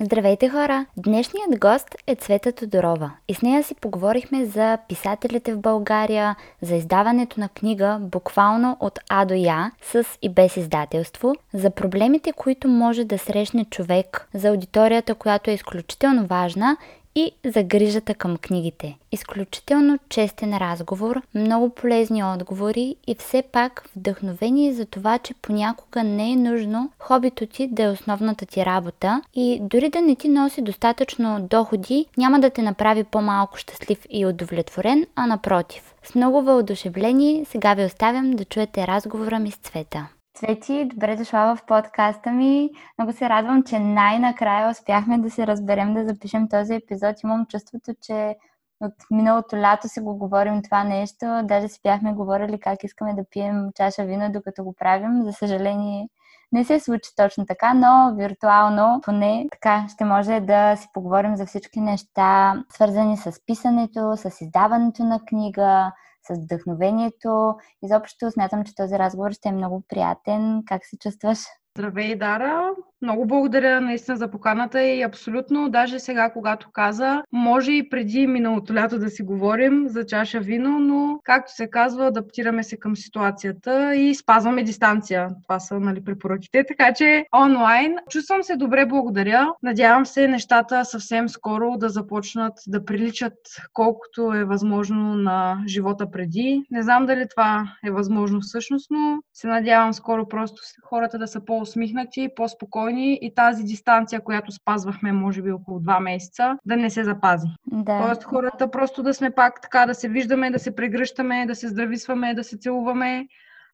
Здравейте 0.00 0.48
хора! 0.48 0.86
Днешният 0.96 1.60
гост 1.60 1.96
е 2.06 2.14
Цвета 2.14 2.52
Тодорова 2.52 3.10
и 3.28 3.34
с 3.34 3.42
нея 3.42 3.64
си 3.64 3.74
поговорихме 3.74 4.44
за 4.44 4.78
писателите 4.88 5.54
в 5.54 5.60
България, 5.60 6.36
за 6.62 6.74
издаването 6.74 7.40
на 7.40 7.48
книга 7.48 7.98
буквално 8.00 8.76
от 8.80 8.98
А 9.08 9.24
до 9.24 9.34
Я 9.34 9.70
с 9.82 10.04
и 10.22 10.28
без 10.28 10.56
издателство, 10.56 11.34
за 11.54 11.70
проблемите, 11.70 12.32
които 12.32 12.68
може 12.68 13.04
да 13.04 13.18
срещне 13.18 13.64
човек, 13.64 14.28
за 14.34 14.48
аудиторията, 14.48 15.14
която 15.14 15.50
е 15.50 15.54
изключително 15.54 16.26
важна 16.26 16.76
и 17.14 17.32
за 17.44 17.62
грижата 17.62 18.14
към 18.14 18.36
книгите. 18.36 18.98
Изключително 19.12 19.98
честен 20.08 20.56
разговор, 20.56 21.22
много 21.34 21.68
полезни 21.68 22.24
отговори 22.24 22.96
и 23.06 23.14
все 23.14 23.42
пак 23.42 23.84
вдъхновение 23.96 24.72
за 24.72 24.86
това, 24.86 25.18
че 25.18 25.34
понякога 25.34 26.04
не 26.04 26.32
е 26.32 26.36
нужно 26.36 26.90
хобито 26.98 27.46
ти 27.46 27.66
да 27.66 27.82
е 27.82 27.88
основната 27.88 28.46
ти 28.46 28.64
работа 28.64 29.22
и 29.34 29.58
дори 29.62 29.88
да 29.88 30.00
не 30.00 30.16
ти 30.16 30.28
носи 30.28 30.62
достатъчно 30.62 31.46
доходи, 31.50 32.06
няма 32.16 32.40
да 32.40 32.50
те 32.50 32.62
направи 32.62 33.04
по-малко 33.04 33.56
щастлив 33.56 34.06
и 34.10 34.26
удовлетворен, 34.26 35.06
а 35.16 35.26
напротив. 35.26 35.94
С 36.04 36.14
много 36.14 36.42
въодушевление 36.42 37.44
сега 37.44 37.74
ви 37.74 37.84
оставям 37.84 38.30
да 38.30 38.44
чуете 38.44 38.86
разговора 38.86 39.38
ми 39.38 39.50
с 39.50 39.56
Цвета. 39.56 40.08
Цвети, 40.38 40.84
добре 40.84 41.16
дошла 41.16 41.56
в 41.56 41.66
подкаста 41.66 42.30
ми. 42.30 42.70
Много 42.98 43.12
се 43.12 43.28
радвам, 43.28 43.62
че 43.62 43.78
най-накрая 43.78 44.70
успяхме 44.70 45.18
да 45.18 45.30
се 45.30 45.46
разберем 45.46 45.94
да 45.94 46.04
запишем 46.04 46.48
този 46.48 46.74
епизод. 46.74 47.22
Имам 47.24 47.46
чувството, 47.46 47.92
че 48.02 48.36
от 48.80 48.92
миналото 49.10 49.56
лято 49.56 49.88
си 49.88 50.00
го 50.00 50.16
говорим 50.16 50.62
това 50.62 50.84
нещо. 50.84 51.40
Даже 51.44 51.68
си 51.68 51.80
бяхме 51.82 52.12
говорили 52.12 52.60
как 52.60 52.84
искаме 52.84 53.14
да 53.14 53.24
пием 53.30 53.70
чаша 53.74 54.04
вино, 54.04 54.32
докато 54.32 54.64
го 54.64 54.74
правим. 54.74 55.22
За 55.22 55.32
съжаление, 55.32 56.08
не 56.52 56.64
се 56.64 56.80
случи 56.80 57.10
точно 57.16 57.46
така, 57.46 57.74
но 57.74 58.14
виртуално 58.16 59.00
поне 59.04 59.46
така 59.52 59.86
ще 59.88 60.04
може 60.04 60.40
да 60.40 60.76
си 60.76 60.88
поговорим 60.92 61.36
за 61.36 61.46
всички 61.46 61.80
неща, 61.80 62.62
свързани 62.72 63.16
с 63.16 63.32
писането, 63.46 64.16
с 64.16 64.40
издаването 64.40 65.04
на 65.04 65.20
книга, 65.28 65.92
с 66.28 66.44
вдъхновението. 66.44 67.54
Изобщо 67.82 68.30
смятам, 68.30 68.64
че 68.64 68.74
този 68.74 68.98
разговор 68.98 69.30
ще 69.32 69.48
е 69.48 69.52
много 69.52 69.84
приятен. 69.88 70.62
Как 70.66 70.84
се 70.84 70.98
чувстваш? 70.98 71.38
Здравей, 71.78 72.16
Дара! 72.16 72.70
Много 73.02 73.26
благодаря 73.26 73.80
наистина 73.80 74.16
за 74.16 74.30
поканата 74.30 74.82
и 74.82 75.02
абсолютно, 75.02 75.68
даже 75.68 75.98
сега, 75.98 76.30
когато 76.30 76.70
каза, 76.72 77.22
може 77.32 77.72
и 77.72 77.88
преди 77.88 78.26
миналото 78.26 78.74
лято 78.74 78.98
да 78.98 79.10
си 79.10 79.22
говорим 79.22 79.88
за 79.88 80.06
чаша 80.06 80.40
вино, 80.40 80.78
но 80.78 81.20
както 81.24 81.54
се 81.54 81.70
казва, 81.70 82.06
адаптираме 82.06 82.62
се 82.62 82.76
към 82.76 82.96
ситуацията 82.96 83.94
и 83.96 84.14
спазваме 84.14 84.62
дистанция. 84.62 85.28
Това 85.42 85.60
са 85.60 85.80
нали, 85.80 86.04
препоръките, 86.04 86.64
така 86.68 86.94
че 86.94 87.26
онлайн. 87.44 87.96
Чувствам 88.10 88.42
се 88.42 88.56
добре, 88.56 88.86
благодаря. 88.86 89.52
Надявам 89.62 90.06
се 90.06 90.28
нещата 90.28 90.84
съвсем 90.84 91.28
скоро 91.28 91.76
да 91.76 91.88
започнат 91.88 92.52
да 92.66 92.84
приличат 92.84 93.34
колкото 93.72 94.32
е 94.32 94.44
възможно 94.44 95.14
на 95.14 95.62
живота 95.66 96.10
преди. 96.10 96.62
Не 96.70 96.82
знам 96.82 97.06
дали 97.06 97.26
това 97.30 97.64
е 97.86 97.90
възможно 97.90 98.40
всъщност, 98.40 98.90
но 98.90 99.18
се 99.34 99.46
надявам 99.46 99.92
скоро 99.92 100.28
просто 100.28 100.62
хората 100.82 101.18
да 101.18 101.26
са 101.26 101.44
по-усмихнати, 101.44 102.28
по-спокойни 102.36 102.87
спокойни 102.88 103.18
и 103.22 103.34
тази 103.34 103.64
дистанция, 103.64 104.20
която 104.20 104.52
спазвахме, 104.52 105.12
може 105.12 105.42
би 105.42 105.52
около 105.52 105.80
два 105.80 106.00
месеца, 106.00 106.58
да 106.64 106.76
не 106.76 106.90
се 106.90 107.04
запази. 107.04 107.48
Да. 107.66 108.06
Тоест 108.06 108.24
хората 108.24 108.70
просто 108.70 109.02
да 109.02 109.14
сме 109.14 109.30
пак 109.30 109.62
така, 109.62 109.86
да 109.86 109.94
се 109.94 110.08
виждаме, 110.08 110.50
да 110.50 110.58
се 110.58 110.74
прегръщаме, 110.74 111.46
да 111.46 111.54
се 111.54 111.68
здрависваме, 111.68 112.34
да 112.34 112.44
се 112.44 112.58
целуваме, 112.58 113.26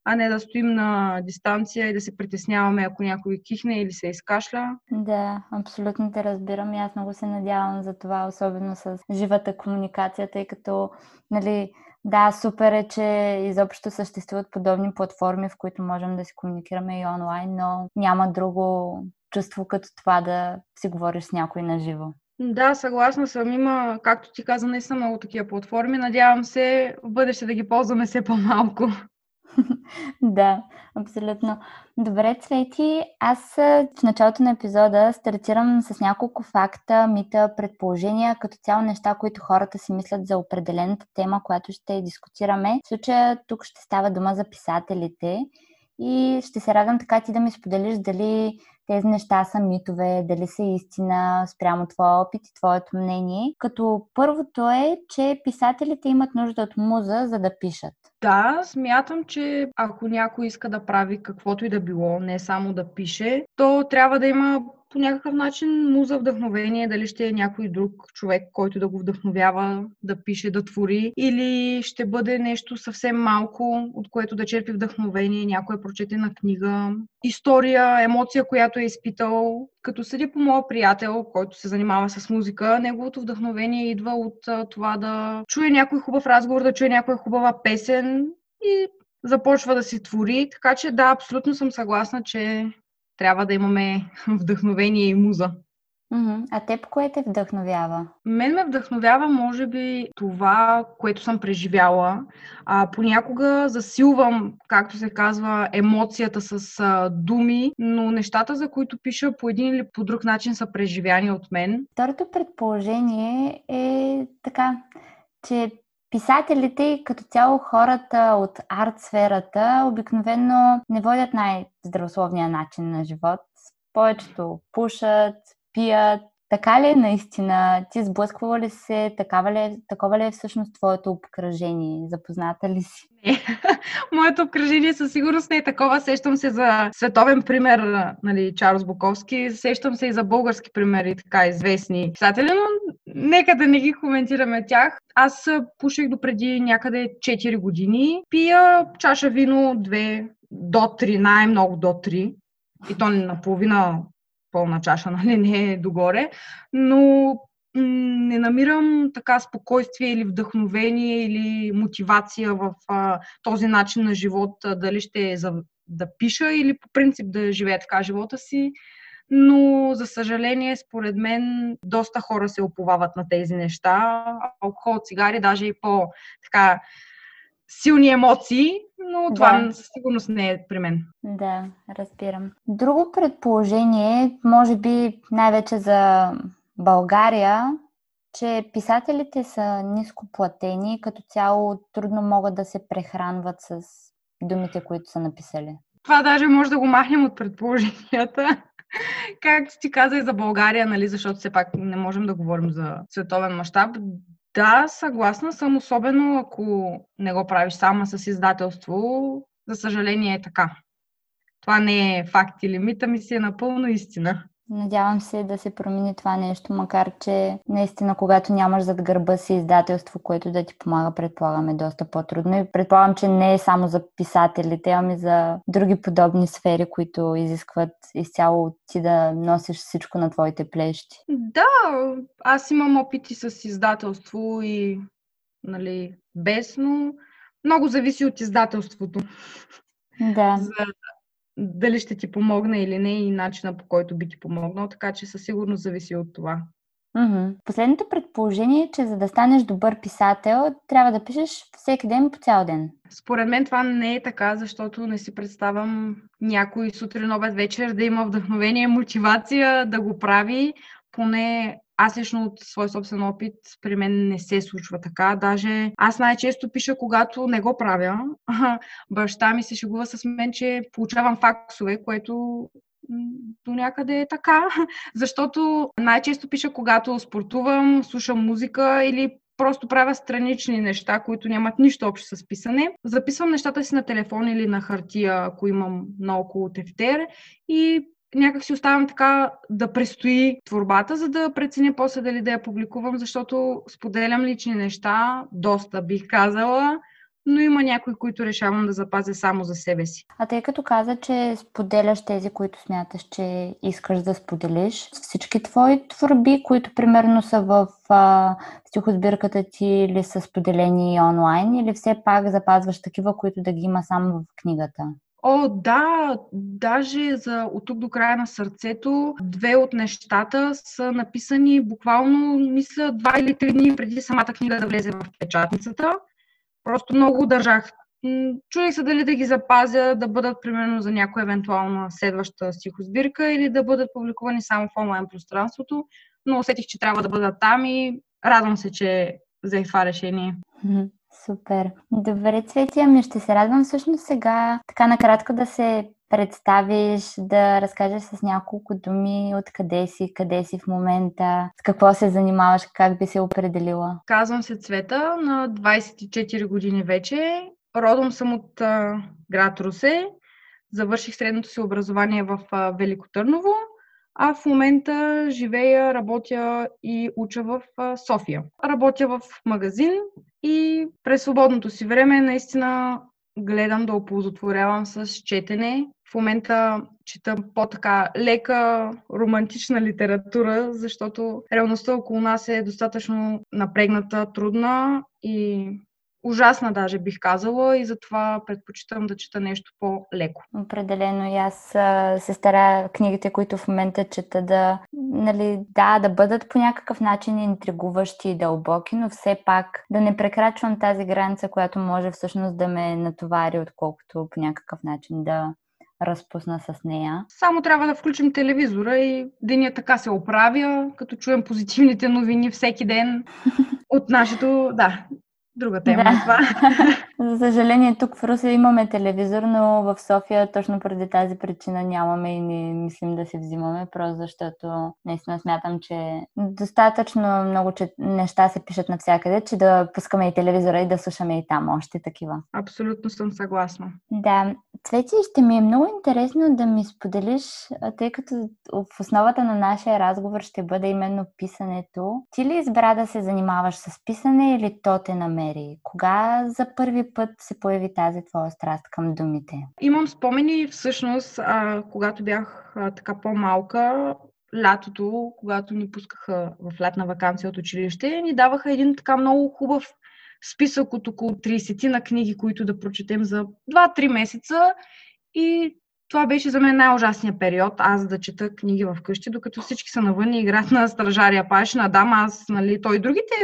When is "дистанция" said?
1.23-1.89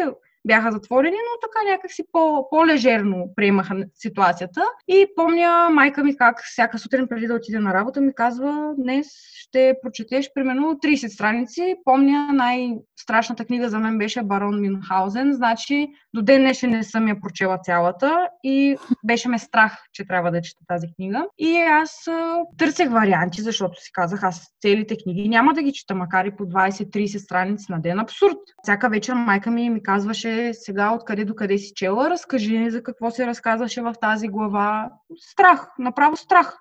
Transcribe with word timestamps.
бяха 0.47 0.73
затворени, 0.73 1.17
но 1.17 1.41
така 1.41 1.73
някакси 1.73 2.03
по, 2.13 2.49
по-лежерно 2.51 3.33
приемаха 3.37 3.85
ситуацията. 3.95 4.63
И 4.89 5.07
помня 5.17 5.69
майка 5.71 6.05
ми 6.05 6.17
как 6.17 6.43
всяка 6.45 6.79
сутрин 6.79 7.09
преди 7.09 7.27
да 7.27 7.35
отиде 7.35 7.59
на 7.59 7.75
работа 7.75 8.01
ми 8.01 8.15
казва, 8.15 8.73
днес 8.79 9.07
ще 9.35 9.75
прочетеш 9.83 10.31
примерно 10.35 10.79
30 10.85 11.07
страници. 11.09 11.77
Помня 11.85 12.33
най-страшната 12.33 13.45
книга 13.45 13.69
за 13.69 13.79
мен 13.79 13.99
беше 13.99 14.23
Барон 14.23 14.61
Мюнхаузен, 14.61 15.33
значи 15.33 15.89
до 16.15 16.23
ден 16.23 16.41
днешен 16.41 16.71
не 16.71 16.83
съм 16.83 17.09
я 17.09 17.21
прочела 17.21 17.59
цялата 17.59 18.29
и 18.45 18.77
беше 19.05 19.29
ме 19.29 19.39
страх, 19.39 19.79
че 19.93 20.07
трябва 20.07 20.31
да 20.31 20.43
чета 20.43 20.61
тази 20.69 20.87
книга. 20.97 21.27
И 21.39 21.57
аз 21.57 22.09
търсех 22.59 22.91
варианти, 22.91 23.43
защото 23.43 23.81
си 23.81 23.91
казах, 23.93 24.23
аз 24.23 24.47
целите 24.61 24.97
книги 25.05 25.29
няма 25.29 25.55
да 25.55 25.63
ги 25.63 25.73
чета, 25.73 25.95
макар 25.95 26.25
и 26.25 26.37
по 26.37 26.45
20-30 26.45 27.17
страници 27.17 27.67
на 27.69 27.81
ден. 27.81 28.01
Абсурд. 28.01 28.37
Всяка 28.63 28.89
вечер 28.89 29.15
майка 29.15 29.51
ми 29.51 29.71
ми 29.71 29.83
казваше 29.83 30.30
сега 30.53 30.91
откъде 30.95 31.25
до 31.25 31.35
къде 31.35 31.59
си 31.59 31.73
чела, 31.75 32.11
разкажи 32.11 32.71
за 32.71 32.83
какво 32.83 33.11
се 33.11 33.27
разказваше 33.27 33.83
в 33.83 33.95
тази 34.01 34.29
глава. 34.29 34.91
Страх, 35.21 35.69
направо 35.79 36.17
страх. 36.17 36.59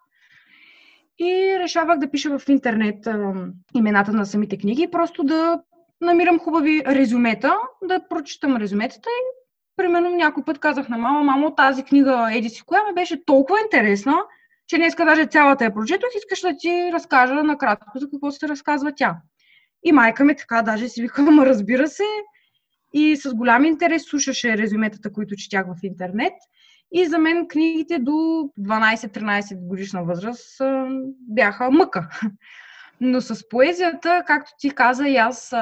И 1.19 1.57
решавах 1.59 1.99
да 1.99 2.11
пиша 2.11 2.39
в 2.39 2.49
интернет 2.49 3.07
а, 3.07 3.33
имената 3.75 4.11
на 4.11 4.25
самите 4.25 4.57
книги 4.57 4.87
просто 4.91 5.23
да 5.23 5.61
намирам 6.01 6.39
хубави 6.39 6.83
резюмета, 6.87 7.57
да 7.83 8.07
прочитам 8.09 8.57
резюметата 8.57 9.09
и 9.09 9.39
примерно 9.77 10.09
някой 10.09 10.43
път 10.43 10.59
казах 10.59 10.89
на 10.89 10.97
мама, 10.97 11.23
мамо, 11.23 11.55
тази 11.55 11.83
книга 11.83 12.29
Еди 12.33 12.49
си, 12.49 12.63
коя 12.65 12.83
ми 12.83 12.93
беше 12.93 13.25
толкова 13.25 13.59
интересна, 13.59 14.15
че 14.67 14.77
днеска 14.77 15.05
даже 15.05 15.25
цялата 15.25 15.63
я 15.63 15.73
прочетох, 15.73 16.09
искаш 16.17 16.41
да 16.41 16.57
ти 16.57 16.89
разкажа 16.93 17.43
накратко 17.43 17.99
за 17.99 18.09
какво 18.09 18.31
се 18.31 18.47
разказва 18.47 18.91
тя. 18.95 19.17
И 19.83 19.91
майка 19.91 20.23
ми 20.23 20.35
така 20.35 20.61
даже 20.61 20.89
си 20.89 21.01
вика, 21.01 21.25
разбира 21.45 21.87
се, 21.87 22.03
и 22.93 23.15
с 23.15 23.33
голям 23.33 23.65
интерес 23.65 24.03
слушаше 24.05 24.57
резюметата, 24.57 25.11
които 25.11 25.35
четях 25.35 25.65
в 25.65 25.83
интернет. 25.83 26.33
И 26.91 27.05
за 27.05 27.17
мен 27.17 27.47
книгите 27.47 27.99
до 27.99 28.11
12-13 28.59 29.67
годишна 29.67 30.03
възраст 30.03 30.61
бяха 31.19 31.71
мъка. 31.71 32.09
Но 33.01 33.21
с 33.21 33.49
поезията, 33.49 34.23
както 34.27 34.51
ти 34.59 34.69
каза, 34.69 35.07
и 35.07 35.15
аз 35.15 35.53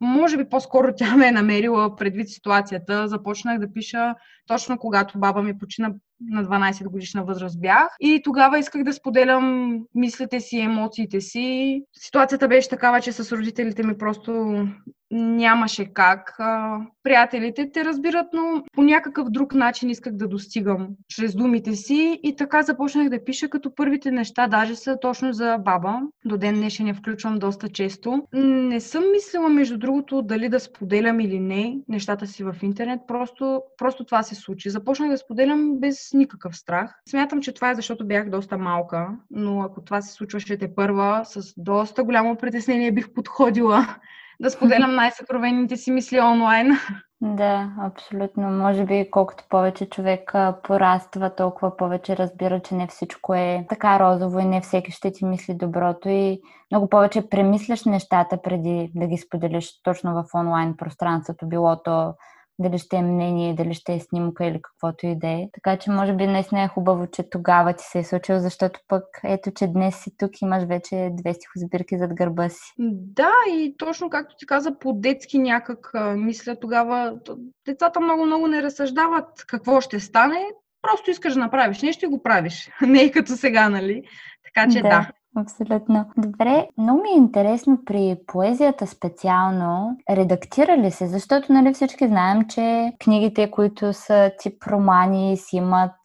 може 0.00 0.36
би 0.36 0.48
по-скоро 0.48 0.94
тя 0.96 1.16
ме 1.16 1.28
е 1.28 1.32
намерила 1.32 1.96
предвид 1.96 2.28
ситуацията. 2.28 3.08
Започнах 3.08 3.58
да 3.58 3.72
пиша 3.72 4.14
точно 4.46 4.78
когато 4.78 5.18
баба 5.18 5.42
ми 5.42 5.58
почина 5.58 5.94
на 6.20 6.44
12 6.44 6.84
годишна 6.84 7.24
възраст 7.24 7.60
бях. 7.60 7.88
И 8.00 8.20
тогава 8.24 8.58
исках 8.58 8.82
да 8.82 8.92
споделям 8.92 9.78
мислите 9.94 10.40
си, 10.40 10.58
емоциите 10.58 11.20
си. 11.20 11.82
Ситуацията 11.92 12.48
беше 12.48 12.68
такава, 12.68 13.00
че 13.00 13.12
с 13.12 13.36
родителите 13.36 13.82
ми 13.82 13.98
просто 13.98 14.62
нямаше 15.10 15.84
как. 15.84 16.38
Приятелите 17.02 17.70
те 17.72 17.84
разбират, 17.84 18.26
но 18.32 18.62
по 18.72 18.82
някакъв 18.82 19.30
друг 19.30 19.54
начин 19.54 19.90
исках 19.90 20.12
да 20.12 20.28
достигам 20.28 20.88
чрез 21.08 21.34
думите 21.34 21.74
си 21.74 22.20
и 22.22 22.36
така 22.36 22.62
започнах 22.62 23.08
да 23.08 23.24
пиша, 23.24 23.48
като 23.48 23.74
първите 23.74 24.10
неща 24.10 24.46
даже 24.46 24.76
са 24.76 24.98
точно 25.00 25.32
за 25.32 25.58
баба. 25.58 26.00
До 26.24 26.38
ден 26.38 26.54
днешен 26.54 26.86
я 26.86 26.94
включвам 26.94 27.38
доста 27.38 27.68
често. 27.68 28.22
Не 28.32 28.80
съм 28.80 29.04
мислила, 29.12 29.48
между 29.48 29.78
другото, 29.78 30.22
дали 30.22 30.48
да 30.48 30.60
споделям 30.60 31.20
или 31.20 31.40
не 31.40 31.78
нещата 31.88 32.26
си 32.26 32.44
в 32.44 32.54
интернет. 32.62 33.00
Просто, 33.08 33.62
просто 33.78 34.04
това 34.04 34.22
се 34.22 34.34
случи. 34.34 34.70
Започнах 34.70 35.10
да 35.10 35.18
споделям 35.18 35.78
без 35.80 36.07
никакъв 36.16 36.56
страх. 36.56 36.94
Смятам, 37.10 37.42
че 37.42 37.54
това 37.54 37.70
е 37.70 37.74
защото 37.74 38.06
бях 38.06 38.30
доста 38.30 38.58
малка, 38.58 39.08
но 39.30 39.62
ако 39.62 39.84
това 39.84 40.02
се 40.02 40.12
случваше 40.12 40.58
те 40.58 40.74
първа, 40.74 41.20
с 41.24 41.54
доста 41.56 42.04
голямо 42.04 42.36
притеснение 42.36 42.92
бих 42.92 43.12
подходила 43.12 43.86
да 44.40 44.50
споделям 44.50 44.94
най-съкровените 44.94 45.76
си 45.76 45.90
мисли 45.90 46.20
онлайн. 46.20 46.76
Да, 47.20 47.70
абсолютно. 47.80 48.50
Може 48.50 48.84
би 48.84 49.08
колкото 49.10 49.44
повече 49.48 49.88
човек 49.88 50.32
пораства, 50.62 51.34
толкова 51.34 51.76
повече 51.76 52.16
разбира, 52.16 52.60
че 52.60 52.74
не 52.74 52.86
всичко 52.86 53.34
е 53.34 53.66
така 53.68 53.98
розово 53.98 54.38
и 54.38 54.44
не 54.44 54.60
всеки 54.60 54.92
ще 54.92 55.12
ти 55.12 55.24
мисли 55.24 55.54
доброто 55.54 56.08
и 56.08 56.40
много 56.70 56.88
повече 56.88 57.28
премисляш 57.28 57.84
нещата 57.84 58.42
преди 58.42 58.92
да 58.94 59.06
ги 59.06 59.18
споделиш 59.18 59.82
точно 59.82 60.14
в 60.14 60.24
онлайн 60.34 60.76
пространството, 60.76 61.48
било 61.48 61.82
то 61.82 62.14
дали 62.58 62.78
ще 62.78 62.96
е 62.96 63.02
мнение, 63.02 63.54
дали 63.54 63.74
ще 63.74 63.94
е 63.94 64.00
снимка 64.00 64.46
или 64.46 64.60
каквото 64.62 65.06
и 65.06 65.16
да 65.18 65.28
е. 65.28 65.48
Така 65.52 65.76
че 65.76 65.90
може 65.90 66.12
би 66.12 66.26
наистина 66.26 66.62
е 66.62 66.68
хубаво, 66.68 67.06
че 67.06 67.30
тогава 67.30 67.72
ти 67.72 67.84
се 67.84 67.98
е 67.98 68.04
случило, 68.04 68.38
защото 68.38 68.80
пък 68.88 69.04
ето, 69.24 69.50
че 69.50 69.66
днес 69.66 70.02
си 70.02 70.16
тук, 70.18 70.42
имаш 70.42 70.64
вече 70.64 71.10
две 71.12 71.34
стихосбирки 71.34 71.98
зад 71.98 72.14
гърба 72.14 72.48
си. 72.48 72.72
Да, 72.78 73.32
и 73.48 73.74
точно 73.78 74.10
както 74.10 74.36
ти 74.36 74.46
каза, 74.46 74.78
по-детски 74.78 75.38
някак 75.38 75.90
мисля 76.16 76.56
тогава, 76.60 77.18
децата 77.66 78.00
много-много 78.00 78.46
не 78.46 78.62
разсъждават 78.62 79.44
какво 79.46 79.80
ще 79.80 80.00
стане, 80.00 80.44
просто 80.82 81.10
искаш 81.10 81.34
да 81.34 81.40
направиш 81.40 81.82
нещо 81.82 82.04
и 82.04 82.08
го 82.08 82.22
правиш. 82.22 82.70
Не 82.86 83.02
е 83.02 83.10
като 83.10 83.36
сега, 83.36 83.68
нали? 83.68 84.02
Така 84.44 84.72
че 84.72 84.82
да. 84.82 84.88
да. 84.88 85.10
Абсолютно. 85.40 86.10
Добре, 86.16 86.68
много 86.78 87.02
ми 87.02 87.08
е 87.08 87.16
интересно 87.16 87.84
при 87.86 88.16
поезията 88.26 88.86
специално, 88.86 89.96
редактира 90.10 90.76
ли 90.76 90.90
се? 90.90 91.06
Защото 91.06 91.52
нали 91.52 91.74
всички 91.74 92.08
знаем, 92.08 92.48
че 92.48 92.92
книгите, 93.04 93.50
които 93.50 93.92
са 93.92 94.32
тип 94.38 94.66
романи, 94.66 95.36
си 95.36 95.56
имат 95.56 95.96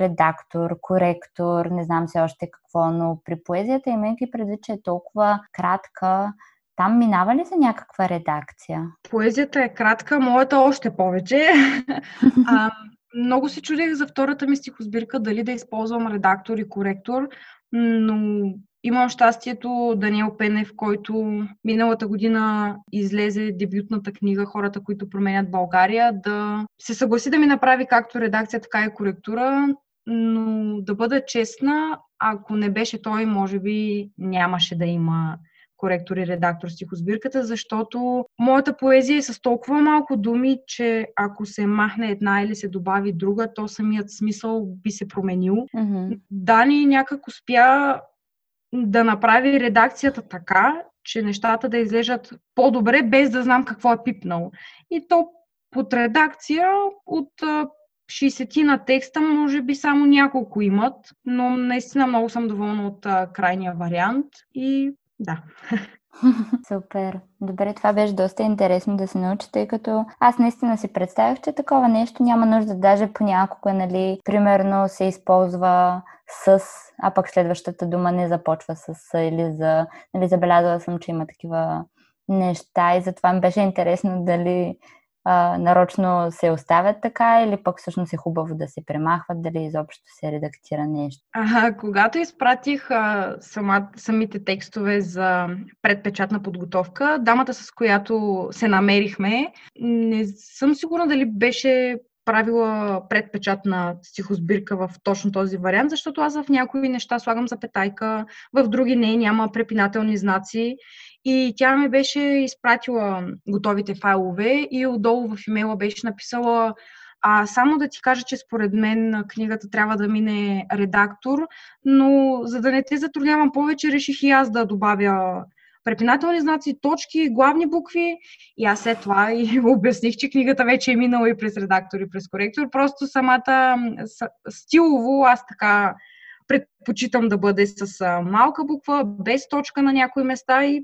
редактор, 0.00 0.76
коректор, 0.80 1.66
не 1.66 1.84
знам 1.84 2.06
все 2.06 2.20
още 2.20 2.50
какво, 2.50 2.90
но 2.90 3.18
при 3.24 3.42
поезията, 3.44 3.90
имайки 3.90 4.30
предвид, 4.30 4.62
че 4.62 4.72
е 4.72 4.82
толкова 4.82 5.40
кратка, 5.52 6.32
там 6.76 6.98
минава 6.98 7.34
ли 7.34 7.44
за 7.44 7.56
някаква 7.56 8.08
редакция? 8.08 8.86
Поезията 9.10 9.62
е 9.62 9.74
кратка, 9.74 10.20
моята 10.20 10.58
още 10.58 10.96
повече. 10.96 11.48
а, 12.46 12.70
много 13.14 13.48
се 13.48 13.62
чудех 13.62 13.92
за 13.94 14.06
втората 14.06 14.46
ми 14.46 14.56
стихосбирка 14.56 15.20
дали 15.20 15.42
да 15.42 15.52
използвам 15.52 16.06
редактор 16.06 16.58
и 16.58 16.68
коректор, 16.68 17.28
но 17.72 18.42
имам 18.84 19.08
щастието 19.08 19.94
Даниел 19.96 20.36
Пенев, 20.38 20.72
който 20.76 21.42
миналата 21.64 22.08
година 22.08 22.76
излезе 22.92 23.52
дебютната 23.52 24.12
книга 24.12 24.44
Хората, 24.44 24.80
които 24.80 25.10
променят 25.10 25.50
България, 25.50 26.12
да 26.24 26.66
се 26.82 26.94
съгласи 26.94 27.30
да 27.30 27.38
ми 27.38 27.46
направи 27.46 27.86
както 27.86 28.20
редакция, 28.20 28.60
така 28.60 28.84
и 28.84 28.94
коректура, 28.94 29.68
но 30.06 30.76
да 30.80 30.94
бъда 30.94 31.24
честна, 31.26 31.98
ако 32.18 32.56
не 32.56 32.70
беше 32.70 33.02
той, 33.02 33.26
може 33.26 33.58
би 33.58 34.10
нямаше 34.18 34.78
да 34.78 34.86
има 34.86 35.38
коректор 35.80 36.16
и 36.16 36.26
редактор 36.26 36.68
стихосбирката, 36.68 37.44
защото 37.44 38.24
моята 38.38 38.76
поезия 38.76 39.18
е 39.18 39.22
с 39.22 39.40
толкова 39.40 39.80
малко 39.80 40.16
думи, 40.16 40.58
че 40.66 41.06
ако 41.16 41.46
се 41.46 41.66
махне 41.66 42.10
една 42.10 42.42
или 42.42 42.54
се 42.54 42.68
добави 42.68 43.12
друга, 43.12 43.54
то 43.54 43.68
самият 43.68 44.10
смисъл 44.10 44.66
би 44.66 44.90
се 44.90 45.08
променил. 45.08 45.54
Mm-hmm. 45.54 46.20
Дани 46.30 46.86
някак 46.86 47.28
успя 47.28 48.00
да 48.72 49.04
направи 49.04 49.60
редакцията 49.60 50.22
така, 50.22 50.82
че 51.04 51.22
нещата 51.22 51.68
да 51.68 51.78
излежат 51.78 52.30
по-добре, 52.54 53.02
без 53.02 53.30
да 53.30 53.42
знам 53.42 53.64
какво 53.64 53.92
е 53.92 54.02
пипнал. 54.04 54.50
И 54.90 55.08
то 55.08 55.28
под 55.70 55.94
редакция 55.94 56.68
от 57.06 57.32
60 58.10 58.62
на 58.62 58.84
текста, 58.84 59.20
може 59.20 59.62
би 59.62 59.74
само 59.74 60.06
няколко 60.06 60.60
имат, 60.60 60.96
но 61.24 61.56
наистина 61.56 62.06
много 62.06 62.28
съм 62.28 62.48
доволна 62.48 62.86
от 62.86 63.32
крайния 63.32 63.74
вариант 63.74 64.26
и 64.54 64.92
да. 65.20 65.42
Супер. 66.68 67.20
Добре, 67.40 67.74
това 67.74 67.92
беше 67.92 68.14
доста 68.14 68.42
интересно 68.42 68.96
да 68.96 69.08
се 69.08 69.18
научи, 69.18 69.52
тъй 69.52 69.66
като 69.68 70.04
аз 70.20 70.38
наистина 70.38 70.78
си 70.78 70.92
представях, 70.92 71.40
че 71.40 71.52
такова 71.52 71.88
нещо 71.88 72.22
няма 72.22 72.46
нужда 72.46 72.74
даже 72.74 73.12
понякога, 73.12 73.74
нали, 73.74 74.20
примерно 74.24 74.88
се 74.88 75.04
използва 75.04 76.02
с, 76.44 76.60
а 77.02 77.10
пък 77.10 77.28
следващата 77.28 77.86
дума 77.86 78.12
не 78.12 78.28
започва 78.28 78.76
с 78.76 78.94
или 79.14 79.52
за, 79.52 79.86
нали, 80.14 80.28
забелязала 80.28 80.80
съм, 80.80 80.98
че 80.98 81.10
има 81.10 81.26
такива 81.26 81.84
неща 82.28 82.96
и 82.96 83.02
затова 83.02 83.32
ми 83.32 83.40
беше 83.40 83.60
интересно 83.60 84.24
дали 84.24 84.76
а, 85.32 85.58
нарочно 85.58 86.28
се 86.30 86.50
оставят 86.50 86.96
така 87.02 87.44
или 87.46 87.62
пък 87.62 87.78
всъщност 87.78 88.12
е 88.12 88.16
хубаво 88.16 88.54
да 88.54 88.68
се 88.68 88.84
премахват, 88.86 89.42
дали 89.42 89.64
изобщо 89.64 90.02
се 90.20 90.32
редактира 90.32 90.86
нещо? 90.86 91.22
А, 91.32 91.76
когато 91.76 92.18
изпратих 92.18 92.90
а, 92.90 93.36
сама, 93.40 93.88
самите 93.96 94.44
текстове 94.44 95.00
за 95.00 95.46
предпечатна 95.82 96.42
подготовка, 96.42 97.18
дамата 97.20 97.54
с 97.54 97.70
която 97.70 98.48
се 98.50 98.68
намерихме, 98.68 99.52
не 99.80 100.24
съм 100.26 100.74
сигурна 100.74 101.06
дали 101.06 101.24
беше 101.26 101.96
правила 102.24 103.02
предпечатна 103.08 103.94
стихосбирка 104.02 104.76
в 104.76 104.90
точно 105.02 105.32
този 105.32 105.56
вариант, 105.56 105.90
защото 105.90 106.20
аз 106.20 106.42
в 106.42 106.48
някои 106.48 106.88
неща 106.88 107.18
слагам 107.18 107.48
запетайка, 107.48 108.26
в 108.52 108.68
други 108.68 108.96
не, 108.96 109.16
няма 109.16 109.52
препинателни 109.52 110.16
знаци. 110.16 110.76
И 111.24 111.54
тя 111.56 111.76
ми 111.76 111.88
беше 111.88 112.20
изпратила 112.20 113.26
готовите 113.48 113.94
файлове 113.94 114.68
и 114.70 114.86
отдолу 114.86 115.36
в 115.36 115.46
имейла 115.48 115.76
беше 115.76 116.06
написала 116.06 116.74
а 117.22 117.46
само 117.46 117.78
да 117.78 117.88
ти 117.88 118.02
кажа, 118.02 118.22
че 118.22 118.36
според 118.36 118.72
мен 118.72 119.24
книгата 119.28 119.70
трябва 119.70 119.96
да 119.96 120.08
мине 120.08 120.66
редактор, 120.72 121.38
но 121.84 122.40
за 122.44 122.60
да 122.60 122.70
не 122.70 122.82
те 122.82 122.96
затруднявам 122.96 123.52
повече, 123.52 123.92
реших 123.92 124.22
и 124.22 124.30
аз 124.30 124.50
да 124.50 124.64
добавя 124.64 125.44
препинателни 125.84 126.40
знаци, 126.40 126.78
точки, 126.80 127.28
главни 127.30 127.66
букви. 127.66 128.16
И 128.58 128.64
аз 128.64 128.80
след 128.80 129.00
това 129.00 129.32
и 129.32 129.60
обясних, 129.64 130.16
че 130.16 130.30
книгата 130.30 130.64
вече 130.64 130.92
е 130.92 130.96
минала 130.96 131.30
и 131.30 131.36
през 131.36 131.56
редактор 131.56 132.00
и 132.00 132.10
през 132.10 132.28
коректор. 132.28 132.70
Просто 132.70 133.06
самата 133.06 133.76
стилово 134.48 135.24
аз 135.24 135.46
така 135.46 135.94
предпочитам 136.48 137.28
да 137.28 137.38
бъде 137.38 137.66
с 137.66 138.20
малка 138.24 138.64
буква, 138.64 139.04
без 139.04 139.48
точка 139.48 139.82
на 139.82 139.92
някои 139.92 140.22
места 140.22 140.64
и 140.64 140.82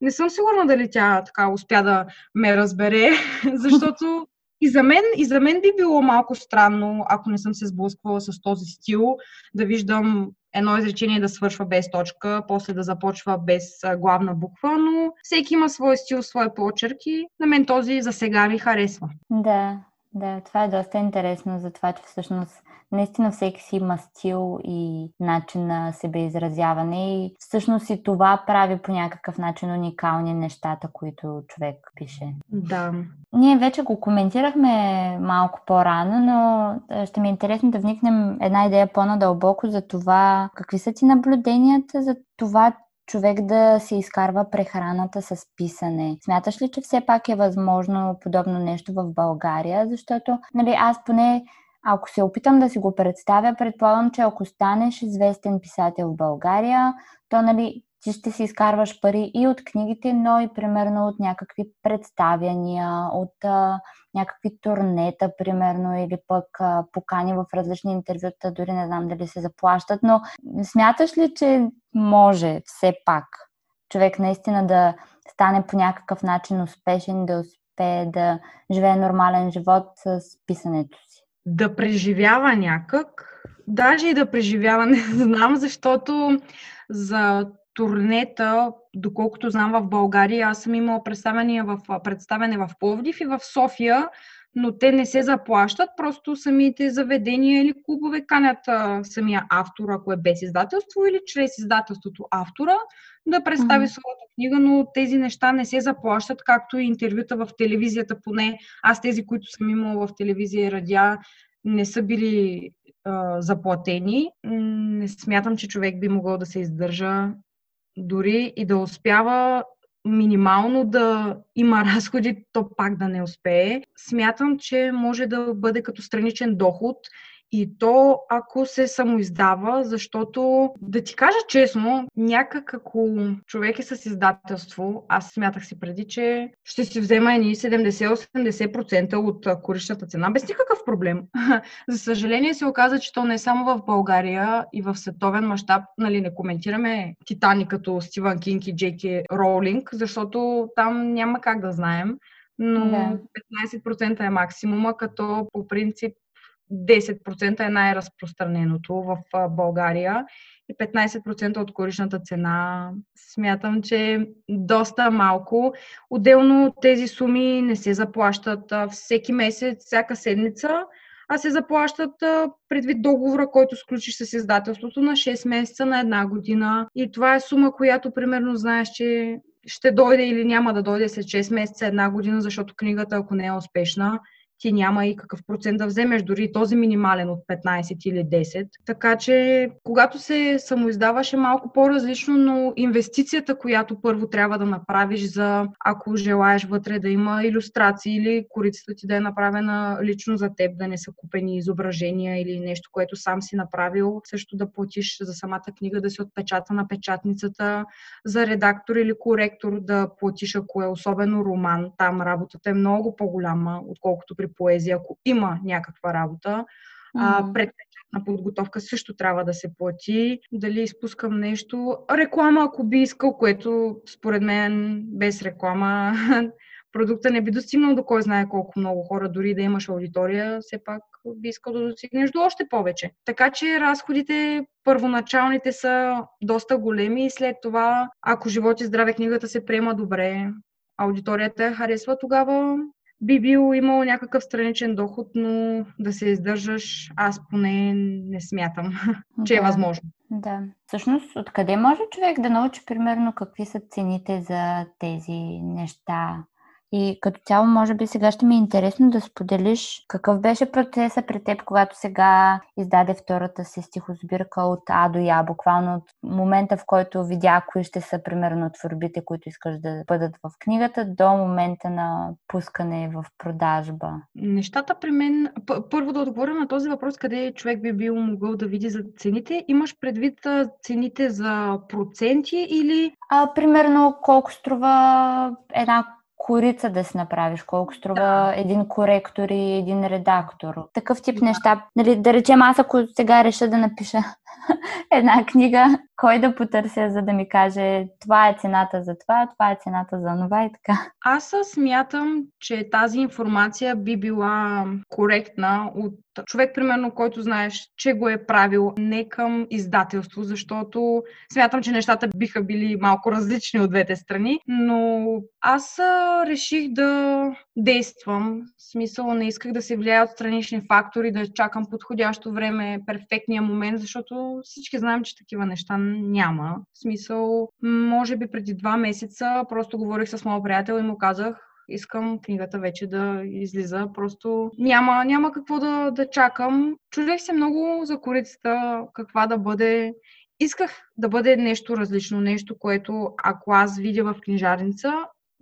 не 0.00 0.10
съм 0.10 0.30
сигурна 0.30 0.66
дали 0.66 0.90
тя 0.90 1.22
така 1.24 1.48
успя 1.48 1.82
да 1.82 2.06
ме 2.34 2.56
разбере, 2.56 3.10
защото 3.54 4.26
и 4.60 4.68
за, 4.68 4.82
мен, 4.82 5.02
и 5.16 5.24
за 5.24 5.40
мен 5.40 5.60
би 5.60 5.72
било 5.76 6.02
малко 6.02 6.34
странно, 6.34 7.04
ако 7.08 7.30
не 7.30 7.38
съм 7.38 7.54
се 7.54 7.66
сблъсквала 7.66 8.20
с 8.20 8.40
този 8.40 8.64
стил, 8.64 9.16
да 9.54 9.64
виждам 9.64 10.30
едно 10.54 10.78
изречение 10.78 11.20
да 11.20 11.28
свършва 11.28 11.66
без 11.66 11.90
точка, 11.90 12.42
после 12.48 12.72
да 12.72 12.82
започва 12.82 13.38
без 13.38 13.64
главна 13.98 14.34
буква, 14.34 14.78
но 14.78 15.12
всеки 15.22 15.54
има 15.54 15.68
свой 15.68 15.96
стил, 15.96 16.22
свои 16.22 16.46
почерки. 16.56 17.24
На 17.40 17.46
мен 17.46 17.66
този 17.66 18.02
за 18.02 18.12
сега 18.12 18.48
ми 18.48 18.58
харесва. 18.58 19.08
Да, 19.30 19.80
да, 20.14 20.40
това 20.40 20.64
е 20.64 20.68
доста 20.68 20.98
интересно 20.98 21.58
за 21.58 21.70
това, 21.70 21.92
че 21.92 22.02
всъщност 22.02 22.62
наистина 22.92 23.30
всеки 23.30 23.62
си 23.62 23.76
има 23.76 23.98
стил 23.98 24.58
и 24.64 25.10
начин 25.20 25.66
на 25.66 25.92
себеизразяване 25.92 27.24
и 27.24 27.34
всъщност 27.38 27.90
и 27.90 28.02
това 28.02 28.42
прави 28.46 28.78
по 28.78 28.92
някакъв 28.92 29.38
начин 29.38 29.70
уникални 29.70 30.34
нещата, 30.34 30.88
които 30.92 31.42
човек 31.48 31.76
пише. 31.94 32.34
Да. 32.52 32.92
Ние 33.32 33.58
вече 33.58 33.82
го 33.82 34.00
коментирахме 34.00 35.18
малко 35.20 35.60
по-рано, 35.66 36.20
но 36.20 37.04
ще 37.06 37.20
ми 37.20 37.28
е 37.28 37.30
интересно 37.30 37.70
да 37.70 37.78
вникнем 37.78 38.38
една 38.40 38.66
идея 38.66 38.92
по-надълбоко 38.92 39.70
за 39.70 39.88
това 39.88 40.50
какви 40.54 40.78
са 40.78 40.92
ти 40.92 41.04
наблюденията 41.04 42.02
за 42.02 42.16
това, 42.36 42.72
човек 43.08 43.40
да 43.40 43.78
се 43.80 43.96
изкарва 43.96 44.50
прехраната 44.50 45.22
с 45.22 45.36
писане. 45.56 46.16
Смяташ 46.24 46.62
ли, 46.62 46.70
че 46.70 46.80
все 46.80 47.00
пак 47.06 47.28
е 47.28 47.34
възможно 47.34 48.18
подобно 48.20 48.58
нещо 48.58 48.92
в 48.92 49.14
България? 49.14 49.88
Защото, 49.88 50.38
нали, 50.54 50.74
аз 50.78 51.04
поне 51.04 51.44
ако 51.86 52.10
се 52.10 52.22
опитам 52.22 52.58
да 52.58 52.68
си 52.68 52.78
го 52.78 52.94
представя, 52.94 53.54
предполагам, 53.58 54.10
че 54.10 54.20
ако 54.20 54.44
станеш 54.44 55.02
известен 55.02 55.60
писател 55.60 56.08
в 56.08 56.16
България, 56.16 56.94
то 57.28 57.42
нали, 57.42 57.82
ти 58.00 58.12
ще 58.12 58.30
си 58.30 58.42
изкарваш 58.42 59.00
пари 59.00 59.30
и 59.34 59.46
от 59.46 59.64
книгите, 59.64 60.12
но 60.12 60.40
и 60.40 60.48
примерно 60.54 61.06
от 61.06 61.18
някакви 61.20 61.64
представяния, 61.82 63.08
от 63.12 63.44
а, 63.44 63.80
някакви 64.14 64.58
турнета, 64.60 65.30
примерно, 65.38 65.98
или 65.98 66.18
пък 66.26 66.44
а, 66.60 66.84
покани 66.92 67.34
в 67.34 67.44
различни 67.54 67.92
интервюта, 67.92 68.52
дори 68.52 68.72
не 68.72 68.86
знам 68.86 69.08
дали 69.08 69.28
се 69.28 69.40
заплащат, 69.40 70.00
но 70.02 70.20
смяташ 70.62 71.18
ли, 71.18 71.34
че 71.34 71.68
може 71.94 72.60
все 72.64 72.94
пак 73.04 73.24
човек 73.88 74.18
наистина 74.18 74.66
да 74.66 74.94
стане 75.32 75.66
по 75.66 75.76
някакъв 75.76 76.22
начин 76.22 76.62
успешен, 76.62 77.26
да 77.26 77.40
успее 77.40 78.06
да 78.06 78.38
живее 78.72 78.96
нормален 78.96 79.52
живот 79.52 79.86
с 79.96 80.20
писането 80.46 80.98
си? 81.08 81.28
да 81.48 81.76
преживява 81.76 82.56
някак. 82.56 83.24
Даже 83.66 84.08
и 84.08 84.14
да 84.14 84.30
преживява, 84.30 84.86
не 84.90 84.96
знам, 84.96 85.56
защото 85.56 86.38
за 86.90 87.48
турнета, 87.78 88.72
доколкото 88.96 89.50
знам 89.50 89.72
в 89.72 89.88
България, 89.88 90.48
аз 90.48 90.62
съм 90.62 90.74
имала 90.74 91.04
представяне 91.04 91.62
в, 91.62 91.78
представяне 92.04 92.58
в 92.58 92.70
Пловдив 92.80 93.20
и 93.20 93.24
в 93.24 93.40
София, 93.52 94.08
но 94.54 94.78
те 94.78 94.92
не 94.92 95.06
се 95.06 95.22
заплащат, 95.22 95.88
просто 95.96 96.36
самите 96.36 96.90
заведения 96.90 97.62
или 97.62 97.74
клубове 97.84 98.26
канят 98.26 98.58
самия 99.02 99.46
автор, 99.50 99.88
ако 99.90 100.12
е 100.12 100.16
без 100.16 100.42
издателство, 100.42 101.06
или 101.08 101.20
чрез 101.26 101.58
издателството 101.58 102.24
автора 102.30 102.76
да 103.26 103.44
представи 103.44 103.86
mm-hmm. 103.86 104.00
своята 104.00 104.24
книга, 104.34 104.58
но 104.58 104.86
тези 104.94 105.18
неща 105.18 105.52
не 105.52 105.64
се 105.64 105.80
заплащат, 105.80 106.44
както 106.44 106.78
и 106.78 106.84
интервюта 106.84 107.36
в 107.36 107.48
телевизията, 107.58 108.16
поне 108.24 108.58
аз 108.82 109.00
тези, 109.00 109.26
които 109.26 109.46
съм 109.50 109.70
имала 109.70 110.06
в 110.06 110.14
телевизия 110.16 110.66
и 110.66 110.72
радиа, 110.72 111.18
не 111.64 111.84
са 111.84 112.02
били 112.02 112.70
а, 113.04 113.40
заплатени. 113.40 114.30
Не 114.44 115.08
смятам, 115.08 115.56
че 115.56 115.68
човек 115.68 116.00
би 116.00 116.08
могъл 116.08 116.38
да 116.38 116.46
се 116.46 116.60
издържа 116.60 117.28
дори 117.98 118.52
и 118.56 118.66
да 118.66 118.76
успява 118.78 119.64
минимално 120.04 120.84
да 120.84 121.36
има 121.56 121.84
разходи, 121.96 122.44
то 122.52 122.68
пак 122.76 122.96
да 122.96 123.08
не 123.08 123.22
успее. 123.22 123.82
Смятам, 123.96 124.58
че 124.58 124.90
може 124.94 125.26
да 125.26 125.54
бъде 125.54 125.82
като 125.82 126.02
страничен 126.02 126.56
доход 126.56 126.96
и 127.52 127.78
то, 127.78 128.20
ако 128.30 128.66
се 128.66 128.86
самоиздава, 128.86 129.84
защото, 129.84 130.70
да 130.80 131.04
ти 131.04 131.16
кажа 131.16 131.36
честно, 131.48 132.08
някак 132.16 132.74
ако 132.74 133.16
човек 133.46 133.78
е 133.78 133.82
с 133.82 134.06
издателство, 134.06 135.06
аз 135.08 135.30
смятах 135.30 135.66
си 135.66 135.80
преди, 135.80 136.06
че 136.06 136.50
ще 136.64 136.84
си 136.84 137.00
взема 137.00 137.34
едни 137.34 137.54
70-80% 137.54 139.14
от 139.16 139.62
коричната 139.62 140.06
цена, 140.06 140.30
без 140.30 140.48
никакъв 140.48 140.78
проблем. 140.84 141.22
За 141.88 141.98
съжаление 141.98 142.54
се 142.54 142.66
оказа, 142.66 142.98
че 142.98 143.12
то 143.12 143.24
не 143.24 143.34
е 143.34 143.38
само 143.38 143.64
в 143.64 143.84
България 143.86 144.64
и 144.72 144.82
в 144.82 144.96
световен 144.96 145.44
мащаб, 145.44 145.82
нали, 145.98 146.20
не 146.20 146.34
коментираме 146.34 147.14
Титани 147.26 147.68
като 147.68 148.00
Стивън 148.00 148.38
Кинг 148.38 148.66
и 148.66 148.76
Джеки 148.76 149.22
Роулинг, 149.32 149.88
защото 149.92 150.68
там 150.76 151.12
няма 151.12 151.40
как 151.40 151.60
да 151.60 151.72
знаем 151.72 152.16
но 152.58 152.90
да. 152.90 153.18
15% 153.66 154.26
е 154.26 154.30
максимума, 154.30 154.96
като 154.96 155.48
по 155.52 155.68
принцип 155.68 156.12
10% 156.72 157.66
е 157.66 157.68
най-разпространеното 157.68 158.94
в 158.94 159.18
България 159.50 160.24
и 160.68 160.74
15% 160.74 161.56
от 161.58 161.72
коричната 161.72 162.20
цена 162.20 162.90
смятам, 163.32 163.82
че 163.82 164.14
е 164.14 164.26
доста 164.48 165.10
малко. 165.10 165.74
Отделно 166.10 166.74
тези 166.82 167.08
суми 167.08 167.62
не 167.62 167.76
се 167.76 167.94
заплащат 167.94 168.72
всеки 168.90 169.32
месец, 169.32 169.84
всяка 169.86 170.16
седмица, 170.16 170.84
а 171.28 171.38
се 171.38 171.50
заплащат 171.50 172.14
предвид 172.68 173.02
договора, 173.02 173.50
който 173.50 173.76
сключиш 173.76 174.16
с 174.16 174.32
издателството 174.32 175.00
на 175.00 175.12
6 175.12 175.48
месеца, 175.48 175.86
на 175.86 176.00
една 176.00 176.26
година. 176.26 176.88
И 176.94 177.10
това 177.10 177.34
е 177.34 177.40
сума, 177.40 177.72
която 177.72 178.10
примерно 178.14 178.56
знаеш, 178.56 178.88
че 178.88 179.38
ще 179.66 179.90
дойде 179.90 180.26
или 180.26 180.44
няма 180.44 180.74
да 180.74 180.82
дойде 180.82 181.08
след 181.08 181.24
6 181.24 181.54
месеца, 181.54 181.86
една 181.86 182.10
година, 182.10 182.40
защото 182.40 182.74
книгата, 182.76 183.16
ако 183.16 183.34
не 183.34 183.46
е 183.46 183.52
успешна, 183.52 184.20
ти 184.58 184.72
няма 184.72 185.06
и 185.06 185.16
какъв 185.16 185.40
процент 185.46 185.78
да 185.78 185.86
вземеш, 185.86 186.22
дори 186.22 186.52
този 186.52 186.76
минимален 186.76 187.30
от 187.30 187.44
15 187.48 188.06
или 188.06 188.24
10. 188.24 188.68
Така 188.86 189.16
че, 189.16 189.68
когато 189.84 190.18
се 190.18 190.58
самоиздаваш 190.58 191.32
е 191.32 191.36
малко 191.36 191.72
по-различно, 191.72 192.36
но 192.36 192.72
инвестицията, 192.76 193.58
която 193.58 194.00
първо 194.00 194.28
трябва 194.28 194.58
да 194.58 194.66
направиш 194.66 195.32
за, 195.32 195.66
ако 195.84 196.16
желаеш 196.16 196.64
вътре 196.64 196.98
да 196.98 197.08
има 197.08 197.44
иллюстрации 197.44 198.16
или 198.16 198.46
корицата 198.48 198.94
ти 198.96 199.06
да 199.06 199.16
е 199.16 199.20
направена 199.20 199.98
лично 200.02 200.36
за 200.36 200.50
теб, 200.56 200.78
да 200.78 200.88
не 200.88 200.98
са 200.98 201.12
купени 201.16 201.56
изображения 201.56 202.42
или 202.42 202.60
нещо, 202.60 202.90
което 202.92 203.16
сам 203.16 203.42
си 203.42 203.56
направил, 203.56 204.20
също 204.24 204.56
да 204.56 204.72
платиш 204.72 205.18
за 205.20 205.32
самата 205.32 205.62
книга, 205.78 206.00
да 206.00 206.10
се 206.10 206.22
отпечата 206.22 206.74
на 206.74 206.88
печатницата, 206.88 207.84
за 208.24 208.46
редактор 208.46 208.96
или 208.96 209.12
коректор 209.18 209.80
да 209.80 210.08
платиш, 210.18 210.56
ако 210.56 210.82
е 210.82 210.86
особено 210.86 211.44
роман. 211.44 211.90
Там 211.98 212.22
работата 212.22 212.70
е 212.70 212.74
много 212.74 213.16
по-голяма, 213.16 213.80
отколкото 213.88 214.36
при 214.36 214.47
поезия, 214.54 214.96
ако 214.96 215.18
има 215.24 215.58
някаква 215.64 216.14
работа. 216.14 216.64
А, 217.16 217.52
предпечатна 217.52 218.24
подготовка 218.26 218.80
също 218.80 219.16
трябва 219.16 219.44
да 219.44 219.54
се 219.54 219.74
плати. 219.78 220.40
Дали 220.52 220.82
изпускам 220.82 221.40
нещо. 221.40 221.96
Реклама, 222.12 222.64
ако 222.64 222.84
би 222.84 222.98
искал, 222.98 223.36
което 223.36 224.00
според 224.08 224.42
мен 224.42 225.02
без 225.06 225.42
реклама 225.42 226.12
продукта 226.92 227.30
не 227.30 227.40
би 227.40 227.50
достигнал 227.50 227.94
до 227.94 228.04
кой 228.04 228.22
знае 228.22 228.48
колко 228.48 228.78
много 228.78 229.02
хора, 229.02 229.28
дори 229.28 229.54
да 229.54 229.62
имаш 229.62 229.88
аудитория, 229.88 230.58
все 230.60 230.84
пак 230.84 231.02
би 231.36 231.48
искал 231.48 231.72
да 231.72 231.88
достигнеш 231.88 232.30
до 232.30 232.40
още 232.40 232.64
повече. 232.70 233.12
Така 233.24 233.50
че 233.50 233.80
разходите 233.80 234.66
първоначалните 234.84 235.72
са 235.72 236.24
доста 236.42 236.78
големи 236.78 237.26
и 237.26 237.30
след 237.30 237.56
това, 237.62 238.10
ако 238.22 238.48
живот 238.48 238.80
и 238.80 238.84
здраве 238.84 239.12
книгата 239.12 239.48
се 239.48 239.64
приема 239.64 239.94
добре, 239.94 240.50
аудиторията 240.96 241.64
я 241.64 241.74
харесва, 241.74 242.18
тогава 242.18 242.76
би 243.20 243.40
бил 243.40 243.74
имал 243.74 244.04
някакъв 244.04 244.44
страничен 244.44 244.94
доход, 244.94 245.26
но 245.34 245.84
да 245.98 246.12
се 246.12 246.28
издържаш, 246.28 247.10
аз 247.16 247.40
поне 247.50 247.94
не 248.24 248.40
смятам, 248.40 248.92
че 249.46 249.54
да, 249.54 249.60
е 249.60 249.62
възможно. 249.62 250.08
Да. 250.30 250.60
Всъщност, 250.86 251.36
откъде 251.36 251.76
може 251.76 252.00
човек 252.10 252.40
да 252.40 252.50
научи, 252.50 252.84
примерно, 252.86 253.32
какви 253.32 253.66
са 253.66 253.80
цените 253.90 254.40
за 254.40 254.86
тези 254.98 255.60
неща? 255.62 256.44
И 256.92 257.18
като 257.20 257.40
цяло, 257.46 257.66
може 257.66 257.94
би 257.94 258.06
сега 258.06 258.30
ще 258.30 258.46
ми 258.46 258.54
е 258.54 258.58
интересно 258.58 259.10
да 259.10 259.20
споделиш 259.20 260.04
какъв 260.08 260.40
беше 260.40 260.72
процесът 260.72 261.26
при 261.26 261.44
теб, 261.44 261.62
когато 261.64 261.98
сега 261.98 262.60
издаде 262.76 263.14
втората 263.14 263.64
си 263.64 263.82
стихосбирка 263.82 264.62
от 264.62 264.82
А 264.88 265.08
до 265.08 265.18
Я, 265.18 265.42
буквално 265.42 265.94
от 265.94 266.04
момента, 266.22 266.76
в 266.76 266.82
който 266.86 267.24
видя 267.24 267.64
кои 267.72 267.84
ще 267.84 268.00
са 268.00 268.22
примерно 268.22 268.70
творбите, 268.72 269.24
които 269.24 269.48
искаш 269.48 269.78
да 269.78 270.02
бъдат 270.06 270.36
в 270.42 270.50
книгата, 270.58 271.04
до 271.04 271.36
момента 271.36 271.90
на 271.90 272.30
пускане 272.48 273.10
в 273.14 273.24
продажба. 273.38 274.12
Нещата 274.34 274.94
при 275.00 275.10
мен, 275.10 275.48
първо 275.90 276.12
да 276.12 276.20
отговоря 276.20 276.54
на 276.54 276.68
този 276.68 276.88
въпрос, 276.88 277.16
къде 277.16 277.52
човек 277.54 277.82
би 277.82 277.92
бил 277.92 278.16
могъл 278.16 278.56
да 278.56 278.66
види 278.66 278.90
за 278.90 279.02
цените. 279.18 279.64
Имаш 279.68 279.96
предвид 280.00 280.38
цените 280.82 281.30
за 281.30 281.78
проценти 281.88 282.66
или... 282.70 283.12
А, 283.30 283.54
примерно 283.54 284.16
колко 284.22 284.52
струва 284.52 285.56
една 285.74 286.06
корица 286.48 286.90
да 286.90 287.04
си 287.04 287.16
направиш, 287.16 287.62
колко 287.62 287.94
струва 287.94 288.20
да. 288.20 288.52
един 288.56 288.88
коректор 288.88 289.48
и 289.48 289.72
един 289.72 290.06
редактор. 290.06 290.74
Такъв 290.94 291.22
тип 291.22 291.38
да. 291.38 291.44
неща. 291.44 291.84
Нали, 291.96 292.16
да 292.16 292.32
речем, 292.32 292.62
аз 292.62 292.78
ако 292.78 293.02
сега 293.16 293.44
реша 293.44 293.68
да 293.68 293.78
напиша 293.78 294.18
една 295.12 295.46
книга, 295.46 295.98
кой 296.16 296.38
да 296.38 296.54
потърся, 296.54 297.10
за 297.10 297.22
да 297.22 297.32
ми 297.32 297.48
каже 297.48 298.06
това 298.20 298.48
е 298.48 298.56
цената 298.60 299.02
за 299.02 299.16
това, 299.18 299.48
това 299.52 299.70
е 299.70 299.78
цената 299.82 300.20
за 300.20 300.44
това 300.44 300.64
и 300.64 300.72
така. 300.72 301.10
Аз 301.24 301.54
смятам, 301.62 302.44
че 302.60 302.90
тази 302.90 303.18
информация 303.18 303.96
би 303.96 304.16
била 304.16 304.84
коректна 305.08 305.90
от 305.94 306.14
човек, 306.46 306.74
примерно, 306.74 307.10
който 307.10 307.42
знаеш, 307.42 307.88
че 307.96 308.12
го 308.12 308.28
е 308.28 308.46
правил 308.46 308.92
не 308.98 309.28
към 309.28 309.66
издателство, 309.70 310.42
защото 310.42 311.22
смятам, 311.52 311.82
че 311.82 311.92
нещата 311.92 312.28
биха 312.36 312.62
били 312.62 312.96
малко 313.00 313.32
различни 313.32 313.80
от 313.80 313.90
двете 313.90 314.16
страни, 314.16 314.60
но 314.66 315.26
аз 315.60 315.98
реших 316.46 316.92
да 316.92 317.42
действам. 317.78 318.62
В 318.78 318.90
смисъл 318.90 319.34
не 319.34 319.48
исках 319.48 319.72
да 319.72 319.82
се 319.82 319.96
влияя 319.96 320.24
от 320.24 320.30
странични 320.30 320.80
фактори, 320.88 321.32
да 321.32 321.52
чакам 321.52 321.86
подходящо 321.90 322.52
време, 322.52 323.00
перфектния 323.06 323.62
момент, 323.62 324.00
защото 324.00 324.60
всички 324.64 324.98
знаем, 324.98 325.22
че 325.22 325.36
такива 325.36 325.66
неща 325.66 325.96
няма. 325.98 326.76
В 326.94 326.98
смисъл, 326.98 327.68
може 327.82 328.36
би 328.36 328.50
преди 328.50 328.74
два 328.74 328.96
месеца 328.96 329.64
просто 329.68 329.98
говорих 329.98 330.28
с 330.28 330.44
моят 330.44 330.64
приятел 330.64 330.98
и 330.98 331.02
му 331.02 331.18
казах, 331.18 331.56
искам 331.88 332.38
книгата 332.38 332.78
вече 332.78 333.06
да 333.06 333.42
излиза. 333.44 334.06
Просто 334.14 334.70
няма, 334.78 335.24
няма 335.24 335.52
какво 335.52 335.78
да, 335.78 336.10
да 336.10 336.30
чакам. 336.30 336.96
Чудех 337.10 337.40
се 337.40 337.52
много 337.52 338.00
за 338.04 338.20
корицата, 338.20 339.02
каква 339.14 339.46
да 339.46 339.58
бъде. 339.58 340.14
Исках 340.60 340.90
да 341.16 341.28
бъде 341.28 341.56
нещо 341.56 341.96
различно, 341.96 342.40
нещо, 342.40 342.78
което 342.78 343.34
ако 343.44 343.72
аз 343.72 343.98
видя 343.98 344.24
в 344.24 344.36
книжарница, 344.44 345.12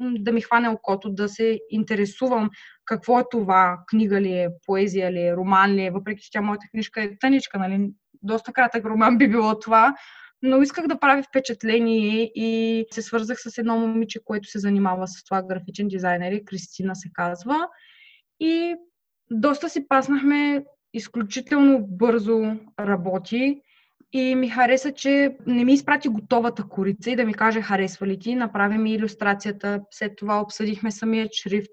да 0.01 0.33
ми 0.33 0.41
хване 0.41 0.69
окото, 0.69 1.11
да 1.11 1.29
се 1.29 1.61
интересувам 1.71 2.51
какво 2.85 3.21
е 3.21 3.25
това, 3.31 3.79
книга 3.87 4.21
ли 4.21 4.33
е, 4.33 4.49
поезия 4.67 5.13
ли 5.13 5.21
е, 5.21 5.37
роман 5.37 5.75
ли 5.75 5.85
е, 5.85 5.91
въпреки 5.91 6.23
че 6.23 6.31
тя 6.31 6.41
моята 6.41 6.67
книжка 6.71 7.03
е 7.03 7.19
тъничка, 7.19 7.59
нали? 7.59 7.91
доста 8.23 8.53
кратък 8.53 8.85
роман 8.85 9.19
би 9.19 9.29
било 9.29 9.59
това, 9.59 9.95
но 10.43 10.63
исках 10.63 10.87
да 10.87 10.99
прави 10.99 11.23
впечатление 11.23 12.33
и 12.35 12.85
се 12.91 13.03
свързах 13.03 13.39
с 13.41 13.59
едно 13.59 13.79
момиче, 13.79 14.21
което 14.25 14.49
се 14.49 14.59
занимава 14.59 15.09
с 15.09 15.25
това 15.25 15.43
графичен 15.43 15.89
дизайнер 15.89 16.33
и 16.33 16.45
Кристина 16.45 16.97
се 16.97 17.09
казва. 17.13 17.69
И 18.41 18.75
доста 19.31 19.69
си 19.69 19.89
паснахме, 19.89 20.65
изключително 20.95 21.87
бързо 21.87 22.57
работи 22.81 23.61
и 24.12 24.35
ми 24.35 24.49
хареса, 24.49 24.92
че 24.92 25.37
не 25.47 25.64
ми 25.64 25.73
изпрати 25.73 26.09
готовата 26.09 26.69
корица 26.69 27.11
и 27.11 27.16
да 27.16 27.25
ми 27.25 27.35
каже 27.35 27.61
харесва 27.61 28.07
ли 28.07 28.19
ти, 28.19 28.35
направи 28.35 28.79
ми 28.79 28.92
иллюстрацията, 28.92 29.81
след 29.90 30.12
това 30.16 30.40
обсъдихме 30.40 30.90
самият 30.90 31.33
шрифт, 31.33 31.73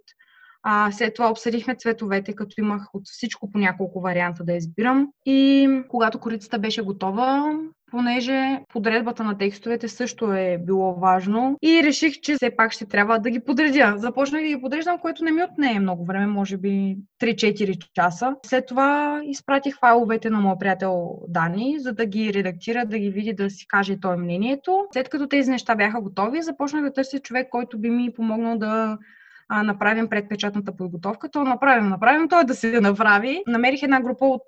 а, 0.63 0.91
след 0.91 1.13
това 1.15 1.29
обсъдихме 1.29 1.75
цветовете, 1.75 2.33
като 2.35 2.55
имах 2.57 2.83
от 2.93 3.03
всичко 3.05 3.51
по 3.51 3.57
няколко 3.57 4.01
варианта 4.01 4.43
да 4.43 4.53
избирам. 4.53 5.07
И 5.25 5.69
когато 5.89 6.19
корицата 6.19 6.59
беше 6.59 6.81
готова, 6.81 7.59
понеже 7.93 8.59
подредбата 8.69 9.23
на 9.23 9.37
текстовете 9.37 9.87
също 9.87 10.33
е 10.33 10.57
било 10.65 10.93
важно 10.93 11.57
и 11.61 11.83
реших, 11.83 12.21
че 12.21 12.35
все 12.35 12.55
пак 12.55 12.71
ще 12.71 12.85
трябва 12.85 13.19
да 13.19 13.29
ги 13.29 13.39
подредя. 13.39 13.93
Започнах 13.97 14.41
да 14.41 14.47
ги 14.47 14.61
подреждам, 14.61 14.97
което 14.97 15.23
не 15.23 15.31
ми 15.31 15.43
отне 15.43 15.79
много 15.79 16.05
време, 16.05 16.27
може 16.27 16.57
би 16.57 16.97
3-4 17.21 17.93
часа. 17.93 18.35
След 18.45 18.67
това 18.67 19.21
изпратих 19.25 19.79
файловете 19.79 20.29
на 20.29 20.39
моят 20.39 20.59
приятел 20.59 21.19
Дани, 21.27 21.75
за 21.79 21.93
да 21.93 22.05
ги 22.05 22.33
редактира, 22.33 22.85
да 22.85 22.99
ги 22.99 23.09
види, 23.09 23.33
да 23.33 23.49
си 23.49 23.67
каже 23.67 23.99
той 23.99 24.17
мнението. 24.17 24.85
След 24.93 25.09
като 25.09 25.27
тези 25.27 25.51
неща 25.51 25.75
бяха 25.75 26.01
готови, 26.01 26.41
започнах 26.41 26.83
да 26.83 26.93
търся 26.93 27.19
човек, 27.19 27.47
който 27.49 27.79
би 27.79 27.89
ми 27.89 28.13
помогнал 28.13 28.57
да 28.57 28.97
а, 29.49 29.63
направим 29.63 30.09
предпечатната 30.09 30.75
подготовка. 30.75 31.31
То 31.31 31.43
направим, 31.43 31.89
направим, 31.89 32.29
той 32.29 32.45
да 32.45 32.55
се 32.55 32.81
направи. 32.81 33.43
Намерих 33.47 33.83
една 33.83 34.01
група 34.01 34.25
от, 34.25 34.41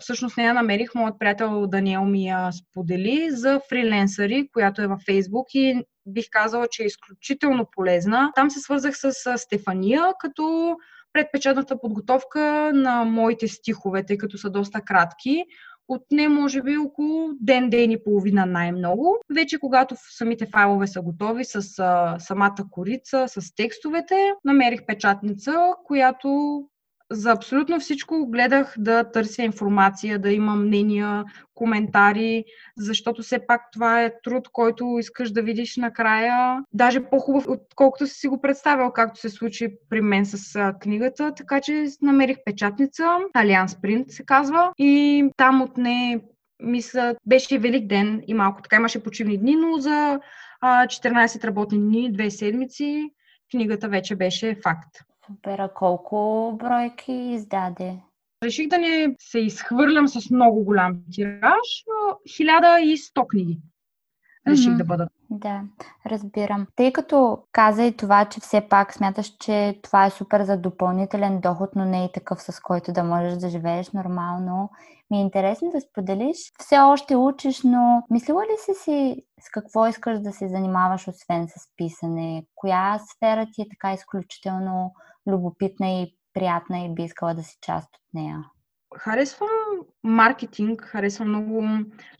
всъщност 0.00 0.36
не 0.36 0.44
я 0.44 0.54
намерих, 0.54 0.94
моят 0.94 1.18
приятел 1.18 1.66
Даниел 1.66 2.04
ми 2.04 2.26
я 2.26 2.50
сподели 2.52 3.28
за 3.30 3.60
фриленсъри, 3.68 4.48
която 4.52 4.82
е 4.82 4.86
във 4.86 5.00
Фейсбук 5.06 5.46
и 5.54 5.84
бих 6.06 6.24
казала, 6.30 6.66
че 6.70 6.82
е 6.82 6.86
изключително 6.86 7.66
полезна. 7.72 8.32
Там 8.34 8.50
се 8.50 8.60
свързах 8.60 8.94
с 8.96 9.12
Стефания, 9.38 10.02
като 10.20 10.76
предпечатната 11.12 11.80
подготовка 11.80 12.70
на 12.74 13.04
моите 13.04 13.48
стихове, 13.48 14.06
тъй 14.06 14.18
като 14.18 14.38
са 14.38 14.50
доста 14.50 14.80
кратки 14.80 15.44
отне 15.90 16.28
може 16.28 16.62
би 16.62 16.76
около 16.76 17.30
ден, 17.40 17.70
ден 17.70 17.90
и 17.90 18.02
половина 18.02 18.46
най-много. 18.46 19.16
Вече 19.34 19.58
когато 19.58 19.94
самите 19.98 20.46
файлове 20.46 20.86
са 20.86 21.02
готови 21.02 21.44
с 21.44 21.78
а, 21.78 22.16
самата 22.18 22.56
корица, 22.70 23.24
с 23.28 23.54
текстовете, 23.54 24.32
намерих 24.44 24.86
печатница, 24.86 25.74
която 25.84 26.62
за 27.10 27.30
абсолютно 27.30 27.80
всичко 27.80 28.26
гледах 28.26 28.74
да 28.78 29.10
търся 29.10 29.42
информация, 29.42 30.18
да 30.18 30.32
имам 30.32 30.66
мнения, 30.66 31.24
коментари, 31.54 32.44
защото 32.76 33.22
все 33.22 33.46
пак 33.46 33.60
това 33.72 34.02
е 34.02 34.12
труд, 34.22 34.48
който 34.52 34.96
искаш 34.98 35.30
да 35.30 35.42
видиш 35.42 35.76
накрая, 35.76 36.64
даже 36.72 37.04
по-хубав, 37.04 37.48
отколкото 37.48 38.06
си 38.06 38.28
го 38.28 38.40
представял, 38.40 38.92
както 38.92 39.20
се 39.20 39.28
случи 39.28 39.76
при 39.88 40.00
мен 40.00 40.26
с 40.26 40.72
книгата. 40.80 41.34
Така 41.36 41.60
че 41.60 41.86
намерих 42.02 42.36
печатница, 42.44 43.18
Алианс 43.34 43.80
Принт 43.80 44.10
се 44.10 44.24
казва, 44.24 44.72
и 44.78 45.24
там 45.36 45.62
отне 45.62 46.20
мисля, 46.62 47.14
беше 47.26 47.58
Велик 47.58 47.86
ден 47.86 48.22
и 48.26 48.34
малко 48.34 48.62
така 48.62 48.76
имаше 48.76 49.02
почивни 49.02 49.38
дни, 49.38 49.56
но 49.56 49.78
за 49.78 50.20
а, 50.60 50.86
14 50.86 51.44
работни 51.44 51.78
дни, 51.78 52.12
две 52.12 52.30
седмици, 52.30 53.10
книгата 53.50 53.88
вече 53.88 54.16
беше 54.16 54.56
факт. 54.62 55.09
Супер, 55.30 55.70
колко 55.74 56.52
бройки 56.58 57.12
издаде? 57.12 57.96
Реших 58.44 58.68
да 58.68 58.78
не 58.78 59.14
се 59.18 59.38
изхвърлям 59.38 60.08
с 60.08 60.30
много 60.30 60.64
голям 60.64 60.96
тираж, 61.12 61.84
но 61.86 62.16
1100 62.28 63.26
книги 63.26 63.60
реших 64.48 64.72
mm-hmm. 64.72 64.76
да 64.76 64.84
бъдат. 64.84 65.08
Да, 65.30 65.62
разбирам. 66.06 66.66
Тъй 66.76 66.92
като 66.92 67.38
каза 67.52 67.84
и 67.84 67.96
това, 67.96 68.24
че 68.24 68.40
все 68.40 68.60
пак 68.60 68.94
смяташ, 68.94 69.36
че 69.40 69.78
това 69.82 70.06
е 70.06 70.10
супер 70.10 70.42
за 70.42 70.56
допълнителен 70.56 71.40
доход, 71.40 71.70
но 71.76 71.84
не 71.84 72.04
и 72.04 72.12
такъв, 72.12 72.42
с 72.42 72.60
който 72.60 72.92
да 72.92 73.04
можеш 73.04 73.34
да 73.34 73.48
живееш 73.48 73.90
нормално, 73.90 74.70
ми 75.10 75.18
е 75.18 75.20
интересно 75.20 75.70
да 75.70 75.80
споделиш. 75.80 76.36
Все 76.58 76.78
още 76.78 77.16
учиш, 77.16 77.62
но 77.64 78.02
мислила 78.10 78.42
ли 78.42 78.56
си 78.58 78.72
си 78.74 79.24
с 79.40 79.50
какво 79.50 79.86
искаш 79.86 80.20
да 80.20 80.32
се 80.32 80.48
занимаваш, 80.48 81.08
освен 81.08 81.48
с 81.48 81.52
писане? 81.76 82.44
Коя 82.54 82.98
сфера 82.98 83.46
ти 83.52 83.62
е 83.62 83.68
така 83.70 83.92
изключително 83.92 84.92
любопитна 85.30 86.02
и 86.02 86.16
приятна 86.34 86.84
и 86.84 86.94
би 86.94 87.02
искала 87.02 87.34
да 87.34 87.42
си 87.42 87.58
част 87.60 87.88
от 87.96 88.14
нея? 88.14 88.44
Харесвам 88.96 89.48
маркетинг, 90.04 90.82
харесвам 90.82 91.28
много 91.28 91.68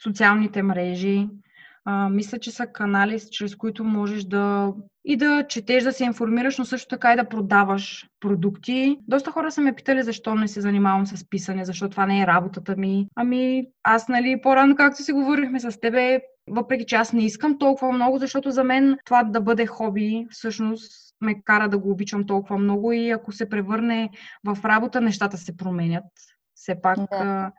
социалните 0.02 0.62
мрежи. 0.62 1.28
А, 1.84 2.08
мисля, 2.08 2.38
че 2.38 2.50
са 2.50 2.66
канали, 2.66 3.20
чрез 3.30 3.56
които 3.56 3.84
можеш 3.84 4.24
да 4.24 4.72
и 5.04 5.16
да 5.16 5.46
четеш, 5.48 5.84
да 5.84 5.92
се 5.92 6.04
информираш, 6.04 6.58
но 6.58 6.64
също 6.64 6.88
така 6.88 7.12
и 7.12 7.16
да 7.16 7.28
продаваш 7.28 8.06
продукти. 8.20 8.98
Доста 9.08 9.30
хора 9.30 9.50
са 9.50 9.60
ме 9.60 9.74
питали 9.74 10.02
защо 10.02 10.34
не 10.34 10.48
се 10.48 10.60
занимавам 10.60 11.06
с 11.06 11.28
писане, 11.30 11.64
защо 11.64 11.88
това 11.88 12.06
не 12.06 12.20
е 12.20 12.26
работата 12.26 12.76
ми. 12.76 13.06
Ами 13.16 13.66
аз, 13.82 14.08
нали, 14.08 14.40
по-рано, 14.42 14.76
както 14.76 15.02
си 15.02 15.12
говорихме 15.12 15.60
с 15.60 15.80
тебе, 15.80 16.20
въпреки 16.50 16.86
че 16.86 16.96
аз 16.96 17.12
не 17.12 17.24
искам 17.24 17.58
толкова 17.58 17.92
много, 17.92 18.18
защото 18.18 18.50
за 18.50 18.64
мен 18.64 18.96
това 19.04 19.24
да 19.24 19.40
бъде 19.40 19.66
хоби, 19.66 20.26
всъщност 20.30 21.14
ме 21.20 21.42
кара 21.42 21.68
да 21.68 21.78
го 21.78 21.90
обичам 21.90 22.26
толкова 22.26 22.58
много 22.58 22.92
и 22.92 23.10
ако 23.10 23.32
се 23.32 23.48
превърне 23.48 24.10
в 24.44 24.58
работа, 24.64 25.00
нещата 25.00 25.36
се 25.36 25.56
променят. 25.56 26.04
Все 26.54 26.80
пак, 26.82 26.98
да. 27.12 27.52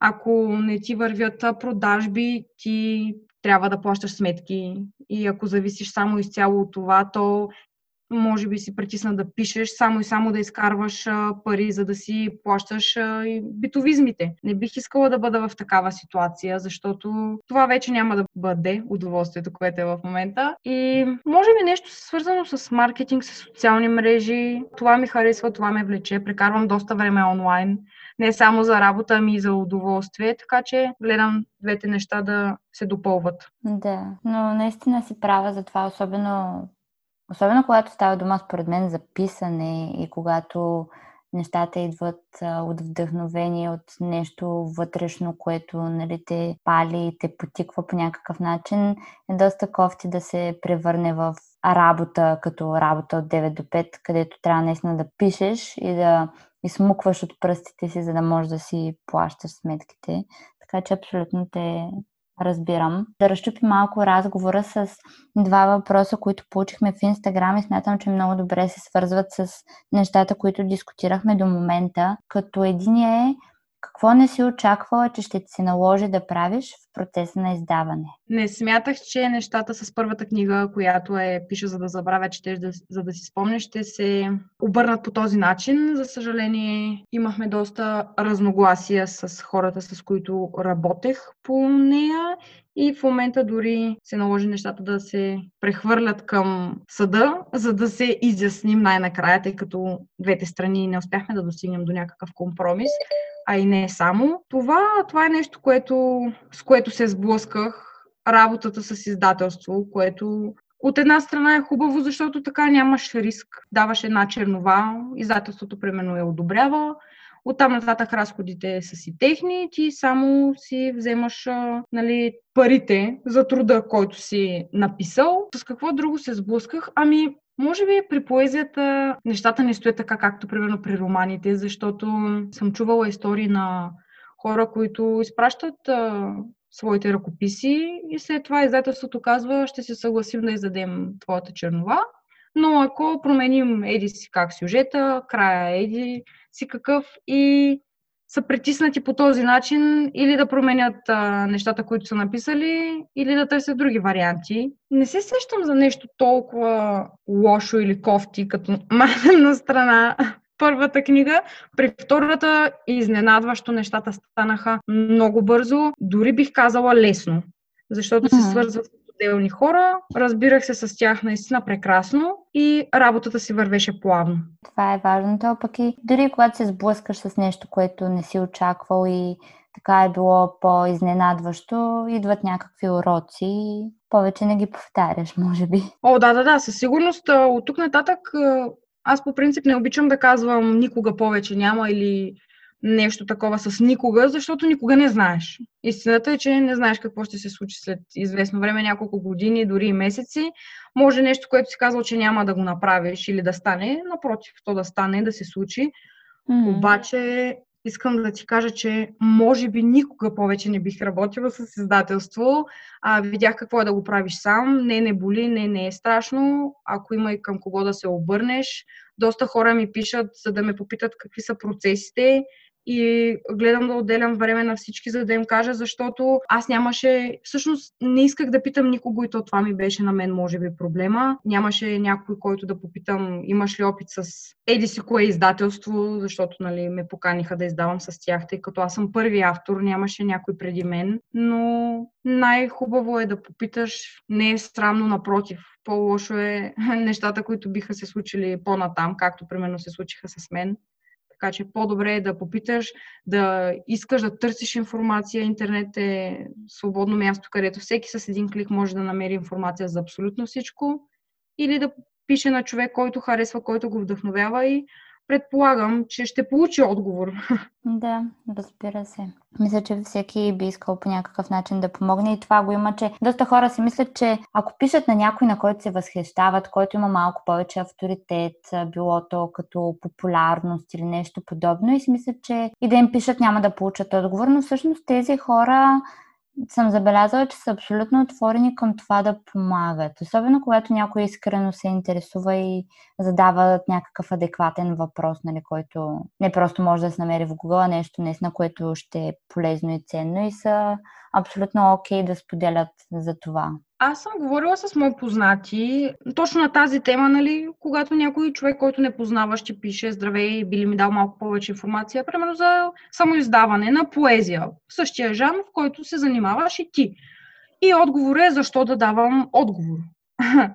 ако 0.00 0.48
не 0.48 0.80
ти 0.80 0.94
вървят 0.94 1.40
продажби, 1.60 2.44
ти 2.56 3.14
трябва 3.42 3.70
да 3.70 3.80
плащаш 3.80 4.14
сметки 4.14 4.74
и 5.10 5.26
ако 5.26 5.46
зависиш 5.46 5.92
само 5.92 6.18
изцяло 6.18 6.60
от 6.60 6.72
това, 6.72 7.10
то 7.12 7.48
може 8.12 8.48
би 8.48 8.58
си 8.58 8.76
притисна 8.76 9.16
да 9.16 9.34
пишеш, 9.34 9.68
само 9.68 10.00
и 10.00 10.04
само 10.04 10.32
да 10.32 10.38
изкарваш 10.38 11.08
пари, 11.44 11.72
за 11.72 11.84
да 11.84 11.94
си 11.94 12.28
плащаш 12.44 12.98
битовизмите. 13.42 14.34
Не 14.44 14.54
бих 14.54 14.76
искала 14.76 15.10
да 15.10 15.18
бъда 15.18 15.48
в 15.48 15.56
такава 15.56 15.92
ситуация, 15.92 16.58
защото 16.58 17.38
това 17.48 17.66
вече 17.66 17.92
няма 17.92 18.16
да 18.16 18.24
бъде 18.36 18.82
удоволствието, 18.88 19.52
което 19.52 19.80
е 19.80 19.84
в 19.84 19.98
момента. 20.04 20.56
И 20.64 21.04
може 21.26 21.48
би 21.58 21.64
нещо 21.64 21.90
свързано 21.90 22.44
с 22.44 22.70
маркетинг, 22.70 23.24
с 23.24 23.36
социални 23.36 23.88
мрежи. 23.88 24.62
Това 24.76 24.98
ми 24.98 25.06
харесва, 25.06 25.52
това 25.52 25.70
ме 25.70 25.84
влече. 25.84 26.24
Прекарвам 26.24 26.68
доста 26.68 26.94
време 26.94 27.24
онлайн 27.24 27.78
не 28.18 28.32
само 28.32 28.64
за 28.64 28.80
работа, 28.80 29.14
ами 29.14 29.34
и 29.34 29.40
за 29.40 29.54
удоволствие, 29.54 30.36
така 30.36 30.62
че 30.62 30.92
гледам 31.02 31.44
двете 31.62 31.88
неща 31.88 32.22
да 32.22 32.56
се 32.72 32.86
допълват. 32.86 33.48
Да, 33.64 34.06
но 34.24 34.54
наистина 34.54 35.02
си 35.02 35.20
права 35.20 35.52
за 35.52 35.62
това, 35.64 35.86
особено, 35.86 36.68
особено 37.30 37.64
когато 37.64 37.92
става 37.92 38.16
дума 38.16 38.38
според 38.38 38.68
мен 38.68 38.90
за 38.90 39.00
писане 39.14 39.94
и 39.98 40.10
когато 40.10 40.86
нещата 41.32 41.80
идват 41.80 42.20
а, 42.42 42.62
от 42.62 42.80
вдъхновение, 42.80 43.70
от 43.70 43.96
нещо 44.00 44.72
вътрешно, 44.76 45.38
което 45.38 45.76
нали, 45.76 46.24
те 46.26 46.56
пали 46.64 47.06
и 47.06 47.18
те 47.18 47.36
потиква 47.36 47.86
по 47.86 47.96
някакъв 47.96 48.40
начин, 48.40 48.96
е 49.30 49.34
доста 49.34 49.72
кофти 49.72 50.08
да 50.08 50.20
се 50.20 50.58
превърне 50.62 51.14
в 51.14 51.34
работа, 51.66 52.38
като 52.42 52.80
работа 52.80 53.16
от 53.16 53.24
9 53.24 53.54
до 53.54 53.62
5, 53.62 53.88
където 54.02 54.36
трябва 54.42 54.62
наистина 54.62 54.96
да 54.96 55.06
пишеш 55.18 55.76
и 55.76 55.94
да 55.94 56.28
измукваш 56.64 57.22
от 57.22 57.32
пръстите 57.40 57.88
си, 57.88 58.02
за 58.02 58.12
да 58.12 58.22
можеш 58.22 58.48
да 58.48 58.58
си 58.58 58.96
плащаш 59.06 59.50
сметките. 59.50 60.24
Така 60.60 60.84
че 60.84 60.94
абсолютно 60.94 61.46
те 61.52 61.90
разбирам. 62.40 63.06
Да 63.20 63.28
разчупи 63.28 63.66
малко 63.66 64.06
разговора 64.06 64.64
с 64.64 64.86
два 65.36 65.66
въпроса, 65.66 66.16
които 66.16 66.44
получихме 66.50 66.92
в 66.92 67.02
Инстаграм 67.02 67.56
и 67.56 67.62
смятам, 67.62 67.98
че 67.98 68.10
много 68.10 68.36
добре 68.36 68.68
се 68.68 68.80
свързват 68.80 69.26
с 69.30 69.46
нещата, 69.92 70.34
които 70.34 70.64
дискутирахме 70.64 71.36
до 71.36 71.46
момента. 71.46 72.16
Като 72.28 72.64
един 72.64 72.96
е 72.96 73.34
какво 73.82 74.14
не 74.14 74.28
си 74.28 74.42
очаквала, 74.44 75.08
че 75.08 75.22
ще 75.22 75.40
ти 75.40 75.46
се 75.48 75.62
наложи 75.62 76.08
да 76.08 76.26
правиш 76.26 76.74
в 76.74 76.94
процеса 76.94 77.40
на 77.40 77.52
издаване? 77.52 78.08
Не 78.28 78.48
смятах, 78.48 78.96
че 78.96 79.28
нещата 79.28 79.74
с 79.74 79.94
първата 79.94 80.26
книга, 80.26 80.68
която 80.74 81.18
е 81.18 81.42
Пиша 81.48 81.68
за 81.68 81.78
да 81.78 81.88
забравя, 81.88 82.28
четеш 82.28 82.58
да, 82.58 82.70
за 82.90 83.02
да 83.02 83.12
си 83.12 83.24
спомнеш, 83.24 83.62
ще 83.62 83.84
се 83.84 84.30
обърнат 84.62 85.02
по 85.02 85.10
този 85.10 85.36
начин. 85.36 85.96
За 85.96 86.04
съжаление, 86.04 87.04
имахме 87.12 87.48
доста 87.48 88.08
разногласия 88.18 89.08
с 89.08 89.42
хората, 89.42 89.82
с 89.82 90.02
които 90.02 90.50
работех 90.58 91.18
по 91.42 91.68
нея 91.68 92.36
и 92.76 92.94
в 92.94 93.02
момента 93.02 93.44
дори 93.44 93.96
се 94.04 94.16
наложи 94.16 94.46
нещата 94.46 94.82
да 94.82 95.00
се 95.00 95.38
прехвърлят 95.60 96.26
към 96.26 96.76
съда, 96.90 97.34
за 97.54 97.72
да 97.72 97.88
се 97.88 98.18
изясним 98.22 98.82
най-накрая, 98.82 99.42
тъй 99.42 99.56
като 99.56 99.98
двете 100.18 100.46
страни 100.46 100.86
не 100.86 100.98
успяхме 100.98 101.34
да 101.34 101.42
достигнем 101.42 101.84
до 101.84 101.92
някакъв 101.92 102.30
компромис 102.34 102.90
а 103.46 103.58
и 103.58 103.64
не 103.64 103.88
само. 103.88 104.44
Това, 104.48 104.88
това 105.08 105.26
е 105.26 105.28
нещо, 105.28 105.60
което, 105.62 106.22
с 106.52 106.62
което 106.62 106.90
се 106.90 107.06
сблъсках. 107.06 107.88
Работата 108.28 108.82
с 108.82 109.06
издателство, 109.06 109.90
което 109.92 110.54
от 110.80 110.98
една 110.98 111.20
страна 111.20 111.56
е 111.56 111.62
хубаво, 111.62 112.00
защото 112.00 112.42
така 112.42 112.66
нямаш 112.66 113.14
риск. 113.14 113.48
Даваш 113.72 114.04
една 114.04 114.28
чернова, 114.28 114.96
издателството 115.16 115.80
примерно 115.80 116.16
я 116.16 116.26
одобрява, 116.26 116.94
Оттам 117.44 117.72
нататък 117.72 118.12
разходите 118.12 118.82
са 118.82 118.96
си 118.96 119.18
техни, 119.18 119.68
ти 119.72 119.90
само 119.90 120.54
си 120.56 120.92
вземаш 120.96 121.48
нали, 121.92 122.32
парите 122.54 123.18
за 123.26 123.48
труда, 123.48 123.88
който 123.88 124.16
си 124.16 124.68
написал. 124.72 125.48
С 125.54 125.64
какво 125.64 125.92
друго 125.92 126.18
се 126.18 126.34
сблъсках? 126.34 126.88
Ами, 126.94 127.36
може 127.58 127.86
би 127.86 128.00
при 128.10 128.24
поезията 128.24 129.16
нещата 129.24 129.62
не 129.64 129.74
стоят 129.74 129.96
така, 129.96 130.16
както 130.16 130.46
примерно 130.46 130.82
при 130.82 130.98
романите, 130.98 131.56
защото 131.56 132.06
съм 132.52 132.72
чувала 132.72 133.08
истории 133.08 133.48
на 133.48 133.90
хора, 134.38 134.70
които 134.70 135.18
изпращат 135.22 135.88
а, 135.88 136.32
своите 136.70 137.12
ръкописи 137.12 138.00
и 138.10 138.18
след 138.18 138.42
това 138.42 138.64
издателството 138.64 139.20
казва, 139.22 139.66
ще 139.66 139.82
се 139.82 139.94
съгласим 139.94 140.40
да 140.40 140.52
издадем 140.52 141.08
твоята 141.20 141.52
чернова, 141.52 142.00
но 142.54 142.80
ако 142.80 143.20
променим 143.22 143.84
еди 143.84 144.08
си 144.08 144.30
как 144.30 144.52
сюжета, 144.52 145.22
края 145.28 145.76
еди 145.76 146.22
си 146.52 146.68
какъв 146.68 147.06
и 147.26 147.80
са 148.34 148.42
притиснати 148.42 149.00
по 149.00 149.12
този 149.12 149.42
начин 149.42 150.10
или 150.14 150.36
да 150.36 150.46
променят 150.46 150.96
а, 151.08 151.46
нещата, 151.46 151.82
които 151.82 152.06
са 152.06 152.14
написали, 152.14 153.02
или 153.16 153.34
да 153.34 153.48
търсят 153.48 153.78
други 153.78 153.98
варианти. 153.98 154.70
Не 154.90 155.06
се 155.06 155.20
сещам 155.20 155.64
за 155.64 155.74
нещо 155.74 156.06
толкова 156.16 157.06
лошо 157.28 157.78
или 157.78 158.02
кофти, 158.02 158.48
като 158.48 158.78
махнем 158.92 159.42
на 159.42 159.54
страна 159.54 160.16
първата 160.58 161.02
книга. 161.02 161.42
При 161.76 161.92
втората 162.02 162.72
изненадващо 162.86 163.72
нещата 163.72 164.12
станаха 164.12 164.78
много 164.88 165.42
бързо, 165.42 165.92
дори 166.00 166.32
бих 166.32 166.52
казала 166.52 166.94
лесно, 166.94 167.42
защото 167.90 168.28
се 168.28 168.50
свързват 168.50 168.86
отделни 169.22 169.48
хора, 169.48 169.98
разбирах 170.16 170.64
се 170.64 170.74
с 170.74 170.96
тях 170.96 171.22
наистина 171.22 171.64
прекрасно 171.64 172.36
и 172.54 172.88
работата 172.94 173.40
си 173.40 173.52
вървеше 173.52 174.00
плавно. 174.00 174.36
Това 174.70 174.94
е 174.94 175.00
важното, 175.04 175.56
пък 175.60 175.78
и 175.78 175.96
дори 176.04 176.30
когато 176.30 176.56
се 176.56 176.66
сблъскаш 176.66 177.16
с 177.16 177.36
нещо, 177.36 177.66
което 177.70 178.08
не 178.08 178.22
си 178.22 178.38
очаквал 178.38 179.06
и 179.08 179.36
така 179.74 180.04
е 180.04 180.08
било 180.08 180.60
по-изненадващо, 180.60 182.06
идват 182.08 182.44
някакви 182.44 182.90
уроци 182.90 183.44
и 183.44 183.90
повече 184.10 184.44
не 184.44 184.56
ги 184.56 184.66
повтаряш, 184.66 185.36
може 185.36 185.66
би. 185.66 185.82
О, 186.02 186.18
да, 186.18 186.32
да, 186.32 186.44
да, 186.44 186.58
със 186.58 186.78
сигурност 186.78 187.28
от 187.28 187.66
тук 187.66 187.78
нататък 187.78 188.18
аз 189.04 189.24
по 189.24 189.34
принцип 189.34 189.66
не 189.66 189.76
обичам 189.76 190.08
да 190.08 190.18
казвам 190.18 190.78
никога 190.78 191.16
повече 191.16 191.56
няма 191.56 191.90
или 191.90 192.34
нещо 192.82 193.26
такова 193.26 193.58
с 193.58 193.80
никога, 193.80 194.28
защото 194.28 194.66
никога 194.66 194.96
не 194.96 195.08
знаеш. 195.08 195.58
Истината 195.84 196.32
е, 196.32 196.38
че 196.38 196.60
не 196.60 196.74
знаеш 196.74 196.98
какво 196.98 197.24
ще 197.24 197.38
се 197.38 197.50
случи 197.50 197.76
след 197.80 197.98
известно 198.16 198.60
време, 198.60 198.82
няколко 198.82 199.20
години, 199.20 199.66
дори 199.66 199.86
и 199.86 199.92
месеци. 199.92 200.50
Може 200.96 201.22
нещо, 201.22 201.46
което 201.50 201.70
си 201.70 201.76
казал, 201.78 202.02
че 202.02 202.16
няма 202.16 202.44
да 202.44 202.54
го 202.54 202.64
направиш 202.64 203.28
или 203.28 203.42
да 203.42 203.52
стане, 203.52 204.02
напротив, 204.10 204.52
то 204.64 204.74
да 204.74 204.84
стане, 204.84 205.22
да 205.22 205.32
се 205.32 205.44
случи. 205.44 205.90
Mm-hmm. 206.50 206.76
Обаче 206.76 207.56
искам 207.84 208.16
да 208.16 208.32
ти 208.32 208.46
кажа, 208.46 208.70
че 208.70 209.10
може 209.20 209.68
би 209.68 209.82
никога 209.82 210.34
повече 210.34 210.70
не 210.70 210.80
бих 210.80 211.02
работила 211.02 211.50
с 211.50 211.76
издателство. 211.76 212.66
А, 213.02 213.20
видях 213.20 213.56
какво 213.56 213.80
е 213.80 213.84
да 213.84 213.94
го 213.94 214.04
правиш 214.04 214.34
сам. 214.34 214.86
Не, 214.86 215.00
не 215.00 215.12
боли, 215.12 215.48
не, 215.48 215.68
не 215.68 215.86
е 215.86 215.92
страшно. 215.92 216.74
Ако 216.84 217.14
има 217.14 217.32
и 217.32 217.42
към 217.42 217.60
кого 217.60 217.84
да 217.84 217.94
се 217.94 218.08
обърнеш. 218.08 218.84
Доста 219.18 219.46
хора 219.46 219.74
ми 219.74 219.92
пишат, 219.92 220.30
за 220.44 220.52
да 220.52 220.62
ме 220.62 220.76
попитат 220.76 221.12
какви 221.18 221.42
са 221.42 221.58
процесите 221.58 222.44
и 222.86 223.36
гледам 223.52 223.88
да 223.88 223.94
отделям 223.94 224.34
време 224.34 224.64
на 224.64 224.76
всички, 224.76 225.10
за 225.10 225.24
да 225.24 225.34
им 225.34 225.44
кажа, 225.44 225.74
защото 225.74 226.40
аз 226.48 226.68
нямаше, 226.68 227.38
всъщност 227.42 227.94
не 228.02 228.24
исках 228.24 228.50
да 228.50 228.62
питам 228.62 228.90
никого 228.90 229.24
и 229.24 229.30
то 229.30 229.44
това 229.44 229.62
ми 229.62 229.74
беше 229.74 230.02
на 230.02 230.12
мен, 230.12 230.34
може 230.34 230.58
би, 230.58 230.76
проблема. 230.78 231.38
Нямаше 231.44 231.98
някой, 231.98 232.36
който 232.38 232.66
да 232.66 232.80
попитам, 232.80 233.40
имаш 233.44 233.80
ли 233.80 233.84
опит 233.84 234.08
с 234.10 234.22
еди 234.66 234.86
си 234.86 235.00
кое 235.00 235.22
издателство, 235.22 236.20
защото 236.20 236.56
нали, 236.60 236.88
ме 236.88 237.08
поканиха 237.08 237.56
да 237.56 237.64
издавам 237.64 238.00
с 238.00 238.20
тях, 238.20 238.46
тъй 238.46 238.60
като 238.60 238.80
аз 238.80 238.94
съм 238.94 239.12
първи 239.12 239.40
автор, 239.40 239.80
нямаше 239.80 240.24
някой 240.24 240.58
преди 240.58 240.84
мен, 240.84 241.20
но 241.34 242.06
най-хубаво 242.24 243.20
е 243.20 243.26
да 243.26 243.42
попиташ, 243.42 244.22
не 244.28 244.50
е 244.50 244.58
странно, 244.58 245.06
напротив, 245.06 245.60
по-лошо 245.84 246.34
е 246.34 246.74
нещата, 246.96 247.42
които 247.42 247.72
биха 247.72 247.94
се 247.94 248.06
случили 248.06 248.58
по-натам, 248.64 249.16
както 249.16 249.48
примерно 249.48 249.78
се 249.78 249.90
случиха 249.90 250.28
с 250.28 250.50
мен. 250.50 250.76
Така 251.42 251.52
че 251.52 251.72
по-добре 251.72 252.14
е 252.14 252.20
да 252.20 252.38
попиташ, 252.38 252.92
да 253.26 253.72
искаш 253.88 254.22
да 254.22 254.38
търсиш 254.38 254.74
информация. 254.74 255.44
Интернет 255.44 255.96
е 255.96 256.46
свободно 256.68 257.16
място, 257.16 257.48
където 257.52 257.80
всеки 257.80 258.08
с 258.08 258.28
един 258.28 258.50
клик 258.50 258.70
може 258.70 258.94
да 258.94 259.02
намери 259.02 259.32
информация 259.32 259.88
за 259.88 260.00
абсолютно 260.00 260.46
всичко. 260.46 261.08
Или 261.58 261.78
да 261.78 261.92
пише 262.26 262.50
на 262.50 262.62
човек, 262.62 262.92
който 262.92 263.20
харесва, 263.20 263.64
който 263.64 263.90
го 263.90 264.00
вдъхновява 264.00 264.66
и 264.66 264.86
предполагам, 265.28 266.04
че 266.08 266.26
ще 266.26 266.48
получи 266.48 266.82
отговор. 266.82 267.32
Да, 267.84 268.24
разбира 268.56 269.04
се. 269.04 269.22
Мисля, 269.60 269.82
че 269.82 270.00
всеки 270.04 270.52
би 270.52 270.66
искал 270.66 271.00
по 271.00 271.08
някакъв 271.08 271.50
начин 271.50 271.80
да 271.80 271.92
помогне 271.92 272.32
и 272.32 272.40
това 272.40 272.62
го 272.62 272.72
има, 272.72 272.96
че 272.96 273.12
доста 273.22 273.44
хора 273.44 273.70
си 273.70 273.80
мислят, 273.80 274.14
че 274.14 274.38
ако 274.52 274.72
пишат 274.78 275.08
на 275.08 275.14
някой, 275.14 275.46
на 275.46 275.58
който 275.58 275.82
се 275.82 275.90
възхищават, 275.90 276.70
който 276.70 276.96
има 276.96 277.08
малко 277.08 277.42
повече 277.46 277.80
авторитет, 277.80 278.56
било 278.86 279.28
то 279.28 279.52
като 279.52 279.96
популярност 280.00 280.94
или 280.94 281.04
нещо 281.04 281.42
подобно 281.46 281.94
и 281.94 282.00
си 282.00 282.10
мислят, 282.10 282.36
че 282.42 282.70
и 282.80 282.88
да 282.88 282.96
им 282.96 283.12
пишат 283.12 283.40
няма 283.40 283.60
да 283.60 283.74
получат 283.74 284.14
отговор, 284.14 284.48
но 284.48 284.62
всъщност 284.62 285.06
тези 285.06 285.36
хора 285.36 286.02
съм 286.68 286.90
забелязала, 286.90 287.46
че 287.46 287.56
са 287.56 287.70
абсолютно 287.70 288.22
отворени 288.22 288.74
към 288.74 288.96
това 288.96 289.22
да 289.22 289.38
помагат. 289.52 290.20
Особено 290.20 290.60
когато 290.60 290.92
някой 290.92 291.22
искрено 291.22 291.72
се 291.72 291.88
интересува 291.88 292.54
и 292.54 292.86
задава 293.20 293.80
някакъв 293.88 294.32
адекватен 294.32 294.94
въпрос, 294.94 295.38
нали, 295.44 295.62
който 295.62 296.20
не 296.40 296.52
просто 296.52 296.82
може 296.82 297.02
да 297.02 297.10
се 297.10 297.22
намери 297.22 297.44
в 297.44 297.48
Google, 297.48 297.84
а 297.84 297.88
нещо 297.88 298.22
наистина, 298.22 298.52
което 298.52 298.94
ще 298.94 299.18
е 299.18 299.32
полезно 299.48 299.90
и 299.90 300.04
ценно 300.06 300.46
и 300.46 300.52
са 300.52 300.98
абсолютно 301.32 301.92
окей 301.92 302.22
okay 302.22 302.26
да 302.26 302.36
споделят 302.36 302.88
за 303.12 303.34
това. 303.40 303.70
Аз 304.04 304.22
съм 304.22 304.32
говорила 304.38 304.76
с 304.76 304.96
мои 304.96 305.10
познати 305.18 306.14
точно 306.34 306.60
на 306.60 306.72
тази 306.72 307.00
тема, 307.00 307.28
нали, 307.28 307.68
когато 307.80 308.14
някой 308.14 308.52
човек, 308.52 308.78
който 308.78 309.00
не 309.00 309.16
познава, 309.16 309.56
ще 309.56 309.80
пише 309.80 310.12
здравей, 310.12 310.64
би 310.64 310.76
ли 310.76 310.86
ми 310.86 310.96
дал 310.96 311.10
малко 311.10 311.38
повече 311.38 311.72
информация, 311.72 312.26
примерно 312.26 312.54
за 312.54 312.90
самоиздаване 313.12 313.90
на 313.90 314.10
поезия, 314.10 314.66
същия 314.88 315.34
жанр, 315.34 315.54
в 315.54 315.72
който 315.72 316.04
се 316.04 316.18
занимаваш 316.18 316.78
и 316.78 316.90
ти. 316.92 317.14
И 317.82 317.94
отговор 317.94 318.36
е 318.36 318.50
защо 318.50 318.84
да 318.84 318.96
давам 318.96 319.48
отговор. 319.52 319.98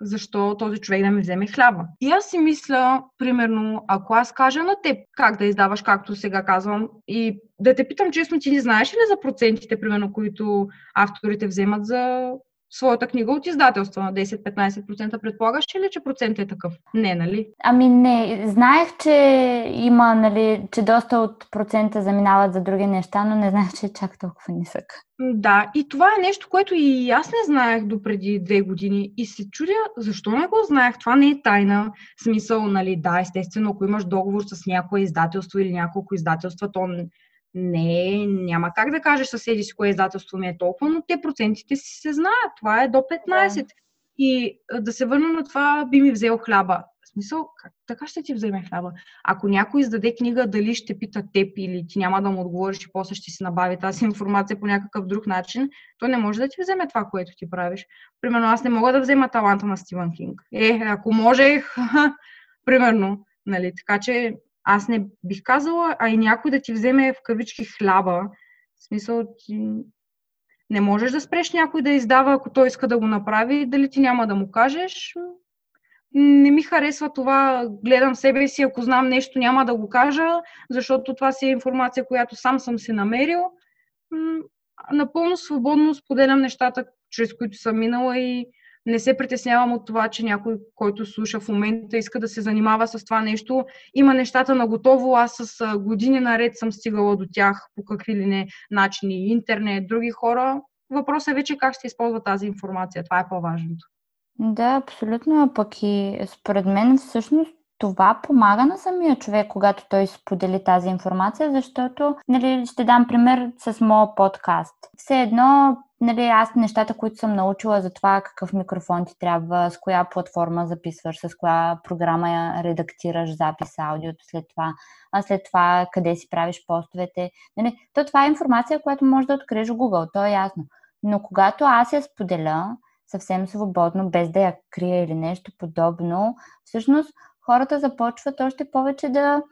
защо 0.00 0.56
този 0.58 0.78
човек 0.78 1.02
да 1.02 1.10
ми 1.10 1.20
вземе 1.20 1.46
хляба. 1.46 1.84
И 2.00 2.10
аз 2.10 2.24
си 2.24 2.38
мисля, 2.38 3.02
примерно, 3.18 3.84
ако 3.88 4.14
аз 4.14 4.32
кажа 4.32 4.62
на 4.62 4.74
теб 4.82 4.98
как 5.12 5.38
да 5.38 5.44
издаваш, 5.44 5.82
както 5.82 6.16
сега 6.16 6.44
казвам, 6.44 6.88
и 7.08 7.38
да 7.60 7.74
те 7.74 7.88
питам 7.88 8.10
честно, 8.12 8.38
ти 8.38 8.50
не 8.50 8.60
знаеш 8.60 8.92
ли 8.92 8.98
за 9.10 9.20
процентите, 9.20 9.80
примерно, 9.80 10.12
които 10.12 10.68
авторите 10.94 11.46
вземат 11.46 11.86
за 11.86 12.30
своята 12.70 13.06
книга 13.06 13.32
от 13.32 13.46
издателство 13.46 14.02
на 14.02 14.12
10-15%. 14.12 15.20
Предполагаш 15.20 15.64
ли, 15.74 15.88
че 15.90 16.04
процент 16.04 16.38
е 16.38 16.46
такъв? 16.46 16.74
Не, 16.94 17.14
нали? 17.14 17.48
Ами 17.64 17.88
не. 17.88 18.44
Знаех, 18.46 18.88
че 18.98 19.12
има, 19.74 20.14
нали, 20.14 20.68
че 20.72 20.82
доста 20.82 21.18
от 21.18 21.50
процента 21.50 22.02
заминават 22.02 22.52
за 22.52 22.60
други 22.60 22.86
неща, 22.86 23.24
но 23.24 23.36
не 23.36 23.50
знаех, 23.50 23.72
че 23.80 23.86
е 23.86 23.92
чак 23.92 24.18
толкова 24.18 24.54
нисък. 24.54 24.84
Да, 25.20 25.70
и 25.74 25.88
това 25.88 26.08
е 26.18 26.22
нещо, 26.22 26.48
което 26.50 26.74
и 26.74 27.10
аз 27.10 27.26
не 27.26 27.54
знаех 27.54 27.84
до 27.84 28.02
преди 28.02 28.40
две 28.44 28.60
години. 28.60 29.12
И 29.16 29.26
се 29.26 29.50
чудя, 29.50 29.72
защо 29.96 30.30
не 30.30 30.46
го 30.46 30.56
знаех. 30.68 30.98
Това 30.98 31.16
не 31.16 31.28
е 31.28 31.42
тайна. 31.42 31.92
Смисъл, 32.22 32.66
нали, 32.66 32.96
да, 32.96 33.20
естествено, 33.20 33.70
ако 33.70 33.84
имаш 33.84 34.04
договор 34.04 34.42
с 34.42 34.66
някое 34.66 35.00
издателство 35.00 35.58
или 35.58 35.72
няколко 35.72 36.14
издателства, 36.14 36.72
то 36.72 36.86
не, 37.56 38.26
няма 38.26 38.70
как 38.74 38.90
да 38.90 39.00
кажеш 39.00 39.26
съседи 39.26 39.62
си 39.62 39.72
кое 39.72 39.88
издателство 39.88 40.38
ми 40.38 40.48
е 40.48 40.58
толкова, 40.58 40.90
но 40.90 41.02
те 41.08 41.20
процентите 41.20 41.76
си 41.76 42.00
се 42.00 42.12
знаят. 42.12 42.52
Това 42.56 42.82
е 42.82 42.88
до 42.88 42.98
15. 42.98 43.54
Да. 43.54 43.66
И 44.18 44.58
да 44.80 44.92
се 44.92 45.06
върна 45.06 45.28
на 45.28 45.44
това, 45.44 45.84
би 45.90 46.00
ми 46.00 46.10
взел 46.10 46.38
хляба. 46.38 46.84
В 47.04 47.08
смисъл, 47.08 47.48
как 47.62 47.72
така 47.86 48.06
ще 48.06 48.22
ти 48.22 48.34
вземе 48.34 48.64
хляба? 48.68 48.92
Ако 49.24 49.48
някой 49.48 49.80
издаде 49.80 50.14
книга, 50.14 50.46
дали 50.46 50.74
ще 50.74 50.98
пита 50.98 51.22
теб 51.32 51.52
или 51.56 51.86
ти 51.88 51.98
няма 51.98 52.22
да 52.22 52.30
му 52.30 52.40
отговориш 52.40 52.84
и 52.84 52.92
после 52.92 53.14
ще 53.14 53.30
си 53.30 53.42
набави 53.42 53.76
тази 53.76 54.04
информация 54.04 54.60
по 54.60 54.66
някакъв 54.66 55.06
друг 55.06 55.26
начин, 55.26 55.68
то 55.98 56.08
не 56.08 56.16
може 56.16 56.40
да 56.40 56.48
ти 56.48 56.56
вземе 56.60 56.88
това, 56.88 57.04
което 57.10 57.32
ти 57.36 57.50
правиш. 57.50 57.86
Примерно, 58.20 58.46
аз 58.46 58.64
не 58.64 58.70
мога 58.70 58.92
да 58.92 59.00
взема 59.00 59.28
таланта 59.28 59.66
на 59.66 59.76
Стивън 59.76 60.12
Кинг. 60.16 60.42
Е, 60.54 60.80
ако 60.84 61.12
можех, 61.12 61.74
примерно, 62.64 63.24
нали, 63.46 63.72
така 63.76 64.00
че 64.00 64.34
аз 64.66 64.88
не 64.88 65.06
бих 65.24 65.42
казала, 65.42 65.96
а 65.98 66.08
и 66.08 66.16
някой 66.16 66.50
да 66.50 66.60
ти 66.60 66.72
вземе 66.72 67.12
в 67.12 67.16
кавички 67.24 67.64
хляба. 67.64 68.22
В 68.76 68.86
смисъл, 68.86 69.24
ти 69.38 69.70
не 70.70 70.80
можеш 70.80 71.10
да 71.10 71.20
спреш 71.20 71.52
някой 71.52 71.82
да 71.82 71.90
издава, 71.90 72.32
ако 72.32 72.50
той 72.50 72.66
иска 72.66 72.88
да 72.88 72.98
го 72.98 73.06
направи, 73.06 73.66
дали 73.66 73.90
ти 73.90 74.00
няма 74.00 74.26
да 74.26 74.34
му 74.34 74.50
кажеш. 74.50 75.14
Не 76.12 76.50
ми 76.50 76.62
харесва 76.62 77.12
това, 77.12 77.66
гледам 77.84 78.14
себе 78.14 78.48
си, 78.48 78.62
ако 78.62 78.82
знам 78.82 79.08
нещо, 79.08 79.38
няма 79.38 79.64
да 79.64 79.74
го 79.74 79.88
кажа, 79.88 80.28
защото 80.70 81.14
това 81.14 81.32
си 81.32 81.46
е 81.46 81.50
информация, 81.50 82.06
която 82.06 82.36
сам 82.36 82.58
съм 82.58 82.78
си 82.78 82.92
намерил. 82.92 83.40
Напълно 84.92 85.36
свободно 85.36 85.94
споделям 85.94 86.40
нещата, 86.40 86.84
чрез 87.10 87.34
които 87.34 87.58
съм 87.58 87.78
минала 87.78 88.18
и 88.18 88.46
не 88.86 88.98
се 88.98 89.16
притеснявам 89.16 89.72
от 89.72 89.86
това, 89.86 90.08
че 90.08 90.24
някой, 90.24 90.56
който 90.74 91.06
слуша 91.06 91.40
в 91.40 91.48
момента, 91.48 91.96
иска 91.96 92.20
да 92.20 92.28
се 92.28 92.40
занимава 92.40 92.88
с 92.88 93.04
това 93.04 93.20
нещо. 93.20 93.64
Има 93.94 94.14
нещата 94.14 94.54
на 94.54 94.66
готово. 94.66 95.16
Аз 95.16 95.36
с 95.40 95.78
години 95.78 96.20
наред 96.20 96.56
съм 96.56 96.72
стигала 96.72 97.16
до 97.16 97.26
тях 97.32 97.68
по 97.76 97.84
какви 97.84 98.14
ли 98.14 98.26
не 98.26 98.46
начини. 98.70 99.28
Интернет, 99.28 99.86
други 99.86 100.10
хора. 100.10 100.60
Въпросът 100.90 101.32
е 101.32 101.34
вече 101.34 101.58
как 101.58 101.74
ще 101.74 101.86
използва 101.86 102.22
тази 102.22 102.46
информация. 102.46 103.04
Това 103.04 103.20
е 103.20 103.28
по-важното. 103.28 103.86
Да, 104.38 104.82
абсолютно. 104.84 105.42
А 105.42 105.54
пък 105.54 105.82
и 105.82 106.18
според 106.26 106.66
мен 106.66 106.98
всъщност 106.98 107.52
това 107.78 108.20
помага 108.22 108.66
на 108.66 108.78
самия 108.78 109.16
човек, 109.16 109.46
когато 109.48 109.84
той 109.90 110.06
сподели 110.06 110.64
тази 110.64 110.88
информация, 110.88 111.52
защото, 111.52 112.16
нали, 112.28 112.66
ще 112.66 112.84
дам 112.84 113.06
пример 113.08 113.52
с 113.58 113.80
моят 113.80 114.10
подкаст. 114.16 114.74
Все 114.96 115.20
едно 115.20 115.76
нали, 116.00 116.26
аз 116.26 116.54
нещата, 116.54 116.94
които 116.94 117.16
съм 117.16 117.34
научила 117.34 117.80
за 117.80 117.92
това 117.92 118.20
какъв 118.20 118.52
микрофон 118.52 119.04
ти 119.04 119.18
трябва, 119.18 119.70
с 119.70 119.78
коя 119.78 120.04
платформа 120.04 120.66
записваш, 120.66 121.20
с 121.20 121.36
коя 121.36 121.80
програма 121.84 122.30
я 122.30 122.64
редактираш 122.64 123.36
запис 123.36 123.74
аудиото 123.78 124.24
след 124.30 124.44
това, 124.48 124.74
а 125.12 125.22
след 125.22 125.44
това 125.44 125.86
къде 125.92 126.16
си 126.16 126.30
правиш 126.30 126.64
постовете. 126.66 127.30
Нали, 127.56 127.76
то 127.94 128.04
това 128.04 128.24
е 128.24 128.28
информация, 128.28 128.82
която 128.82 129.04
може 129.04 129.26
да 129.26 129.34
откриеш 129.34 129.68
в 129.68 129.72
Google, 129.72 130.12
то 130.12 130.24
е 130.24 130.30
ясно. 130.30 130.66
Но 131.02 131.22
когато 131.22 131.64
аз 131.64 131.92
я 131.92 132.02
споделя 132.02 132.76
съвсем 133.06 133.48
свободно, 133.48 134.10
без 134.10 134.30
да 134.30 134.40
я 134.40 134.56
крия 134.70 135.04
или 135.04 135.14
нещо 135.14 135.52
подобно, 135.58 136.36
всъщност 136.64 137.12
хората 137.40 137.78
започват 137.78 138.40
още 138.40 138.70
повече 138.70 139.08
да, 139.08 139.42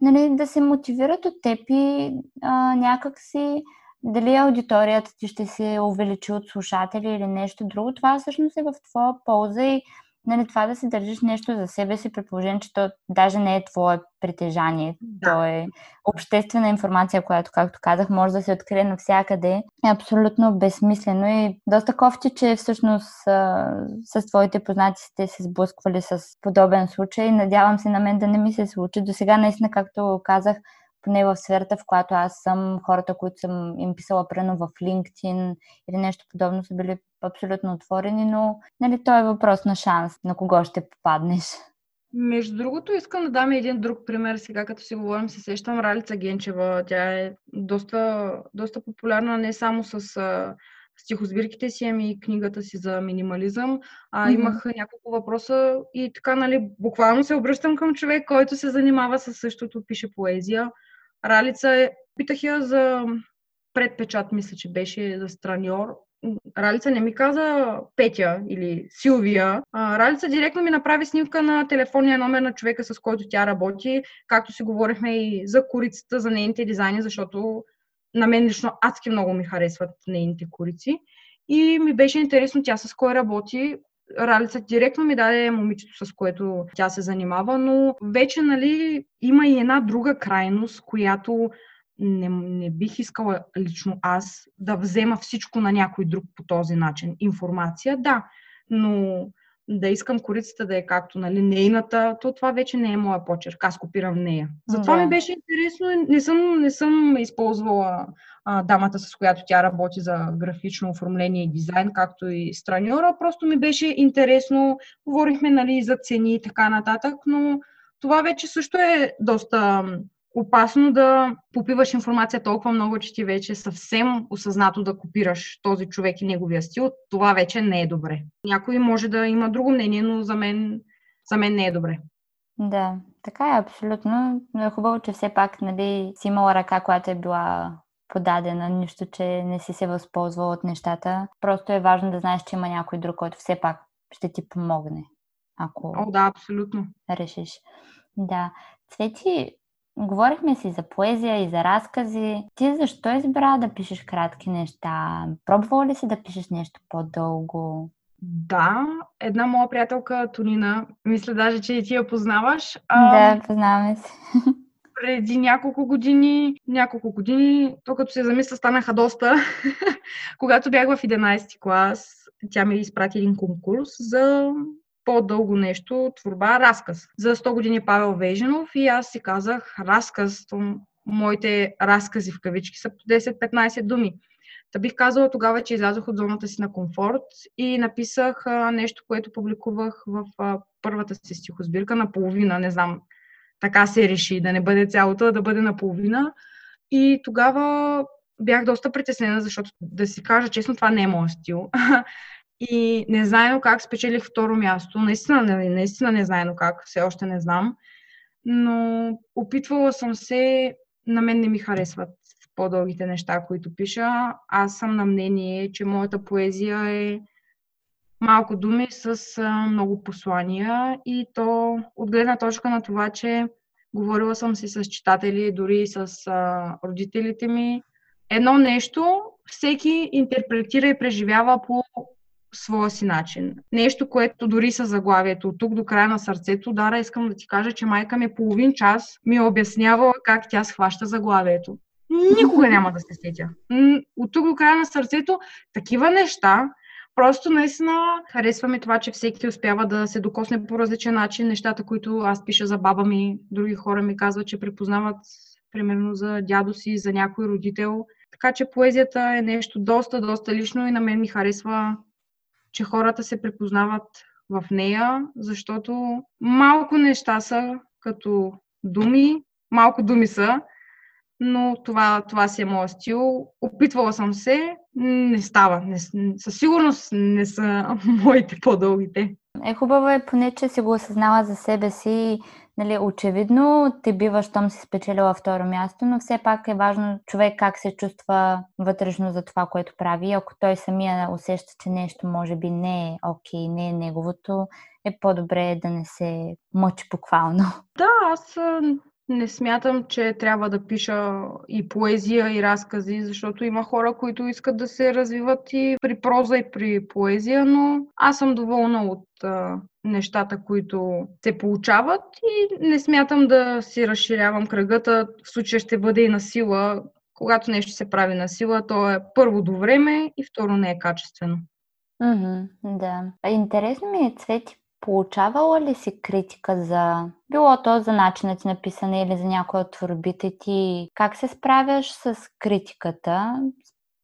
нали, 0.00 0.36
да 0.36 0.46
се 0.46 0.60
мотивират 0.60 1.24
от 1.24 1.34
теб 1.42 1.58
и 1.68 2.12
а, 2.42 2.74
някак 2.76 3.18
си 3.18 3.62
дали 4.02 4.36
аудиторията 4.36 5.10
ти 5.18 5.28
ще 5.28 5.46
се 5.46 5.78
увеличи 5.80 6.32
от 6.32 6.48
слушатели 6.48 7.08
или 7.08 7.26
нещо 7.26 7.64
друго, 7.66 7.94
това 7.94 8.18
всъщност 8.18 8.56
е 8.56 8.62
в 8.62 8.72
твоя 8.90 9.14
полза 9.24 9.62
и 9.62 9.82
нали, 10.26 10.46
това 10.46 10.66
да 10.66 10.76
си 10.76 10.88
държиш 10.88 11.20
нещо 11.22 11.56
за 11.56 11.66
себе 11.66 11.96
си, 11.96 12.12
при 12.12 12.24
положение, 12.26 12.60
че 12.60 12.72
то 12.72 12.90
даже 13.08 13.38
не 13.38 13.56
е 13.56 13.64
твое 13.64 14.00
притежание. 14.20 14.96
Да. 15.00 15.32
То 15.32 15.44
е 15.44 15.66
обществена 16.04 16.68
информация, 16.68 17.22
която, 17.22 17.50
както 17.54 17.78
казах, 17.82 18.10
може 18.10 18.32
да 18.32 18.42
се 18.42 18.52
открие 18.52 18.84
навсякъде. 18.84 19.62
Е 19.84 19.88
абсолютно 19.88 20.58
безсмислено 20.58 21.26
и 21.26 21.60
доста 21.66 21.96
кофти, 21.96 22.30
че 22.34 22.56
всъщност 22.56 23.06
с, 23.24 23.64
с 24.04 24.26
твоите 24.26 24.64
познати 24.64 25.02
сте 25.02 25.26
се 25.26 25.42
сблъсквали 25.42 26.02
с 26.02 26.20
подобен 26.40 26.88
случай. 26.88 27.30
Надявам 27.30 27.78
се 27.78 27.88
на 27.88 28.00
мен 28.00 28.18
да 28.18 28.26
не 28.26 28.38
ми 28.38 28.52
се 28.52 28.66
случи. 28.66 29.02
До 29.02 29.12
сега, 29.12 29.36
наистина, 29.36 29.70
както 29.70 30.20
казах, 30.24 30.56
поне 31.02 31.24
в 31.24 31.36
сферата, 31.36 31.76
в 31.76 31.86
която 31.86 32.14
аз 32.14 32.42
съм, 32.42 32.80
хората, 32.86 33.14
които 33.14 33.40
съм 33.40 33.78
им 33.78 33.96
писала 33.96 34.28
прено 34.28 34.56
в 34.56 34.68
LinkedIn 34.82 35.56
или 35.88 35.96
нещо 35.96 36.24
подобно, 36.30 36.64
са 36.64 36.74
били 36.74 36.98
абсолютно 37.22 37.72
отворени, 37.72 38.24
но 38.24 38.60
нали, 38.80 39.04
то 39.04 39.18
е 39.18 39.22
въпрос 39.22 39.64
на 39.64 39.74
шанс, 39.74 40.12
на 40.24 40.34
кого 40.34 40.64
ще 40.64 40.88
попаднеш. 40.88 41.44
Между 42.12 42.56
другото, 42.56 42.92
искам 42.92 43.22
да 43.22 43.30
дам 43.30 43.52
един 43.52 43.80
друг 43.80 43.98
пример. 44.06 44.36
Сега, 44.36 44.64
като 44.64 44.82
си 44.82 44.94
говорим, 44.94 45.28
се 45.28 45.40
сещам 45.40 45.80
Ралица 45.80 46.16
Генчева. 46.16 46.84
Тя 46.86 47.12
е 47.12 47.32
доста, 47.52 48.32
доста 48.54 48.84
популярна 48.84 49.38
не 49.38 49.52
само 49.52 49.84
с 49.84 50.16
а, 50.16 50.54
стихосбирките 50.96 51.70
си, 51.70 51.84
ами 51.84 52.10
и 52.10 52.20
книгата 52.20 52.62
си 52.62 52.76
за 52.76 53.00
минимализъм. 53.00 53.80
А, 54.10 54.28
mm-hmm. 54.28 54.34
Имах 54.34 54.64
няколко 54.64 55.10
въпроса 55.10 55.78
и 55.94 56.12
така, 56.12 56.36
нали, 56.36 56.68
буквално 56.78 57.24
се 57.24 57.34
обръщам 57.34 57.76
към 57.76 57.94
човек, 57.94 58.28
който 58.28 58.56
се 58.56 58.70
занимава 58.70 59.18
с 59.18 59.34
същото, 59.34 59.84
пише 59.86 60.10
поезия. 60.10 60.70
Ралица, 61.24 61.70
е, 61.70 61.90
питах 62.16 62.42
я 62.42 62.62
за 62.62 63.04
предпечат, 63.74 64.32
мисля, 64.32 64.56
че 64.56 64.72
беше 64.72 65.18
за 65.18 65.28
страньор. 65.28 65.88
Ралица 66.58 66.90
не 66.90 67.00
ми 67.00 67.14
каза 67.14 67.78
Петя 67.96 68.40
или 68.48 68.86
Силвия. 68.90 69.62
А, 69.72 69.98
Ралица 69.98 70.28
директно 70.28 70.62
ми 70.62 70.70
направи 70.70 71.06
снимка 71.06 71.42
на 71.42 71.68
телефонния 71.68 72.18
номер 72.18 72.42
на 72.42 72.54
човека, 72.54 72.84
с 72.84 72.98
който 72.98 73.24
тя 73.30 73.46
работи, 73.46 74.02
както 74.26 74.52
си 74.52 74.62
говорихме 74.62 75.16
и 75.16 75.46
за 75.46 75.68
корицата, 75.68 76.20
за 76.20 76.30
нейните 76.30 76.64
дизайни, 76.64 77.02
защото 77.02 77.64
на 78.14 78.26
мен 78.26 78.44
лично 78.44 78.72
адски 78.80 79.10
много 79.10 79.32
ми 79.32 79.44
харесват 79.44 79.90
нейните 80.06 80.46
корици. 80.50 80.98
И 81.48 81.78
ми 81.78 81.92
беше 81.92 82.18
интересно 82.18 82.62
тя 82.62 82.76
с 82.76 82.94
кой 82.94 83.14
работи. 83.14 83.76
Ралица 84.18 84.60
директно 84.60 85.04
ми 85.04 85.16
даде 85.16 85.50
момичето, 85.50 86.06
с 86.06 86.12
което 86.12 86.66
тя 86.76 86.88
се 86.88 87.02
занимава, 87.02 87.58
но 87.58 87.94
вече 88.02 88.42
нали, 88.42 89.04
има 89.22 89.46
и 89.46 89.58
една 89.58 89.80
друга 89.80 90.18
крайност, 90.18 90.80
която 90.80 91.50
не, 91.98 92.28
не 92.28 92.70
бих 92.70 92.98
искала 92.98 93.40
лично 93.58 93.98
аз 94.02 94.48
да 94.58 94.76
взема 94.76 95.16
всичко 95.16 95.60
на 95.60 95.72
някой 95.72 96.04
друг 96.04 96.24
по 96.36 96.42
този 96.42 96.74
начин. 96.74 97.16
Информация, 97.20 97.96
да, 97.96 98.24
но 98.70 99.26
да 99.68 99.88
искам 99.88 100.18
корицата 100.18 100.66
да 100.66 100.76
е 100.76 100.86
както 100.86 101.18
нали, 101.18 101.42
нейната, 101.42 102.16
то 102.20 102.34
това 102.34 102.52
вече 102.52 102.76
не 102.76 102.92
е 102.92 102.96
моя 102.96 103.24
почерк. 103.24 103.64
Аз 103.64 103.78
копирам 103.78 104.22
нея. 104.22 104.48
Затова 104.68 104.96
да. 104.96 105.02
ми 105.02 105.08
беше 105.08 105.32
интересно. 105.32 106.06
Не 106.08 106.20
съм, 106.20 106.60
не 106.60 106.70
съм 106.70 107.16
използвала 107.16 108.06
дамата, 108.64 108.98
с 108.98 109.16
която 109.16 109.42
тя 109.46 109.62
работи 109.62 110.00
за 110.00 110.28
графично 110.32 110.90
оформление 110.90 111.42
и 111.42 111.50
дизайн, 111.50 111.90
както 111.92 112.28
и 112.28 112.54
страньора. 112.54 113.16
Просто 113.18 113.46
ми 113.46 113.56
беше 113.56 113.86
интересно. 113.86 114.78
Говорихме 115.06 115.50
нали, 115.50 115.82
за 115.82 115.96
цени 116.02 116.34
и 116.34 116.42
така 116.42 116.68
нататък, 116.68 117.14
но 117.26 117.60
това 118.00 118.22
вече 118.22 118.46
също 118.46 118.78
е 118.78 119.12
доста 119.20 119.84
опасно 120.34 120.92
да 120.92 121.36
попиваш 121.52 121.94
информация 121.94 122.42
толкова 122.42 122.72
много, 122.72 122.98
че 122.98 123.14
ти 123.14 123.24
вече 123.24 123.54
съвсем 123.54 124.26
осъзнато 124.30 124.82
да 124.82 124.98
копираш 124.98 125.60
този 125.62 125.86
човек 125.86 126.20
и 126.20 126.26
неговия 126.26 126.62
стил. 126.62 126.90
Това 127.10 127.32
вече 127.32 127.62
не 127.62 127.82
е 127.82 127.86
добре. 127.86 128.22
Някой 128.44 128.78
може 128.78 129.08
да 129.08 129.26
има 129.26 129.50
друго 129.50 129.70
мнение, 129.70 130.02
но 130.02 130.22
за 130.22 130.34
мен, 130.34 130.80
за 131.30 131.36
мен 131.36 131.54
не 131.54 131.66
е 131.66 131.72
добре. 131.72 131.98
Да, 132.58 132.94
така 133.22 133.56
е 133.56 133.60
абсолютно. 133.60 134.42
Но 134.54 134.64
е 134.64 134.70
хубаво, 134.70 135.00
че 135.00 135.12
все 135.12 135.28
пак 135.28 135.62
нали, 135.62 136.12
си 136.14 136.28
имала 136.28 136.54
ръка, 136.54 136.80
която 136.80 137.10
е 137.10 137.14
била 137.14 137.72
подадена, 138.10 138.68
нищо, 138.68 139.06
че 139.06 139.42
не 139.44 139.58
си 139.58 139.72
се 139.72 139.86
възползвал 139.86 140.50
от 140.50 140.64
нещата. 140.64 141.28
Просто 141.40 141.72
е 141.72 141.80
важно 141.80 142.10
да 142.10 142.20
знаеш, 142.20 142.42
че 142.42 142.56
има 142.56 142.68
някой 142.68 142.98
друг, 142.98 143.16
който 143.16 143.38
все 143.38 143.60
пак 143.60 143.80
ще 144.12 144.32
ти 144.32 144.48
помогне. 144.48 145.04
Ако 145.56 145.94
О, 145.98 146.10
да, 146.10 146.26
абсолютно. 146.26 146.86
решиш. 147.10 147.60
Да. 148.16 148.52
Цвети, 148.90 149.56
говорихме 149.96 150.54
си 150.54 150.72
за 150.72 150.88
поезия 150.88 151.44
и 151.44 151.50
за 151.50 151.64
разкази. 151.64 152.44
Ти 152.54 152.76
защо 152.76 153.08
избра 153.08 153.58
да 153.58 153.74
пишеш 153.74 154.04
кратки 154.04 154.50
неща? 154.50 155.26
Пробвала 155.44 155.86
ли 155.86 155.94
си 155.94 156.08
да 156.08 156.22
пишеш 156.22 156.50
нещо 156.50 156.80
по-дълго? 156.88 157.90
Да, 158.22 158.86
една 159.20 159.46
моя 159.46 159.68
приятелка 159.68 160.28
Тонина, 160.32 160.86
мисля 161.04 161.34
даже, 161.34 161.60
че 161.60 161.74
и 161.74 161.82
ти 161.82 161.94
я 161.94 162.06
познаваш. 162.06 162.78
Да, 162.88 163.40
познаваме 163.46 163.96
се. 163.96 164.12
преди 165.00 165.36
няколко 165.36 165.86
години, 165.86 166.54
няколко 166.68 167.12
години, 167.12 167.76
то 167.84 167.94
като 167.94 168.12
се 168.12 168.24
замисля, 168.24 168.56
станаха 168.56 168.94
доста. 168.94 169.34
Когато 170.38 170.70
бях 170.70 170.88
в 170.88 171.02
11 171.02 171.58
клас, 171.60 172.28
тя 172.50 172.64
ми 172.64 172.80
изпрати 172.80 173.18
един 173.18 173.36
конкурс 173.36 173.88
за 173.98 174.52
по-дълго 175.04 175.56
нещо, 175.56 176.12
творба, 176.16 176.60
разказ. 176.60 177.06
За 177.18 177.36
100 177.36 177.52
години 177.52 177.84
Павел 177.84 178.14
Веженов 178.14 178.70
и 178.74 178.86
аз 178.88 179.06
си 179.06 179.20
казах 179.20 179.74
разказ, 179.78 180.46
моите 181.06 181.74
разкази 181.82 182.32
в 182.32 182.40
кавички 182.40 182.78
са 182.78 182.90
по 182.90 183.04
10-15 183.10 183.82
думи. 183.82 184.14
Та 184.72 184.78
бих 184.78 184.94
казала 184.94 185.30
тогава, 185.30 185.62
че 185.62 185.74
излязох 185.74 186.08
от 186.08 186.16
зоната 186.16 186.48
си 186.48 186.60
на 186.60 186.72
комфорт 186.72 187.22
и 187.58 187.78
написах 187.78 188.46
а, 188.46 188.70
нещо, 188.70 189.04
което 189.08 189.32
публикувах 189.32 190.02
в 190.06 190.24
а, 190.38 190.58
първата 190.82 191.14
си 191.14 191.34
стихосбирка 191.34 191.96
на 191.96 192.12
половина, 192.12 192.58
не 192.58 192.70
знам, 192.70 193.00
така 193.60 193.86
се 193.86 194.08
реши, 194.08 194.40
да 194.40 194.52
не 194.52 194.60
бъде 194.60 194.86
цялото, 194.86 195.32
да 195.32 195.42
бъде 195.42 195.60
наполовина. 195.60 196.32
И 196.90 197.20
тогава 197.24 198.04
бях 198.40 198.64
доста 198.64 198.92
притеснена, 198.92 199.40
защото 199.40 199.70
да 199.80 200.06
си 200.06 200.22
кажа 200.22 200.48
честно, 200.48 200.74
това 200.74 200.90
не 200.90 201.02
е 201.02 201.06
моят 201.06 201.30
стил. 201.30 201.70
И 202.60 203.06
незнайно 203.08 203.60
как 203.60 203.82
спечелих 203.82 204.24
второ 204.24 204.56
място. 204.56 204.98
Наистина, 204.98 205.42
наистина 205.70 206.12
незнайно 206.12 206.56
как, 206.56 206.82
все 206.86 207.00
още 207.00 207.26
не 207.26 207.40
знам. 207.40 207.76
Но 208.44 209.18
опитвала 209.36 209.92
съм 209.92 210.14
се, 210.14 210.74
на 211.06 211.22
мен 211.22 211.40
не 211.40 211.48
ми 211.48 211.58
харесват 211.58 212.08
по-дългите 212.56 213.06
неща, 213.06 213.44
които 213.46 213.74
пиша. 213.74 214.34
Аз 214.48 214.78
съм 214.78 214.96
на 214.96 215.04
мнение, 215.04 215.72
че 215.72 215.84
моята 215.84 216.24
поезия 216.24 216.78
е 216.78 217.20
малко 218.20 218.56
думи 218.56 218.86
с 218.90 219.38
а, 219.38 219.66
много 219.66 220.04
послания 220.04 220.98
и 221.06 221.26
то 221.34 221.78
от 221.96 222.10
гледна 222.10 222.36
точка 222.36 222.70
на 222.70 222.82
това, 222.82 223.10
че 223.10 223.46
говорила 223.94 224.34
съм 224.34 224.56
си 224.56 224.68
с 224.68 224.84
читатели, 224.84 225.52
дори 225.52 225.86
с 225.86 226.26
а, 226.26 226.74
родителите 226.84 227.48
ми. 227.48 227.82
Едно 228.30 228.58
нещо 228.58 229.22
всеки 229.46 230.08
интерпретира 230.12 230.86
и 230.86 230.98
преживява 230.98 231.60
по 231.66 231.84
своя 232.54 232.90
си 232.90 233.04
начин. 233.04 233.54
Нещо, 233.72 234.08
което 234.08 234.48
дори 234.48 234.72
с 234.72 234.86
заглавието 234.86 235.54
тук 235.58 235.74
до 235.74 235.84
края 235.84 236.08
на 236.08 236.18
сърцето, 236.18 236.72
Дара, 236.72 236.98
искам 236.98 237.28
да 237.28 237.34
ти 237.34 237.46
кажа, 237.46 237.72
че 237.72 237.86
майка 237.86 238.16
ми 238.16 238.34
половин 238.34 238.72
час 238.74 239.18
ми 239.26 239.36
е 239.36 239.40
обяснявала 239.40 240.12
как 240.24 240.44
тя 240.50 240.64
схваща 240.64 241.06
заглавието. 241.06 241.78
Никога 242.40 242.68
няма 242.68 242.92
да 242.92 243.00
се 243.00 243.14
сетя. 243.14 243.48
От 244.16 244.32
тук 244.32 244.44
до 244.44 244.54
края 244.54 244.76
на 244.76 244.86
сърцето 244.86 245.38
такива 245.72 246.10
неща, 246.10 246.70
Просто 247.14 247.50
наистина 247.50 248.22
харесваме 248.32 248.80
това, 248.80 248.98
че 248.98 249.10
всеки 249.10 249.48
успява 249.48 249.86
да 249.86 250.06
се 250.06 250.20
докосне 250.20 250.66
по 250.66 250.78
различен 250.78 251.14
начин. 251.14 251.48
Нещата, 251.48 251.84
които 251.84 252.18
аз 252.18 252.44
пиша 252.44 252.66
за 252.66 252.78
баба 252.78 253.04
ми, 253.04 253.38
други 253.50 253.74
хора 253.74 254.02
ми 254.02 254.16
казват, 254.16 254.46
че 254.46 254.60
препознават 254.60 255.16
примерно 255.72 256.14
за 256.14 256.40
дядо 256.42 256.74
си, 256.74 256.98
за 256.98 257.12
някой 257.12 257.48
родител. 257.48 258.06
Така 258.30 258.52
че 258.52 258.70
поезията 258.70 259.34
е 259.38 259.42
нещо 259.42 259.80
доста, 259.80 260.20
доста 260.20 260.54
лично 260.54 260.88
и 260.88 260.90
на 260.90 261.00
мен 261.00 261.20
ми 261.20 261.28
харесва, 261.28 261.96
че 262.72 262.84
хората 262.84 263.22
се 263.22 263.42
препознават 263.42 264.06
в 264.50 264.64
нея, 264.70 265.26
защото 265.36 266.22
малко 266.40 266.98
неща 266.98 267.40
са 267.40 267.78
като 268.00 268.52
думи, 268.84 269.44
малко 269.70 270.02
думи 270.02 270.26
са, 270.26 270.60
но 271.40 271.76
това, 271.84 272.22
това 272.28 272.48
си 272.48 272.62
е 272.62 272.64
моят 272.64 272.90
стил. 272.90 273.46
Опитвала 273.60 274.12
съм 274.12 274.34
се, 274.34 274.76
не 274.94 275.42
става. 275.42 275.80
Не, 275.80 275.98
със 276.38 276.58
сигурност 276.58 277.08
не 277.12 277.46
са 277.46 277.96
моите 278.24 278.56
по-дългите. 278.62 279.34
Е, 279.64 279.74
хубаво 279.74 280.08
е 280.08 280.26
поне, 280.26 280.50
че 280.50 280.68
си 280.68 280.80
го 280.80 280.92
осъзнала 280.92 281.44
за 281.44 281.56
себе 281.56 281.90
си. 281.90 282.38
Нали, 282.78 282.98
очевидно 282.98 283.94
те 284.02 284.12
бива, 284.12 284.42
щом 284.42 284.70
си 284.70 284.80
спечелила 284.80 285.34
второ 285.34 285.64
място, 285.64 286.04
но 286.04 286.20
все 286.20 286.38
пак 286.38 286.68
е 286.68 286.74
важно 286.74 287.20
човек 287.26 287.58
как 287.58 287.78
се 287.78 287.96
чувства 287.96 288.64
вътрешно 288.78 289.32
за 289.32 289.44
това, 289.44 289.66
което 289.66 289.92
прави. 289.98 290.32
Ако 290.32 290.52
той 290.60 290.76
самия 290.76 291.30
усеща, 291.32 291.72
че 291.82 291.90
нещо 291.90 292.26
може 292.26 292.56
би 292.56 292.70
не 292.70 293.08
е 293.08 293.18
окей, 293.26 293.60
okay, 293.60 293.74
не 293.74 293.88
е 293.88 293.92
неговото, 293.92 294.66
е 295.04 295.18
по-добре 295.20 295.78
да 295.82 295.90
не 295.90 296.04
се 296.04 296.56
мъчи 296.74 297.04
буквално. 297.10 297.64
Да, 297.98 298.08
аз 298.32 298.56
не 299.30 299.48
смятам, 299.48 300.04
че 300.08 300.32
трябва 300.38 300.70
да 300.70 300.86
пиша 300.86 301.42
и 301.68 301.88
поезия, 301.88 302.52
и 302.52 302.62
разкази, 302.62 303.22
защото 303.22 303.64
има 303.64 303.82
хора, 303.82 304.14
които 304.14 304.46
искат 304.46 304.76
да 304.76 304.86
се 304.86 305.14
развиват 305.14 305.72
и 305.72 305.96
при 306.00 306.20
проза, 306.20 306.58
и 306.58 306.70
при 306.70 307.08
поезия, 307.08 307.64
но 307.64 308.06
аз 308.16 308.38
съм 308.38 308.54
доволна 308.54 309.02
от 309.02 309.24
а, 309.44 309.80
нещата, 310.04 310.64
които 310.64 311.28
се 311.44 311.58
получават 311.58 312.22
и 312.42 312.88
не 312.88 312.98
смятам 312.98 313.46
да 313.46 313.82
си 313.82 314.08
разширявам 314.08 314.66
кръгата. 314.66 315.28
В 315.44 315.50
случая 315.50 315.80
ще 315.80 315.98
бъде 315.98 316.20
и 316.20 316.28
на 316.28 316.40
сила. 316.40 317.02
Когато 317.34 317.70
нещо 317.70 317.92
се 317.92 318.10
прави 318.10 318.34
на 318.34 318.48
сила, 318.48 318.86
то 318.86 319.10
е 319.10 319.18
първо 319.34 319.62
до 319.62 319.76
време 319.76 320.32
и 320.36 320.44
второ 320.44 320.76
не 320.76 320.90
е 320.90 320.98
качествено. 320.98 321.58
Mm-hmm, 322.22 322.68
да. 322.84 323.32
Интересно 323.50 324.10
ми 324.10 324.18
е, 324.18 324.34
Цвети, 324.38 324.79
Получавала 325.00 325.80
ли 325.80 325.94
си 325.94 326.22
критика 326.22 326.84
за 326.84 327.30
било 327.52 327.82
то 327.82 328.00
за 328.00 328.12
начинът 328.12 328.64
на 328.64 328.80
писане 328.80 329.22
или 329.22 329.36
за 329.36 329.44
някоя 329.44 329.80
от 329.80 329.92
творбите 329.92 330.52
ти? 330.60 331.10
Как 331.14 331.36
се 331.36 331.48
справяш 331.48 332.12
с 332.12 332.34
критиката? 332.58 333.62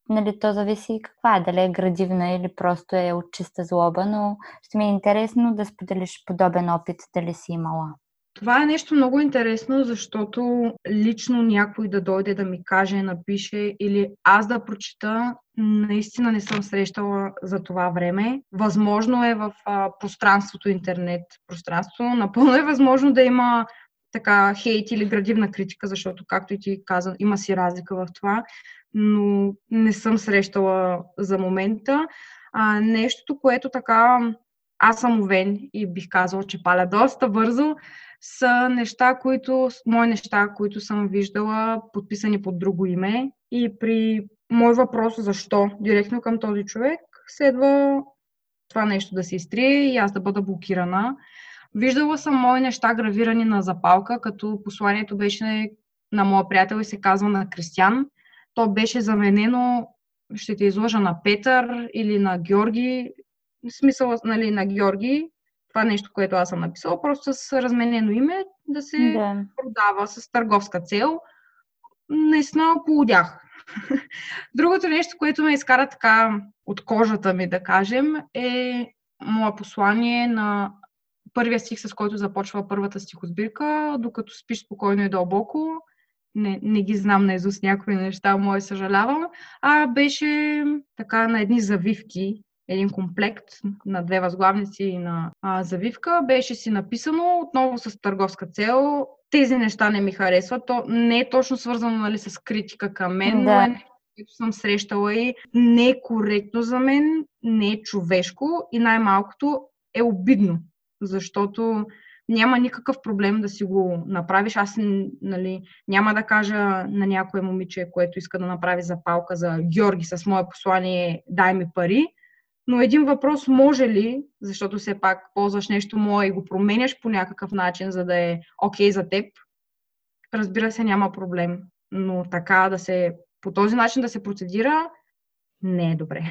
Нали, 0.09 0.39
то 0.39 0.53
зависи 0.53 1.01
каква 1.05 1.37
е, 1.37 1.41
дали 1.41 1.61
е 1.61 1.73
градивна 1.73 2.31
или 2.31 2.55
просто 2.55 2.97
е 2.97 3.13
от 3.13 3.33
чиста 3.33 3.65
злоба, 3.65 4.07
но 4.07 4.37
ще 4.63 4.79
ми 4.79 4.85
е 4.85 4.89
интересно 4.89 5.55
да 5.55 5.67
споделиш 5.67 6.23
подобен 6.27 6.71
опит, 6.71 6.97
дали 7.15 7.35
си 7.35 7.53
имала. 7.53 7.95
Това 8.37 8.63
е 8.63 8.67
нещо 8.67 8.95
много 8.95 9.21
интересно, 9.21 9.85
защото 9.85 10.73
лично 10.91 11.43
някой 11.43 11.89
да 11.89 12.01
дойде 12.01 12.35
да 12.35 12.45
ми 12.45 12.65
каже, 12.65 13.03
напише 13.03 13.75
или 13.81 14.09
аз 14.25 14.47
да 14.47 14.65
прочита, 14.65 15.35
наистина 15.57 16.33
не 16.33 16.41
съм 16.41 16.63
срещала 16.63 17.33
за 17.43 17.63
това 17.63 17.89
време. 17.89 18.43
Възможно 18.53 19.25
е 19.25 19.35
в 19.35 19.53
а, 19.65 19.91
пространството 20.01 20.69
интернет, 20.69 21.23
пространството, 21.47 22.03
напълно 22.03 22.55
е 22.55 22.63
възможно 22.63 23.13
да 23.13 23.23
има 23.23 23.67
така 24.13 24.55
хейт 24.55 24.91
или 24.91 25.09
градивна 25.09 25.51
критика, 25.51 25.87
защото, 25.87 26.25
както 26.27 26.55
и 26.55 26.59
ти 26.59 26.83
каза, 26.85 27.17
има 27.19 27.39
си 27.39 27.57
разлика 27.57 27.97
в 27.97 28.07
това, 28.15 28.45
но 28.95 29.55
не 29.71 29.93
съм 29.93 30.19
срещала 30.19 31.05
за 31.19 31.39
момента. 31.39 32.07
А, 32.53 32.81
нещото, 32.81 33.39
което 33.41 33.71
така 33.71 34.19
аз 34.79 35.01
съм 35.01 35.21
овен 35.21 35.59
и 35.73 35.87
бих 35.87 36.09
казала, 36.09 36.45
че 36.45 36.63
паля 36.63 36.87
доста 36.87 37.29
бързо, 37.29 37.77
са 38.21 38.69
неща, 38.69 39.19
които, 39.19 39.69
мои 39.87 40.09
неща, 40.09 40.49
които 40.57 40.81
съм 40.81 41.09
виждала 41.09 41.83
подписани 41.93 42.43
под 42.43 42.59
друго 42.59 42.87
име 42.87 43.31
и 43.51 43.79
при 43.79 44.27
мой 44.51 44.75
въпрос 44.75 45.15
защо 45.19 45.71
директно 45.81 46.21
към 46.21 46.39
този 46.39 46.65
човек 46.65 47.01
следва 47.29 48.03
това 48.69 48.85
нещо 48.85 49.15
да 49.15 49.25
се 49.25 49.37
изтрие 49.37 49.93
и 49.93 49.97
аз 49.97 50.13
да 50.13 50.21
бъда 50.21 50.43
блокирана. 50.43 51.17
Виждала 51.75 52.19
съм 52.19 52.35
мои 52.35 52.61
неща 52.61 52.95
гравирани 52.95 53.45
на 53.45 53.63
запалка, 53.63 54.21
като 54.21 54.63
посланието 54.65 55.17
беше 55.17 55.71
на 56.13 56.25
моя 56.25 56.49
приятел 56.49 56.81
и 56.81 56.85
се 56.85 57.01
казва 57.01 57.29
на 57.29 57.51
Кристиян. 57.51 58.07
То 58.55 58.69
беше 58.69 59.01
заменено, 59.01 59.89
ще 60.35 60.57
те 60.57 60.65
изложа 60.65 61.01
на 61.01 61.23
Петър 61.25 61.89
или 61.95 62.19
на 62.19 62.39
Георги, 62.39 63.13
смисъл 63.69 64.15
нали, 64.25 64.51
на 64.51 64.67
Георги, 64.67 65.29
това 65.77 65.85
нещо, 65.85 66.11
което 66.13 66.37
аз 66.37 66.49
съм 66.49 66.61
написала, 66.61 67.03
просто 67.03 67.33
с 67.33 67.63
разменено 67.63 68.11
име 68.11 68.45
да 68.69 68.83
се 68.83 69.13
да. 69.13 69.45
продава 69.57 70.07
с 70.07 70.31
търговска 70.33 70.81
цел. 70.81 71.21
Наистина 72.09 72.75
полудях. 72.87 73.43
Другото 74.55 74.89
нещо, 74.89 75.17
което 75.19 75.43
ме 75.43 75.53
изкара 75.53 75.89
така 75.89 76.41
от 76.67 76.85
кожата 76.85 77.35
ми, 77.35 77.49
да 77.49 77.63
кажем, 77.63 78.15
е 78.35 78.87
моя 79.23 79.57
послание 79.57 80.27
на 80.27 80.73
първия 81.35 81.61
стих, 81.61 81.81
с 81.81 81.95
който 81.95 82.17
започва 82.17 82.69
първата 82.69 83.01
стихосбирка, 83.01 83.97
докато 83.99 84.35
спиш 84.35 84.65
спокойно 84.65 85.03
и 85.03 85.09
дълбоко. 85.09 85.69
Не, 86.35 86.61
не 86.63 86.83
ги 86.83 86.97
знам 86.97 87.27
наизуст 87.27 87.63
някои 87.63 87.97
неща, 87.97 88.37
мое 88.37 88.61
съжалявам. 88.61 89.27
А 89.63 89.87
беше 89.87 90.65
така 90.97 91.29
на 91.29 91.41
едни 91.41 91.61
завивки 91.61 92.43
един 92.69 92.91
комплект 92.91 93.45
на 93.87 94.03
две 94.03 94.21
възглавници 94.21 94.85
и 94.85 94.99
на 94.99 95.31
а, 95.43 95.63
завивка. 95.63 96.21
Беше 96.27 96.55
си 96.55 96.71
написано 96.71 97.41
отново 97.47 97.79
с 97.79 98.01
търговска 98.01 98.47
цел. 98.47 99.07
Тези 99.31 99.57
неща 99.57 99.91
не 99.91 100.01
ми 100.01 100.13
харесват. 100.13 100.63
То 100.67 100.85
не 100.89 101.19
е 101.19 101.31
точно 101.31 101.57
свързано 101.57 101.99
нали, 101.99 102.19
с 102.19 102.39
критика 102.39 102.95
към 102.95 103.17
мен, 103.17 103.45
да. 103.45 103.45
но 103.45 103.61
е 103.61 103.85
което 104.17 104.33
съм 104.33 104.53
срещала 104.53 105.15
и 105.15 105.35
не 105.55 105.89
е 105.89 106.01
коректно 106.01 106.63
за 106.63 106.79
мен, 106.79 107.25
не 107.43 107.69
е 107.69 107.83
човешко 107.83 108.69
и 108.73 108.79
най-малкото 108.79 109.61
е 109.95 110.03
обидно, 110.03 110.59
защото 111.03 111.87
няма 112.29 112.59
никакъв 112.59 112.97
проблем 113.03 113.41
да 113.41 113.49
си 113.49 113.65
го 113.65 114.05
направиш. 114.07 114.57
Аз 114.57 114.75
нали, 115.23 115.63
няма 115.89 116.15
да 116.15 116.23
кажа 116.23 116.59
на 116.89 117.07
някое 117.07 117.41
момиче, 117.41 117.91
което 117.93 118.19
иска 118.19 118.39
да 118.39 118.47
направи 118.47 118.83
запалка 118.83 119.37
за 119.37 119.59
Георги 119.75 120.05
с 120.05 120.27
мое 120.27 120.49
послание 120.51 121.23
дай 121.29 121.55
ми 121.55 121.67
пари, 121.75 122.07
но 122.67 122.81
един 122.81 123.05
въпрос 123.05 123.49
може 123.49 123.89
ли, 123.89 124.25
защото 124.43 124.79
все 124.79 125.01
пак 125.01 125.31
ползваш 125.35 125.69
нещо 125.69 125.99
мое 125.99 126.27
и 126.27 126.31
го 126.31 126.45
променяш 126.45 127.01
по 127.01 127.09
някакъв 127.09 127.53
начин, 127.53 127.91
за 127.91 128.05
да 128.05 128.17
е 128.17 128.41
окей 128.63 128.89
okay 128.89 128.93
за 128.93 129.09
теб, 129.09 129.25
разбира 130.35 130.73
се, 130.73 130.85
няма 130.85 131.13
проблем. 131.13 131.59
Но 131.93 132.25
така 132.31 132.69
да 132.69 132.79
се, 132.79 133.17
по 133.41 133.53
този 133.53 133.77
начин 133.77 134.03
да 134.03 134.09
се 134.09 134.23
процедира, 134.23 134.91
не 135.63 135.93
е 135.93 135.97
добре. 135.97 136.23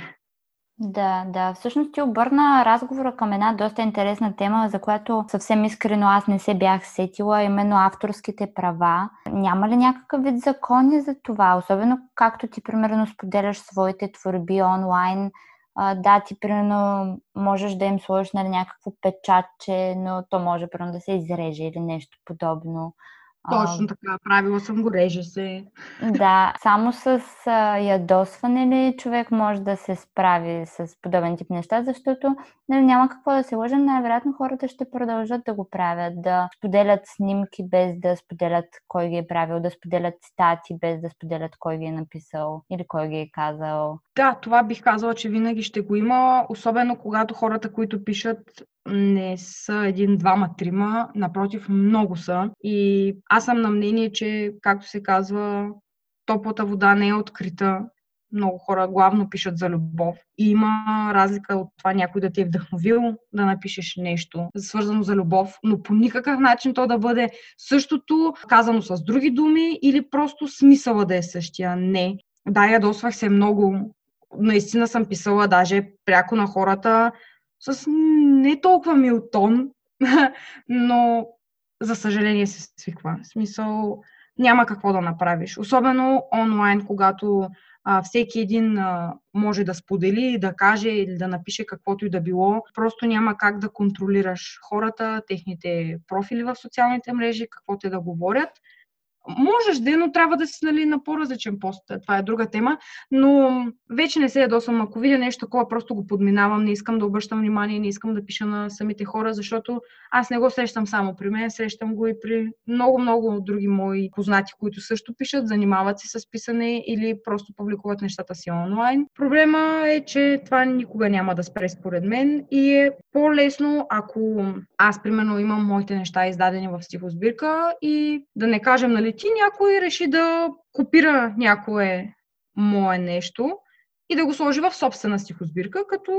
Да, 0.79 1.25
да. 1.27 1.53
Всъщност 1.53 1.93
ти 1.93 2.01
обърна 2.01 2.65
разговора 2.65 3.15
към 3.15 3.33
една 3.33 3.53
доста 3.53 3.81
интересна 3.81 4.35
тема, 4.35 4.69
за 4.69 4.79
която 4.79 5.25
съвсем 5.27 5.63
искрено 5.63 6.07
аз 6.07 6.27
не 6.27 6.39
се 6.39 6.53
бях 6.53 6.87
сетила, 6.87 7.43
именно 7.43 7.75
авторските 7.75 8.53
права. 8.53 9.09
Няма 9.31 9.69
ли 9.69 9.75
някакъв 9.75 10.23
вид 10.23 10.39
закони 10.39 11.01
за 11.01 11.15
това? 11.23 11.55
Особено 11.57 11.99
както 12.15 12.47
ти 12.47 12.63
примерно 12.63 13.07
споделяш 13.07 13.59
своите 13.59 14.11
творби 14.11 14.61
онлайн, 14.61 15.31
да, 15.95 16.23
ти 16.25 16.39
примерно 16.39 17.17
можеш 17.35 17.75
да 17.75 17.85
им 17.85 17.99
сложиш 17.99 18.33
нали, 18.33 18.49
някакво 18.49 18.91
печатче, 19.01 19.95
но 19.97 20.23
то 20.29 20.39
може 20.39 20.67
примерно 20.67 20.93
да 20.93 21.01
се 21.01 21.11
изреже 21.11 21.63
или 21.63 21.79
нещо 21.79 22.17
подобно. 22.25 22.93
Точно 23.49 23.87
така, 23.87 24.17
правила 24.23 24.59
съм 24.59 24.81
го, 24.81 24.91
реже 24.93 25.23
се. 25.23 25.65
Да, 26.11 26.53
само 26.63 26.93
с 26.93 27.21
а, 27.45 27.77
ядосване 27.77 28.67
ли 28.67 28.97
човек 28.97 29.31
може 29.31 29.61
да 29.61 29.77
се 29.77 29.95
справи 29.95 30.65
с 30.65 30.87
подобен 31.01 31.37
тип 31.37 31.49
неща, 31.49 31.83
защото 31.83 32.35
нали, 32.69 32.85
няма 32.85 33.09
какво 33.09 33.31
да 33.31 33.43
се 33.43 33.55
лъжим, 33.55 33.85
най-вероятно 33.85 34.33
хората 34.33 34.67
ще 34.67 34.91
продължат 34.91 35.41
да 35.45 35.53
го 35.53 35.69
правят, 35.69 36.21
да 36.21 36.49
споделят 36.57 37.01
снимки 37.03 37.63
без 37.63 37.99
да 37.99 38.17
споделят 38.17 38.65
кой 38.87 39.09
ги 39.09 39.17
е 39.17 39.27
правил, 39.27 39.59
да 39.59 39.71
споделят 39.71 40.13
стати 40.21 40.77
без 40.81 41.01
да 41.01 41.09
споделят 41.09 41.51
кой 41.59 41.77
ги 41.77 41.85
е 41.85 41.91
написал 41.91 42.63
или 42.71 42.85
кой 42.87 43.07
ги 43.07 43.17
е 43.17 43.31
казал. 43.31 43.99
Да, 44.15 44.39
това 44.41 44.63
бих 44.63 44.83
казала, 44.83 45.15
че 45.15 45.29
винаги 45.29 45.63
ще 45.63 45.81
го 45.81 45.95
има, 45.95 46.45
особено 46.49 46.97
когато 46.97 47.33
хората, 47.33 47.71
които 47.71 48.03
пишат 48.03 48.39
не 48.87 49.37
са 49.37 49.85
един, 49.87 50.17
двама, 50.17 50.49
трима, 50.57 51.09
напротив, 51.15 51.69
много 51.69 52.15
са. 52.15 52.49
И 52.63 53.15
аз 53.29 53.45
съм 53.45 53.61
на 53.61 53.69
мнение, 53.69 54.11
че, 54.11 54.53
както 54.61 54.87
се 54.87 55.03
казва, 55.03 55.69
топлата 56.25 56.65
вода 56.65 56.95
не 56.95 57.07
е 57.07 57.13
открита. 57.13 57.79
Много 58.31 58.57
хора 58.57 58.87
главно 58.87 59.29
пишат 59.29 59.57
за 59.57 59.69
любов. 59.69 60.17
И 60.37 60.49
има 60.49 61.11
разлика 61.13 61.55
от 61.55 61.67
това 61.77 61.93
някой 61.93 62.21
да 62.21 62.31
те 62.31 62.41
е 62.41 62.45
вдъхновил 62.45 63.01
да 63.33 63.45
напишеш 63.45 63.95
нещо, 63.97 64.49
свързано 64.57 65.03
за 65.03 65.15
любов, 65.15 65.59
но 65.63 65.83
по 65.83 65.93
никакъв 65.93 66.39
начин 66.39 66.73
то 66.73 66.87
да 66.87 66.97
бъде 66.97 67.29
същото, 67.57 68.33
казано 68.47 68.81
с 68.81 69.03
други 69.03 69.31
думи 69.31 69.79
или 69.81 70.09
просто 70.09 70.47
смисъла 70.47 71.05
да 71.05 71.15
е 71.15 71.23
същия. 71.23 71.75
Не. 71.75 72.17
Да, 72.47 72.67
ядосвах 72.67 73.15
се 73.15 73.29
много. 73.29 73.95
Наистина 74.37 74.87
съм 74.87 75.05
писала 75.05 75.47
даже 75.47 75.89
пряко 76.05 76.35
на 76.35 76.47
хората, 76.47 77.11
с 77.73 77.85
не 77.87 78.61
толкова 78.61 78.95
мил 78.95 79.21
тон, 79.31 79.69
но 80.69 81.27
за 81.81 81.95
съжаление 81.95 82.47
се 82.47 82.67
свиква. 82.77 83.15
В 83.23 83.27
смисъл, 83.27 84.01
няма 84.37 84.65
какво 84.65 84.93
да 84.93 85.01
направиш. 85.01 85.57
Особено 85.57 86.27
онлайн, 86.33 86.85
когато 86.85 87.49
а, 87.83 88.01
всеки 88.01 88.39
един 88.39 88.77
а, 88.77 89.13
може 89.33 89.63
да 89.63 89.73
сподели, 89.73 90.37
да 90.39 90.53
каже 90.53 90.89
или 90.89 91.17
да 91.17 91.27
напише 91.27 91.65
каквото 91.65 92.05
и 92.05 92.09
да 92.09 92.21
било. 92.21 92.61
Просто 92.73 93.05
няма 93.05 93.37
как 93.37 93.59
да 93.59 93.69
контролираш 93.69 94.59
хората, 94.69 95.21
техните 95.27 95.97
профили 96.07 96.43
в 96.43 96.55
социалните 96.55 97.13
мрежи, 97.13 97.47
какво 97.49 97.77
те 97.77 97.89
да 97.89 97.99
говорят. 97.99 98.49
Можеш 99.27 99.79
да, 99.79 99.97
но 99.97 100.11
трябва 100.11 100.37
да 100.37 100.47
си 100.47 100.65
нали, 100.65 100.85
на 100.85 101.03
по-различен 101.03 101.59
пост. 101.59 101.83
Това 102.01 102.17
е 102.17 102.23
друга 102.23 102.49
тема. 102.49 102.77
Но 103.11 103.65
вече 103.91 104.19
не 104.19 104.29
се 104.29 104.41
ядосвам. 104.41 104.81
Ако 104.81 104.99
видя 104.99 105.17
нещо 105.17 105.45
такова, 105.45 105.67
просто 105.67 105.95
го 105.95 106.07
подминавам. 106.07 106.63
Не 106.63 106.71
искам 106.71 106.99
да 106.99 107.05
обръщам 107.05 107.39
внимание, 107.39 107.79
не 107.79 107.87
искам 107.87 108.13
да 108.13 108.25
пиша 108.25 108.45
на 108.45 108.69
самите 108.69 109.05
хора, 109.05 109.33
защото 109.33 109.81
аз 110.11 110.29
не 110.29 110.37
го 110.37 110.49
срещам 110.49 110.87
само 110.87 111.15
при 111.15 111.29
мен, 111.29 111.51
срещам 111.51 111.95
го 111.95 112.07
и 112.07 112.13
при 112.21 112.47
много-много 112.67 113.41
други 113.41 113.67
мои 113.67 114.09
познати, 114.15 114.53
които 114.59 114.81
също 114.81 115.13
пишат, 115.17 115.47
занимават 115.47 115.99
се 115.99 116.19
с 116.19 116.31
писане 116.31 116.83
или 116.87 117.19
просто 117.23 117.53
публикуват 117.57 118.01
нещата 118.01 118.35
си 118.35 118.51
онлайн. 118.51 119.05
Проблема 119.15 119.83
е, 119.87 120.05
че 120.05 120.41
това 120.45 120.65
никога 120.65 121.09
няма 121.09 121.35
да 121.35 121.43
спре 121.43 121.69
според 121.69 122.03
мен 122.03 122.45
и 122.51 122.73
е 122.73 122.91
по-лесно, 123.15 123.87
ако 123.89 124.45
аз, 124.77 125.03
примерно, 125.03 125.39
имам 125.39 125.65
моите 125.65 125.95
неща 125.95 126.27
издадени 126.27 126.67
в 126.67 126.83
стихосбирка 126.83 127.73
и 127.81 128.25
да 128.35 128.47
не 128.47 128.61
кажем, 128.61 128.91
нали, 128.91 129.15
ти 129.15 129.25
някой 129.43 129.81
реши 129.81 130.07
да 130.07 130.49
копира 130.71 131.33
някое 131.37 132.13
мое 132.57 132.97
нещо 132.97 133.57
и 134.09 134.15
да 134.15 134.25
го 134.25 134.33
сложи 134.33 134.61
в 134.61 134.73
собствена 134.73 135.19
стихосбирка, 135.19 135.87
като 135.87 136.11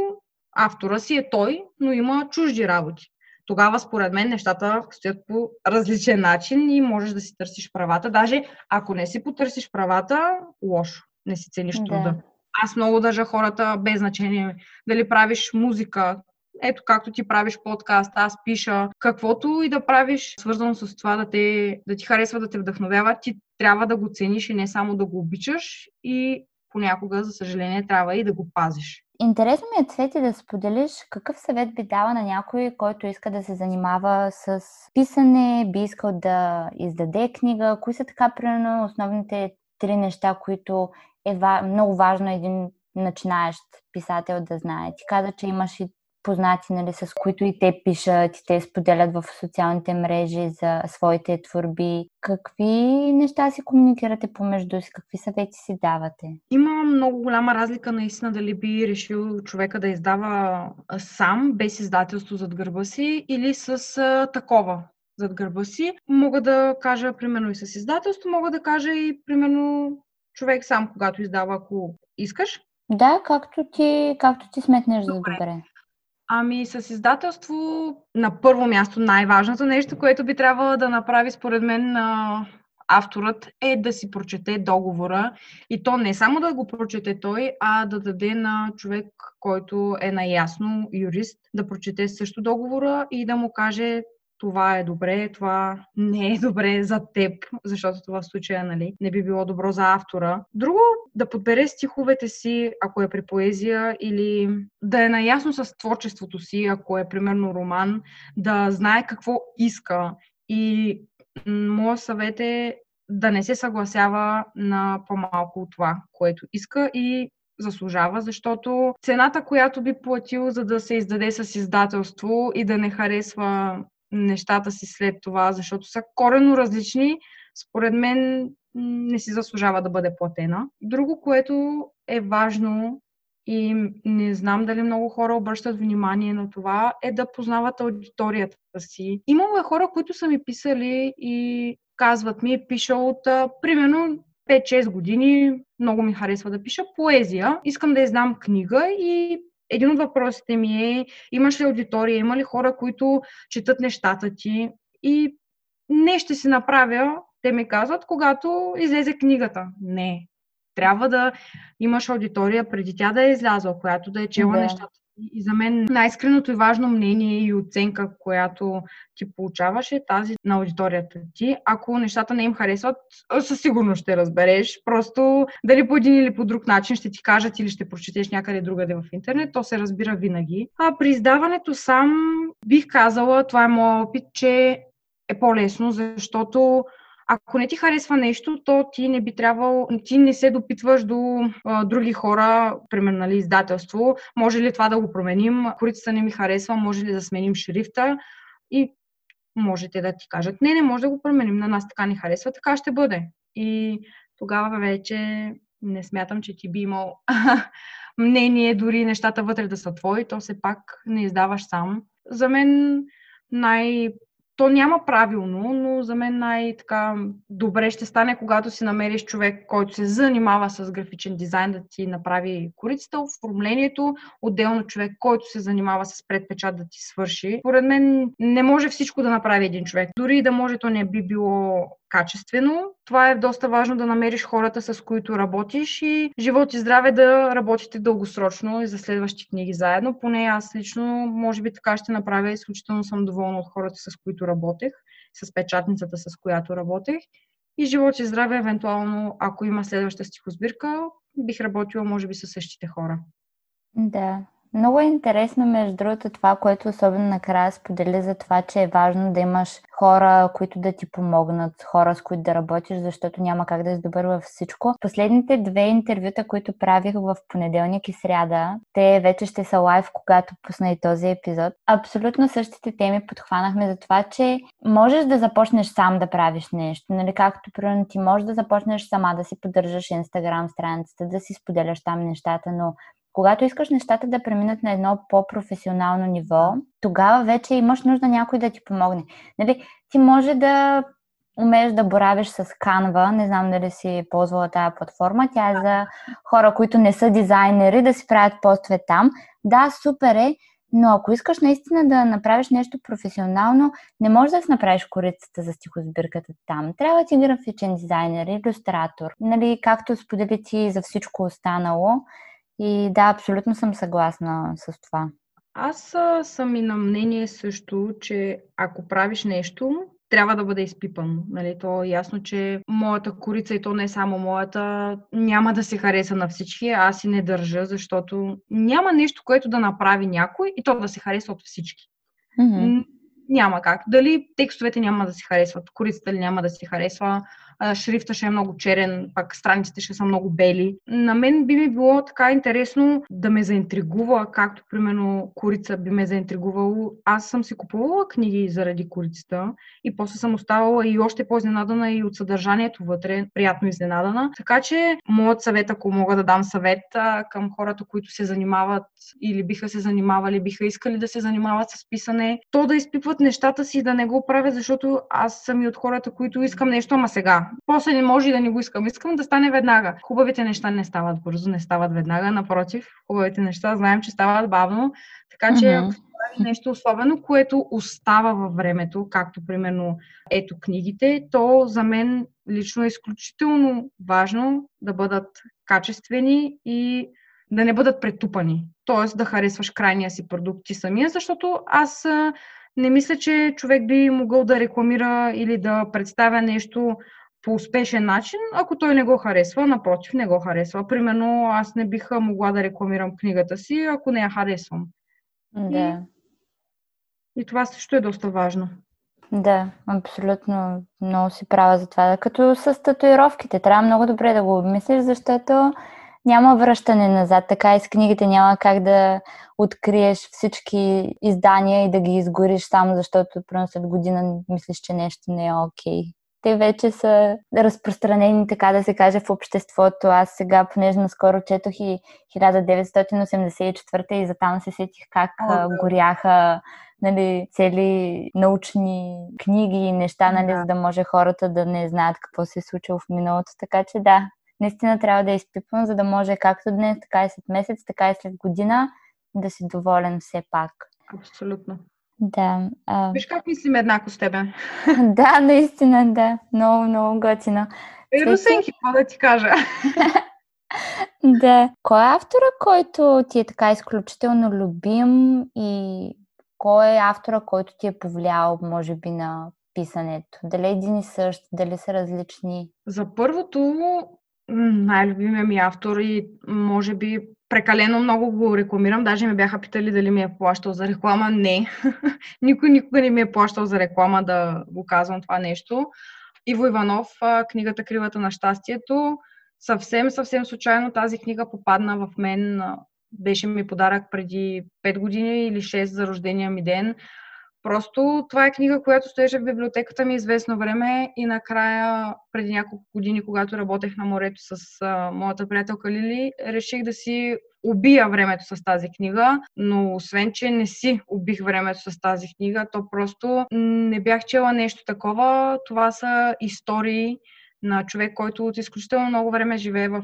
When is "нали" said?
46.72-46.92, 98.64-98.94, 193.18-193.36, 277.12-277.34, 289.58-289.82, 309.40-309.80, 321.50-321.76, 437.22-437.68, 440.52-440.72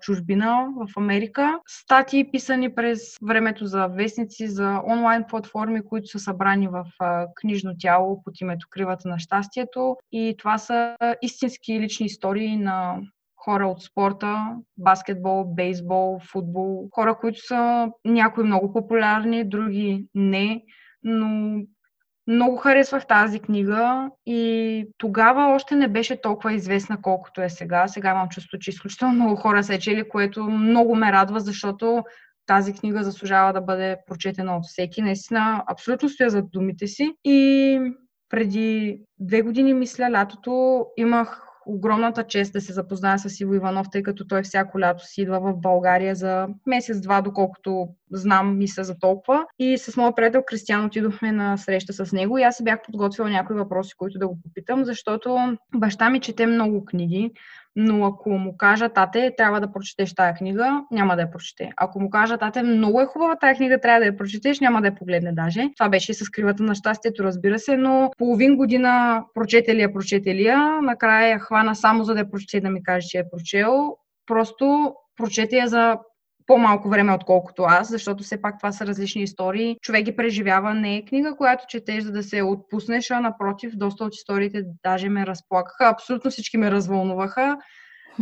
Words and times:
чужбина, 0.00 0.68
в 0.76 0.96
Америка. 0.96 1.58
Статии 1.66 2.30
писани 2.30 2.74
през 2.74 3.16
времето 3.22 3.66
за 3.66 3.86
вестници, 3.86 4.48
за 4.48 4.80
онлайн 4.86 5.24
платформи, 5.28 5.84
които 5.84 6.08
са 6.08 6.18
събрани 6.18 6.68
в 6.68 6.84
книжно 7.34 7.74
тяло 7.78 8.22
под 8.22 8.40
името 8.40 8.66
Кривата 8.70 9.08
на 9.08 9.18
щастието. 9.18 9.96
И 10.12 10.34
това 10.38 10.58
са 10.58 10.96
истински 11.22 11.80
лични 11.80 12.06
истории 12.06 12.56
на 12.56 13.00
хора 13.36 13.66
от 13.66 13.82
спорта, 13.82 14.56
баскетбол, 14.78 15.44
бейсбол, 15.44 16.18
футбол, 16.32 16.88
хора, 16.94 17.18
които 17.20 17.46
са 17.46 17.88
някои 18.04 18.44
много 18.44 18.72
популярни, 18.72 19.48
други 19.48 20.06
не, 20.14 20.62
но 21.02 21.60
много 22.30 22.56
харесвах 22.56 23.06
тази 23.06 23.40
книга 23.40 24.10
и 24.26 24.86
тогава 24.98 25.54
още 25.54 25.74
не 25.74 25.88
беше 25.88 26.20
толкова 26.20 26.52
известна, 26.52 27.02
колкото 27.02 27.42
е 27.42 27.48
сега. 27.48 27.88
Сега 27.88 28.10
имам 28.10 28.28
чувство, 28.28 28.58
че 28.58 28.70
изключително 28.70 29.14
много 29.14 29.36
хора 29.36 29.64
са 29.64 29.78
чели, 29.78 30.08
което 30.08 30.44
много 30.44 30.94
ме 30.94 31.12
радва, 31.12 31.40
защото 31.40 32.04
тази 32.46 32.72
книга 32.72 33.04
заслужава 33.04 33.52
да 33.52 33.60
бъде 33.60 33.96
прочетена 34.06 34.56
от 34.56 34.64
всеки. 34.66 35.02
Наистина, 35.02 35.64
абсолютно 35.66 36.08
стоя 36.08 36.30
за 36.30 36.42
думите 36.42 36.86
си. 36.86 37.14
И 37.24 37.80
преди 38.28 39.00
две 39.18 39.42
години, 39.42 39.74
мисля, 39.74 40.10
лятото 40.10 40.86
имах 40.96 41.49
огромната 41.70 42.24
чест 42.24 42.52
да 42.52 42.60
се 42.60 42.72
запозная 42.72 43.18
с 43.18 43.40
Иво 43.40 43.54
Иванов, 43.54 43.86
тъй 43.92 44.02
като 44.02 44.26
той 44.26 44.42
всяко 44.42 44.80
лято 44.80 45.06
си 45.06 45.22
идва 45.22 45.40
в 45.40 45.56
България 45.56 46.14
за 46.14 46.48
месец-два, 46.66 47.20
доколкото 47.20 47.88
знам, 48.12 48.58
мисля 48.58 48.84
за 48.84 48.98
толкова. 48.98 49.46
И 49.58 49.78
с 49.78 49.96
моят 49.96 50.16
приятел 50.16 50.42
Кристиан 50.46 50.84
отидохме 50.84 51.32
на 51.32 51.56
среща 51.56 51.92
с 51.92 52.12
него 52.12 52.38
и 52.38 52.42
аз 52.42 52.56
се 52.56 52.64
бях 52.64 52.82
подготвила 52.82 53.30
някои 53.30 53.56
въпроси, 53.56 53.94
които 53.96 54.18
да 54.18 54.28
го 54.28 54.38
попитам, 54.42 54.84
защото 54.84 55.56
баща 55.76 56.10
ми 56.10 56.20
чете 56.20 56.46
много 56.46 56.84
книги 56.84 57.32
но 57.80 58.06
ако 58.06 58.30
му 58.30 58.56
кажа, 58.56 58.88
тате, 58.88 59.34
трябва 59.36 59.60
да 59.60 59.72
прочетеш 59.72 60.14
тая 60.14 60.34
книга, 60.34 60.84
няма 60.90 61.16
да 61.16 61.22
я 61.22 61.30
прочете. 61.30 61.70
Ако 61.76 62.00
му 62.00 62.10
кажа, 62.10 62.38
тате, 62.38 62.62
много 62.62 63.00
е 63.00 63.06
хубава 63.06 63.36
тая 63.36 63.54
книга, 63.54 63.80
трябва 63.80 64.00
да 64.00 64.06
я 64.06 64.16
прочетеш, 64.16 64.60
няма 64.60 64.80
да 64.80 64.86
я 64.86 64.94
погледне 64.94 65.32
даже. 65.32 65.68
Това 65.76 65.88
беше 65.88 66.14
с 66.14 66.30
кривата 66.30 66.62
на 66.62 66.74
щастието, 66.74 67.24
разбира 67.24 67.58
се, 67.58 67.76
но 67.76 68.10
половин 68.18 68.56
година 68.56 69.24
прочетелия, 69.34 69.92
прочетелия, 69.92 70.82
накрая 70.82 71.28
я 71.28 71.38
хвана 71.38 71.74
само 71.74 72.04
за 72.04 72.14
да 72.14 72.20
я 72.20 72.30
прочете 72.30 72.60
да 72.60 72.70
ми 72.70 72.82
каже, 72.82 73.08
че 73.08 73.18
е 73.18 73.30
прочел. 73.30 73.96
Просто 74.26 74.94
прочете 75.16 75.56
я 75.56 75.68
за 75.68 75.98
по-малко 76.50 76.88
време, 76.88 77.12
отколкото 77.12 77.62
аз, 77.62 77.90
защото 77.90 78.22
все 78.22 78.42
пак 78.42 78.58
това 78.58 78.72
са 78.72 78.86
различни 78.86 79.22
истории. 79.22 79.76
Човек 79.82 80.04
ги 80.04 80.16
преживява. 80.16 80.74
Не 80.74 80.96
е 80.96 81.04
книга, 81.04 81.36
която 81.36 81.64
четеш, 81.68 82.04
за 82.04 82.12
да 82.12 82.22
се 82.22 82.42
отпуснеш, 82.42 83.10
а 83.10 83.20
напротив, 83.20 83.72
доста 83.76 84.04
от 84.04 84.14
историите 84.14 84.64
даже 84.82 85.08
ме 85.08 85.26
разплакаха. 85.26 85.84
Абсолютно 85.84 86.30
всички 86.30 86.56
ме 86.56 86.70
развълнуваха. 86.70 87.56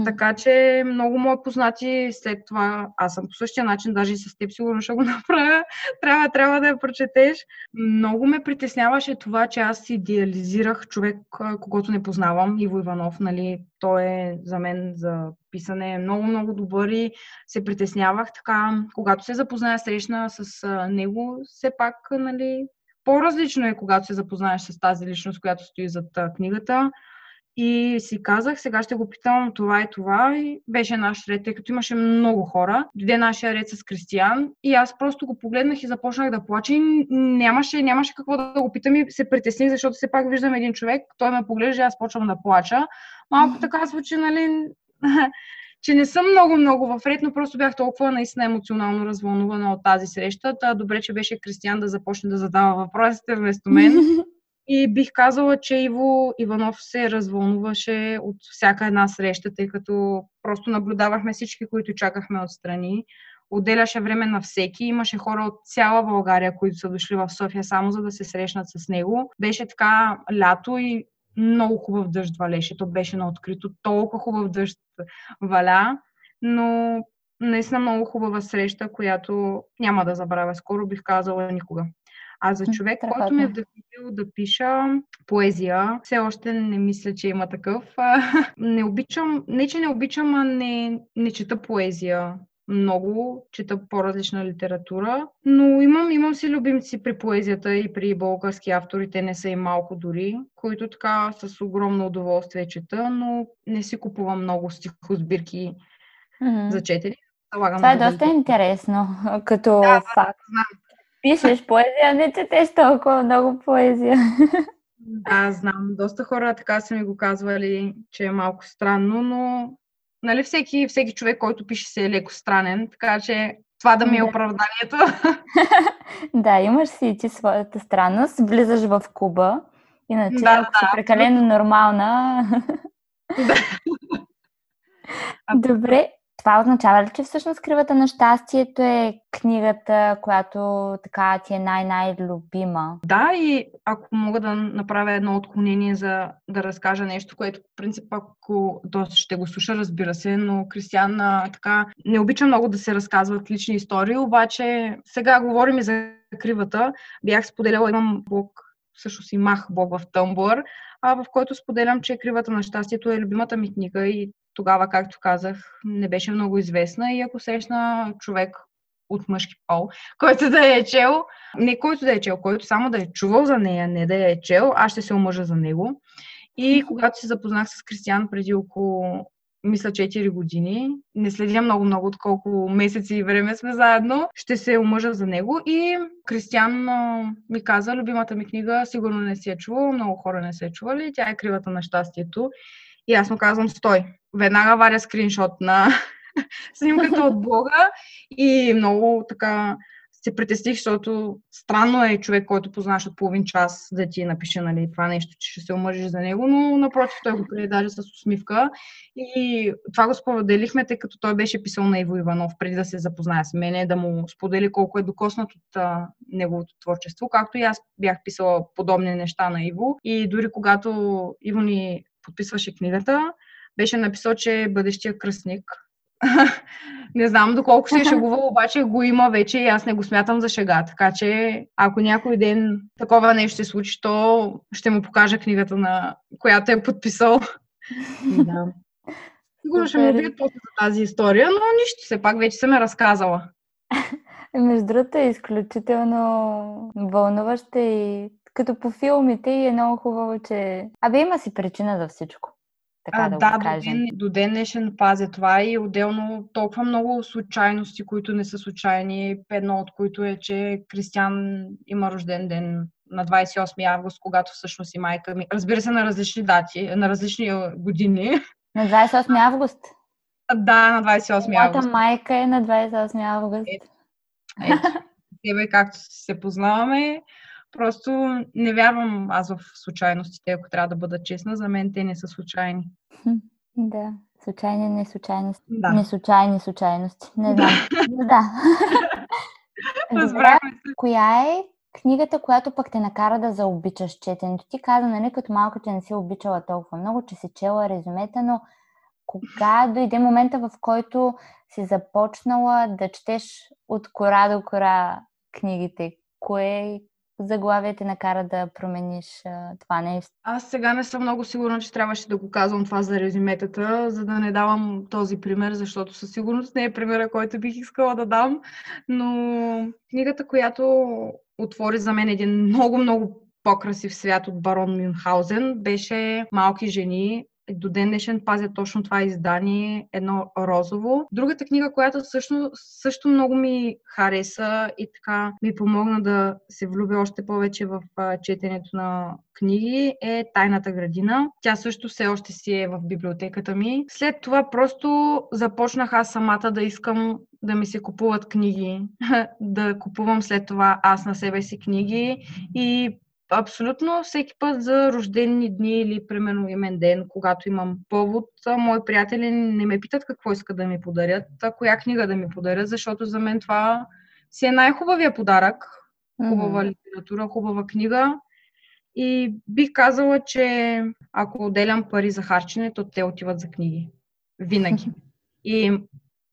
Така 0.05 0.35
че 0.35 0.83
много 0.87 1.19
мои 1.19 1.37
познати 1.45 2.09
след 2.13 2.39
това, 2.47 2.89
аз 2.97 3.15
съм 3.15 3.25
по 3.25 3.35
същия 3.35 3.65
начин, 3.65 3.95
даже 3.95 4.13
и 4.13 4.17
с 4.17 4.39
теб 4.39 4.53
сигурно 4.53 4.81
ще 4.81 4.93
го 4.93 5.03
направя, 5.05 5.65
трябва, 6.01 6.29
трябва 6.29 6.61
да 6.61 6.69
я 6.69 6.79
прочетеш. 6.79 7.47
Много 7.75 8.27
ме 8.27 8.43
притесняваше 8.43 9.15
това, 9.15 9.47
че 9.47 9.61
аз 9.61 9.91
идеализирах 9.91 10.87
човек, 10.89 11.17
когато 11.61 11.93
не 11.93 12.03
познавам, 12.03 12.59
Иво 12.59 12.79
Иванов, 12.79 13.21
нали, 13.21 13.59
той 13.81 14.03
е 14.03 14.39
за 14.45 14.59
мен 14.59 14.93
за 14.97 15.29
писане 15.51 15.99
много, 15.99 16.23
много 16.23 16.55
добър 16.55 16.89
и 16.89 17.13
се 17.47 17.65
притеснявах 17.65 18.29
така, 18.35 18.85
когато 18.95 19.25
се 19.25 19.35
запозная 19.35 19.79
срещна 19.79 20.31
с 20.31 20.69
него, 20.91 21.41
все 21.45 21.71
пак, 21.79 21.95
нали, 22.11 22.67
по-различно 23.05 23.67
е, 23.67 23.77
когато 23.77 24.07
се 24.07 24.15
запознаеш 24.15 24.63
с 24.63 24.81
тази 24.81 25.07
личност, 25.07 25.41
която 25.41 25.65
стои 25.65 25.89
зад 25.89 26.05
книгата. 26.37 26.91
И 27.61 28.01
си 28.01 28.23
казах, 28.23 28.61
сега 28.61 28.83
ще 28.83 28.95
го 28.95 29.11
питам 29.11 29.53
това 29.55 29.83
и 29.83 29.87
това. 29.93 30.37
И 30.37 30.61
беше 30.69 30.97
наш 30.97 31.29
ред, 31.29 31.45
тъй 31.45 31.55
като 31.55 31.73
имаше 31.73 31.95
много 31.95 32.43
хора. 32.43 32.89
Дойде 32.95 33.19
нашия 33.19 33.55
ред 33.55 33.69
с 33.69 33.83
Кристиян 33.85 34.49
и 34.63 34.75
аз 34.75 34.99
просто 34.99 35.27
го 35.27 35.39
погледнах 35.39 35.83
и 35.83 35.87
започнах 35.87 36.31
да 36.31 36.47
плача. 36.47 36.75
И 36.75 37.07
нямаше, 37.11 37.83
нямаше 37.83 38.15
какво 38.17 38.37
да 38.37 38.63
го 38.63 38.73
питам 38.73 38.97
и 38.97 39.07
се 39.09 39.31
притесних, 39.31 39.71
защото 39.71 39.95
все 39.95 40.11
пак 40.11 40.31
виждам 40.31 40.55
един 40.55 40.73
човек, 40.73 41.03
той 41.17 41.31
ме 41.31 41.47
поглежда 41.47 41.83
и 41.83 41.85
аз 41.85 41.99
почвам 41.99 42.27
да 42.27 42.37
плача. 42.43 42.87
Малко 43.31 43.61
така 43.61 43.87
звучи, 43.87 44.17
нали, 44.17 44.67
че 45.83 45.95
не 45.95 46.05
съм 46.05 46.31
много-много 46.31 46.87
в 46.87 47.07
ред, 47.07 47.23
но 47.23 47.33
просто 47.33 47.59
бях 47.59 47.77
толкова 47.77 48.13
наистина 48.13 48.45
емоционално 48.45 49.07
развълнувана 49.07 49.73
от 49.73 49.83
тази 49.85 50.07
среща. 50.07 50.55
Та 50.61 50.75
добре, 50.75 51.01
че 51.01 51.13
беше 51.13 51.41
Кристиян 51.41 51.81
да 51.81 51.89
започне 51.89 52.31
да 52.31 52.39
задава 52.39 52.75
въпросите 52.75 53.37
вместо 53.37 53.71
мен. 53.71 54.19
И 54.69 54.95
бих 54.95 55.09
казала, 55.13 55.61
че 55.61 55.77
Иво 55.77 56.33
Иванов 56.39 56.77
се 56.83 57.11
развълнуваше 57.11 58.19
от 58.23 58.37
всяка 58.41 58.87
една 58.87 59.09
среща, 59.09 59.55
тъй 59.55 59.69
като 59.69 60.23
просто 60.43 60.71
наблюдавахме 60.71 61.33
всички, 61.33 61.67
които 61.71 61.95
чакахме 61.95 62.41
отстрани. 62.41 63.05
Отделяше 63.51 64.01
време 64.01 64.27
на 64.27 64.41
всеки. 64.41 64.85
Имаше 64.85 65.19
хора 65.19 65.45
от 65.45 65.61
цяла 65.65 66.03
България, 66.03 66.57
които 66.57 66.77
са 66.77 66.89
дошли 66.89 67.17
в 67.17 67.29
София 67.29 67.65
само 67.65 67.93
за 67.93 68.03
да 68.03 68.11
се 68.11 68.25
срещнат 68.25 68.67
с 68.69 68.89
него. 68.89 69.33
Беше 69.41 69.67
така 69.67 70.19
лято 70.33 70.79
и 70.79 71.05
много 71.37 71.77
хубав 71.77 72.09
дъжд 72.09 72.37
валеше. 72.39 72.77
То 72.77 72.87
беше 72.87 73.17
на 73.17 73.29
открито. 73.29 73.71
Толкова 73.83 74.23
хубав 74.23 74.49
дъжд 74.49 74.79
валя. 75.41 75.99
Но 76.43 76.99
наистина 77.41 77.81
много 77.81 78.05
хубава 78.05 78.41
среща, 78.41 78.93
която 78.93 79.63
няма 79.81 80.05
да 80.05 80.15
забравя 80.15 80.55
скоро, 80.55 80.87
бих 80.87 81.03
казала 81.03 81.53
никога. 81.53 81.87
А 82.41 82.55
за 82.55 82.67
човек, 82.67 82.99
Страхотно. 82.99 83.21
който 83.21 83.35
ме 83.35 83.43
е 83.43 83.47
вдъхновил 83.47 84.15
да 84.15 84.33
пиша 84.33 85.01
поезия, 85.27 86.01
все 86.03 86.19
още 86.19 86.53
не 86.53 86.79
мисля, 86.79 87.15
че 87.15 87.29
има 87.29 87.49
такъв. 87.49 87.85
не 88.59 88.85
обичам, 88.85 89.45
не 89.49 89.69
че 89.69 89.79
не 89.79 89.89
обичам, 89.89 90.35
а 90.35 90.45
не, 90.45 91.01
не 91.17 91.31
чета 91.31 91.63
поезия 91.63 92.35
много, 92.69 93.47
чета 93.53 93.89
по-различна 93.89 94.45
литература, 94.45 95.29
но 95.45 95.83
имам, 95.83 96.11
имам 96.11 96.35
си 96.35 96.49
любимци 96.49 97.03
при 97.03 97.19
поезията 97.19 97.75
и 97.75 97.93
при 97.93 98.15
български 98.15 98.71
автори, 98.71 99.11
те 99.11 99.23
не 99.23 99.35
са 99.35 99.49
и 99.49 99.57
малко 99.57 99.97
дори, 99.97 100.39
които 100.55 100.89
така 100.91 101.33
с 101.33 101.61
огромно 101.61 102.07
удоволствие 102.07 102.69
чета, 102.69 103.11
но 103.11 103.47
не 103.67 103.83
си 103.83 104.01
купувам 104.01 104.43
много 104.43 104.71
стихосбирки 104.71 105.75
mm-hmm. 106.43 106.69
за 106.69 106.83
четене. 106.83 107.17
Това 107.51 107.93
е 107.93 108.11
доста 108.11 108.25
интересно, 108.25 109.09
като 109.45 109.81
да, 109.81 110.03
факт. 110.15 110.41
Знам. 110.51 110.88
Пишеш 111.23 111.67
поезия, 111.67 112.15
не 112.15 112.33
четеш 112.33 112.75
толкова 112.75 113.23
много 113.23 113.59
поезия. 113.59 114.17
Да, 114.99 115.53
знам. 115.53 115.89
Доста 115.91 116.25
хора 116.25 116.55
така 116.55 116.81
са 116.81 116.95
ми 116.95 117.05
го 117.05 117.17
казвали, 117.17 117.95
че 118.11 118.25
е 118.25 118.31
малко 118.31 118.67
странно, 118.67 119.23
но 119.23 119.73
нали, 120.23 120.43
всеки, 120.43 120.89
всеки 120.89 121.15
човек, 121.15 121.39
който 121.39 121.67
пише, 121.67 121.89
се 121.89 122.05
е 122.05 122.11
леко 122.11 122.33
странен, 122.33 122.89
така 122.91 123.21
че 123.21 123.57
това 123.79 123.97
да 123.97 124.07
ми 124.07 124.19
е 124.19 124.23
оправданието. 124.23 124.97
да, 126.35 126.61
имаш 126.61 126.89
си 126.89 127.17
ти 127.19 127.29
своята 127.29 127.81
странност, 127.81 128.39
влизаш 128.41 128.81
в 128.81 129.03
куба, 129.15 129.61
иначе 130.09 130.37
да, 130.37 130.51
ако 130.51 130.73
да, 130.73 130.79
си 130.79 130.87
прекалено 130.95 131.43
нормална... 131.43 132.45
Добре, 135.55 136.11
това 136.49 136.61
означава 136.61 137.03
ли, 137.03 137.11
че 137.15 137.23
всъщност 137.23 137.61
Кривата 137.61 137.95
на 137.95 138.07
щастието 138.07 138.83
е 138.83 139.21
книгата, 139.31 140.17
която 140.23 140.95
така 141.03 141.41
ти 141.47 141.55
е 141.55 141.59
най-най-любима? 141.59 142.99
Да, 143.05 143.31
и 143.35 143.67
ако 143.85 144.09
мога 144.13 144.41
да 144.41 144.55
направя 144.55 145.13
едно 145.13 145.37
отклонение 145.37 145.95
за 145.95 146.29
да 146.51 146.63
разкажа 146.63 147.05
нещо, 147.05 147.37
което 147.37 147.61
в 147.61 147.77
принцип 147.77 148.05
ако 148.11 148.81
доста 148.85 149.17
ще 149.17 149.37
го 149.37 149.47
слуша, 149.47 149.77
разбира 149.77 150.15
се, 150.15 150.37
но 150.37 150.67
Кристиан 150.69 151.19
така 151.53 151.87
не 152.05 152.21
обича 152.21 152.47
много 152.47 152.69
да 152.69 152.79
се 152.79 152.95
разказват 152.95 153.51
лични 153.51 153.75
истории, 153.75 154.17
обаче 154.17 154.97
сега 155.05 155.41
говорим 155.41 155.79
и 155.79 155.83
за 155.83 156.11
Кривата. 156.39 156.93
Бях 157.25 157.47
споделяла, 157.47 157.91
имам 157.91 158.23
блог 158.31 158.61
всъщност 158.93 159.33
имах 159.33 159.67
блог 159.71 159.99
в 159.99 160.07
Тъмбър, 160.13 160.63
а, 161.03 161.15
в 161.15 161.25
който 161.33 161.55
споделям, 161.55 162.01
че 162.01 162.19
Кривата 162.19 162.51
на 162.51 162.63
щастието 162.63 163.11
е 163.11 163.19
любимата 163.19 163.57
ми 163.57 163.75
книга 163.75 164.07
и 164.07 164.33
тогава, 164.59 164.89
както 164.89 165.19
казах, 165.21 165.81
не 165.85 166.09
беше 166.09 166.31
много 166.31 166.59
известна 166.59 167.13
и 167.13 167.21
ако 167.21 167.41
срещна 167.41 168.15
човек 168.21 168.57
от 169.09 169.29
мъжки 169.29 169.55
пол, 169.67 169.89
който 170.19 170.51
да 170.51 170.77
е 170.77 170.85
чел, 170.85 171.25
не 171.59 171.79
който 171.79 172.05
да 172.05 172.13
е 172.13 172.21
чел, 172.21 172.37
който 172.37 172.67
само 172.67 172.91
да 172.91 172.99
е 172.99 173.13
чувал 173.13 173.45
за 173.45 173.59
нея, 173.59 173.89
не 173.89 174.07
да 174.07 174.31
е 174.31 174.41
чел, 174.41 174.73
аз 174.77 174.93
ще 174.93 175.03
се 175.03 175.15
омъжа 175.15 175.45
за 175.45 175.57
него. 175.57 176.03
И 176.57 176.85
когато 176.89 177.21
се 177.21 177.27
запознах 177.27 177.69
с 177.69 177.83
Кристиан 177.83 178.29
преди 178.31 178.55
около 178.55 179.27
мисля 179.65 179.91
4 179.91 180.31
години. 180.31 180.91
Не 181.15 181.31
следя 181.31 181.63
много-много 181.63 182.07
от 182.07 182.19
колко 182.19 182.69
месеци 182.69 183.15
и 183.15 183.23
време 183.23 183.57
сме 183.57 183.73
заедно. 183.73 184.29
Ще 184.35 184.57
се 184.57 184.79
омъжа 184.79 185.13
за 185.13 185.27
него 185.27 185.61
и 185.67 185.99
Кристиан 186.27 186.89
ми 187.51 187.65
каза, 187.65 187.97
любимата 187.97 188.35
ми 188.35 188.47
книга, 188.47 188.83
сигурно 188.87 189.21
не 189.21 189.37
си 189.37 189.51
е 189.51 189.57
чувал, 189.57 189.93
много 189.93 190.17
хора 190.17 190.41
не 190.41 190.53
се 190.53 190.67
е 190.67 190.73
чували, 190.73 191.13
тя 191.15 191.31
е 191.31 191.37
Кривата 191.37 191.71
на 191.71 191.83
щастието. 191.83 192.51
И 193.09 193.15
аз 193.15 193.31
му 193.31 193.39
казвам, 193.39 193.69
стой, 193.69 194.05
веднага 194.35 194.77
варя 194.77 195.01
скриншот 195.01 195.61
на 195.61 195.89
снимката 196.75 197.23
от 197.23 197.43
блога 197.43 197.91
и 198.31 198.73
много 198.75 199.25
така 199.29 199.77
се 200.23 200.37
притесних, 200.37 200.75
защото 200.75 201.39
странно 201.53 202.05
е 202.05 202.19
човек, 202.19 202.47
който 202.47 202.71
познаш 202.71 203.07
от 203.07 203.17
половин 203.17 203.45
час 203.45 203.89
да 203.93 204.09
ти 204.09 204.25
напише 204.25 204.61
нали, 204.61 204.89
това 204.93 205.09
нещо, 205.09 205.37
че 205.39 205.53
ще 205.53 205.61
се 205.61 205.73
омъжиш 205.73 206.07
за 206.07 206.21
него, 206.21 206.47
но 206.47 206.79
напротив 206.79 207.17
той 207.25 207.33
го 207.33 207.47
прие 207.51 207.69
даже 207.69 207.91
с 207.91 207.99
усмивка. 207.99 208.71
И 209.17 209.73
това 209.93 210.07
го 210.07 210.15
споделихме, 210.15 210.87
тъй 210.87 210.99
като 210.99 211.19
той 211.21 211.35
беше 211.35 211.63
писал 211.63 211.85
на 211.85 211.99
Иво 211.99 212.17
Иванов 212.17 212.53
преди 212.59 212.75
да 212.75 212.85
се 212.85 212.99
запознае 212.99 213.45
с 213.45 213.55
мене, 213.55 213.87
да 213.87 213.97
му 213.97 214.29
сподели 214.29 214.73
колко 214.73 214.99
е 214.99 215.03
докоснат 215.03 215.51
от 215.55 215.77
а, 215.77 216.07
неговото 216.29 216.75
творчество, 216.83 217.29
както 217.29 217.59
и 217.59 217.63
аз 217.63 217.81
бях 217.99 218.19
писала 218.25 218.75
подобни 218.75 219.15
неща 219.15 219.51
на 219.51 219.65
Иво. 219.65 219.99
И 220.05 220.29
дори 220.29 220.51
когато 220.53 221.35
Иво 221.43 221.61
ни 221.61 222.05
подписваше 222.29 222.75
книгата, 222.75 223.33
беше 223.77 223.97
написал, 223.97 224.35
че 224.35 224.63
е 224.63 224.69
бъдещия 224.69 225.19
кръстник 225.19 225.65
не 227.15 227.29
знам 227.29 227.55
доколко 227.55 227.89
се 227.89 228.01
е 228.01 228.05
шегувал, 228.05 228.47
обаче 228.47 228.83
го 228.83 229.03
има 229.03 229.31
вече 229.31 229.59
и 229.59 229.67
аз 229.67 229.87
не 229.87 229.93
го 229.93 230.03
смятам 230.03 230.41
за 230.41 230.49
шега. 230.49 230.85
Така 230.85 231.13
че, 231.13 231.65
ако 231.77 232.01
някой 232.01 232.37
ден 232.37 232.81
такова 232.99 233.35
нещо 233.35 233.57
се 233.57 233.65
случи, 233.65 234.01
то 234.01 234.53
ще 234.75 234.91
му 234.91 235.03
покажа 235.03 235.39
книгата, 235.39 235.77
на 235.77 236.17
която 236.39 236.73
е 236.73 236.83
подписал. 236.83 237.41
да. 238.27 238.67
Сигурно 239.63 239.87
ще 239.87 239.99
му 239.99 240.13
бият 240.13 240.35
после 240.39 240.55
за 240.55 240.87
тази 240.87 241.03
история, 241.03 241.47
но 241.47 241.57
нищо, 241.57 241.99
все 241.99 242.23
пак 242.23 242.39
вече 242.39 242.57
съм 242.57 242.73
я 242.73 242.81
разказала. 242.81 243.43
Между 244.55 244.87
другото 244.87 245.19
е 245.19 245.29
изключително 245.29 246.93
вълнуващо 246.97 247.79
и 247.79 248.31
като 248.59 248.79
по 248.79 248.91
филмите 248.91 249.51
и 249.51 249.67
е 249.67 249.73
много 249.73 249.97
хубаво, 249.97 250.39
че... 250.39 250.89
Абе 251.01 251.21
има 251.21 251.39
си 251.39 251.55
причина 251.55 251.99
за 251.99 252.09
всичко 252.09 252.59
така 253.11 253.25
а, 253.25 253.29
да, 253.29 253.37
да 253.37 253.59
го 253.59 253.65
кажем. 253.65 253.93
До 253.93 253.99
ден, 253.99 254.09
до 254.13 254.31
ден 254.31 254.51
днешен 254.51 254.95
пазя 254.97 255.31
това 255.31 255.63
и 255.63 255.79
отделно 255.79 256.49
толкова 256.53 256.85
много 256.85 257.23
случайности, 257.23 258.07
които 258.07 258.35
не 258.35 258.45
са 258.45 258.59
случайни. 258.59 259.37
Едно 259.51 259.79
от 259.79 259.91
които 259.91 260.25
е, 260.25 260.39
че 260.41 260.83
Кристиан 260.89 261.67
има 261.87 262.13
рожден 262.13 262.49
ден 262.49 262.89
на 263.11 263.27
28 263.27 263.95
август, 263.95 264.21
когато 264.21 264.53
всъщност 264.53 264.95
и 264.95 264.99
майка 264.99 265.35
ми. 265.35 265.47
Разбира 265.53 265.81
се, 265.81 265.91
на 265.91 266.05
различни 266.05 266.43
дати, 266.43 266.97
на 266.97 267.09
различни 267.09 267.51
години. 267.77 268.31
На 268.75 268.87
28 268.87 269.47
август? 269.47 269.79
Да, 270.55 271.01
на 271.01 271.03
28 271.03 271.33
август. 271.33 271.49
Моята 271.49 271.89
майка 271.89 272.35
е 272.37 272.47
на 272.47 272.63
28 272.63 273.37
август. 273.37 273.65
Ето, 273.67 273.87
ето. 274.65 274.99
Тебе, 275.47 275.69
както 275.69 275.99
се 276.01 276.41
познаваме, 276.41 277.23
Просто 277.73 278.11
не 278.55 278.75
вярвам 278.75 279.31
аз 279.31 279.49
в 279.49 279.59
случайностите, 279.75 280.51
ако 280.51 280.71
трябва 280.71 280.89
да 280.89 280.97
бъда 280.97 281.23
честна. 281.23 281.57
За 281.57 281.69
мен 281.69 281.93
те 281.95 282.05
не 282.05 282.17
са 282.17 282.29
случайни. 282.29 282.91
Да, 283.77 284.13
случайни 284.45 284.89
не 284.89 285.05
случайности. 285.05 285.65
Да. 285.69 285.93
Не 285.93 286.05
случайни 286.05 286.61
случайности. 286.61 287.31
Не 287.37 287.55
знам. 287.55 287.71
да. 288.09 288.41
Добре, 290.27 290.59
коя 290.97 291.43
е 291.43 291.65
книгата, 292.03 292.43
която 292.43 292.71
пък 292.71 292.91
те 292.93 293.01
накара 293.01 293.39
да 293.41 293.53
заобичаш 293.53 294.13
четенето? 294.13 294.65
Ти 294.71 294.83
каза, 294.83 295.07
нали, 295.07 295.33
като 295.33 295.53
малко, 295.53 295.81
че 295.85 295.91
не 295.91 296.01
си 296.01 296.15
обичала 296.15 296.67
толкова 296.67 296.99
много, 296.99 297.27
че 297.27 297.35
си 297.35 297.51
чела 297.55 297.89
резюмета, 297.89 298.43
но 298.43 298.61
кога 299.27 299.87
дойде 299.95 300.19
момента, 300.19 300.59
в 300.59 300.71
който 300.81 301.35
си 301.71 301.85
започнала 301.85 302.87
да 302.99 303.09
четеш 303.09 303.71
от 303.89 304.13
кора 304.13 304.49
до 304.49 304.63
кора 304.63 305.21
книгите? 305.61 306.17
Кое 306.41 307.01
заглавие 307.41 307.97
те 307.97 308.05
накара 308.05 308.45
да 308.45 308.67
промениш 308.67 309.43
а, 309.45 309.71
това 309.79 310.01
нещо? 310.01 310.33
Аз 310.43 310.71
сега 310.71 310.95
не 310.95 311.05
съм 311.05 311.23
много 311.23 311.45
сигурна, 311.45 311.79
че 311.79 311.93
трябваше 311.93 312.29
да 312.29 312.37
го 312.37 312.51
казвам 312.51 312.85
това 312.85 313.03
за 313.03 313.21
резюметата, 313.21 314.11
за 314.11 314.25
да 314.25 314.33
не 314.33 314.53
давам 314.53 315.05
този 315.11 315.41
пример, 315.41 315.73
защото 315.73 316.15
със 316.15 316.33
сигурност 316.33 316.75
не 316.75 316.85
е 316.85 316.93
примера, 316.93 317.31
който 317.31 317.61
бих 317.61 317.77
искала 317.77 318.15
да 318.15 318.27
дам. 318.27 318.61
Но 319.09 319.93
книгата, 320.11 320.47
която 320.47 321.33
отвори 321.59 321.99
за 321.99 322.13
мен 322.13 322.29
един 322.29 322.51
много-много 322.51 323.43
по-красив 323.63 324.15
свят 324.15 324.49
от 324.49 324.63
барон 324.63 325.03
Мюнхаузен, 325.03 325.75
беше 325.77 326.47
Малки 326.53 326.87
жени 326.87 327.47
до 327.75 327.89
ден 327.89 328.09
днешен 328.09 328.41
пазя 328.45 328.69
точно 328.75 329.03
това 329.03 329.23
издание, 329.23 330.09
едно 330.13 330.53
розово. 330.59 331.29
Другата 331.33 331.65
книга, 331.65 331.93
която 331.93 332.25
също, 332.25 332.71
също 332.75 333.29
много 333.29 333.55
ми 333.55 333.97
хареса 334.05 334.91
и 334.99 335.09
така 335.15 335.53
ми 335.63 335.75
помогна 335.75 336.23
да 336.23 336.57
се 336.69 336.87
влюбя 336.87 337.19
още 337.19 337.47
повече 337.47 337.87
в 337.87 338.01
четенето 338.43 338.91
на 338.93 339.35
книги 339.55 340.15
е 340.23 340.45
Тайната 340.55 340.93
градина. 340.93 341.49
Тя 341.63 341.77
също 341.77 342.09
все 342.09 342.27
още 342.27 342.53
си 342.53 342.73
е 342.73 342.89
в 342.89 343.01
библиотеката 343.03 343.75
ми. 343.75 344.05
След 344.09 344.41
това 344.41 344.71
просто 344.71 345.43
започнах 345.53 346.13
аз 346.13 346.33
самата 346.33 346.71
да 346.71 346.83
искам 346.83 347.39
да 347.63 347.75
ми 347.75 347.87
се 347.87 348.03
купуват 348.03 348.49
книги, 348.49 349.03
да 349.61 349.99
купувам 349.99 350.43
след 350.43 350.67
това 350.67 351.01
аз 351.03 351.27
на 351.27 351.35
себе 351.35 351.63
си 351.63 351.79
книги 351.79 352.37
и 352.75 353.19
абсолютно 353.51 354.23
всеки 354.23 354.55
път 354.59 354.83
за 354.83 355.13
рождени 355.13 355.77
дни 355.77 356.01
или 356.01 356.27
примерно 356.27 356.69
имен 356.69 356.99
ден, 356.99 357.25
когато 357.29 357.69
имам 357.69 357.99
повод, 358.09 358.51
мои 358.79 358.99
приятели 359.07 359.51
не 359.51 359.87
ме 359.87 360.01
питат 360.01 360.25
какво 360.25 360.53
искат 360.53 360.77
да 360.77 360.87
ми 360.87 361.01
подарят, 361.01 361.45
а 361.63 361.73
коя 361.73 361.97
книга 361.97 362.27
да 362.27 362.37
ми 362.37 362.49
подарят, 362.49 362.89
защото 362.89 363.27
за 363.27 363.39
мен 363.39 363.61
това 363.61 364.07
си 364.51 364.67
е 364.67 364.73
най-хубавия 364.73 365.35
подарък. 365.35 365.85
Хубава 366.49 366.85
mm-hmm. 366.85 366.89
литература, 366.89 367.49
хубава 367.49 367.87
книга. 367.87 368.41
И 369.17 369.55
бих 369.69 369.93
казала, 369.93 370.41
че 370.47 371.05
ако 371.33 371.65
отделям 371.65 372.05
пари 372.11 372.31
за 372.31 372.43
харчене, 372.43 372.95
то 372.95 373.11
те 373.11 373.23
отиват 373.23 373.61
за 373.61 373.71
книги. 373.71 374.11
Винаги. 374.59 375.11
И 375.65 376.01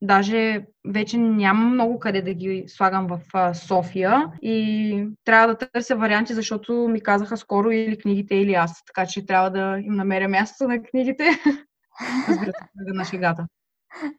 Даже 0.06 0.66
вече 0.88 1.18
нямам 1.18 1.74
много 1.74 2.00
къде 2.00 2.22
да 2.22 2.34
ги 2.34 2.64
слагам 2.68 3.08
в 3.08 3.20
София 3.54 4.32
и 4.42 5.08
трябва 5.24 5.48
да 5.48 5.58
търся 5.58 5.96
варианти, 5.96 6.34
защото 6.34 6.74
ми 6.74 7.04
казаха 7.04 7.38
скоро 7.38 7.72
или 7.72 7.98
книгите, 7.98 8.36
или 8.36 8.54
аз. 8.54 8.84
Така 8.86 9.06
че 9.08 9.26
трябва 9.26 9.50
да 9.50 9.80
им 9.80 9.94
намеря 9.94 10.28
място 10.28 10.68
на 10.68 10.84
книгите. 10.84 11.24
Разбира 12.30 12.52
се, 12.52 12.94
на 12.94 13.06
шегата. 13.06 13.48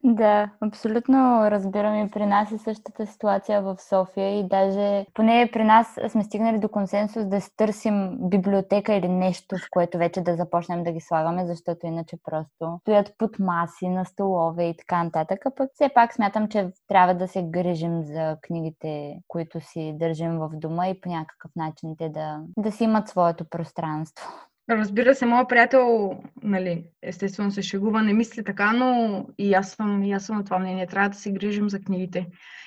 Да, 0.04 0.50
абсолютно 0.60 1.50
разбирам 1.50 2.06
и 2.06 2.10
при 2.10 2.26
нас 2.26 2.52
е 2.52 2.58
същата 2.58 3.06
ситуация 3.06 3.62
в 3.62 3.76
София 3.80 4.40
и 4.40 4.48
даже 4.48 5.06
поне 5.14 5.50
при 5.52 5.64
нас 5.64 5.98
сме 6.08 6.24
стигнали 6.24 6.58
до 6.58 6.68
консенсус 6.68 7.24
да 7.26 7.40
търсим 7.56 8.18
библиотека 8.20 8.94
или 8.94 9.08
нещо, 9.08 9.56
в 9.56 9.70
което 9.70 9.98
вече 9.98 10.20
да 10.20 10.36
започнем 10.36 10.84
да 10.84 10.92
ги 10.92 11.00
слагаме, 11.00 11.46
защото 11.46 11.86
иначе 11.86 12.16
просто 12.24 12.78
стоят 12.80 13.14
под 13.18 13.38
маси 13.38 13.88
на 13.88 14.04
столове 14.04 14.64
и 14.64 14.76
така 14.76 15.04
нататък. 15.04 15.46
А 15.46 15.50
пък 15.56 15.70
все 15.74 15.88
пак 15.94 16.14
смятам, 16.14 16.48
че 16.48 16.68
трябва 16.88 17.14
да 17.14 17.28
се 17.28 17.42
грижим 17.42 18.02
за 18.02 18.36
книгите, 18.42 19.18
които 19.28 19.60
си 19.60 19.94
държим 19.98 20.38
в 20.38 20.50
дома 20.52 20.88
и 20.88 21.00
по 21.00 21.08
някакъв 21.08 21.50
начин 21.56 21.94
те 21.98 22.08
да, 22.08 22.40
да 22.56 22.72
си 22.72 22.84
имат 22.84 23.08
своето 23.08 23.44
пространство. 23.44 24.28
Разбира 24.70 25.14
се, 25.14 25.26
моят 25.26 25.48
приятел, 25.48 26.10
нали, 26.42 26.84
естествено 27.02 27.50
се 27.50 27.62
шегува, 27.62 28.02
не 28.02 28.12
мисли 28.12 28.44
така, 28.44 28.72
но 28.72 29.24
и 29.38 29.54
аз 29.54 29.70
съм, 29.70 30.02
и 30.02 30.12
аз 30.12 30.26
съм 30.26 30.36
на 30.36 30.44
това 30.44 30.58
мнение. 30.58 30.86
Трябва 30.86 31.08
да 31.08 31.16
се 31.16 31.32
грижим 31.32 31.70
за 31.70 31.80
книгите. 31.80 32.26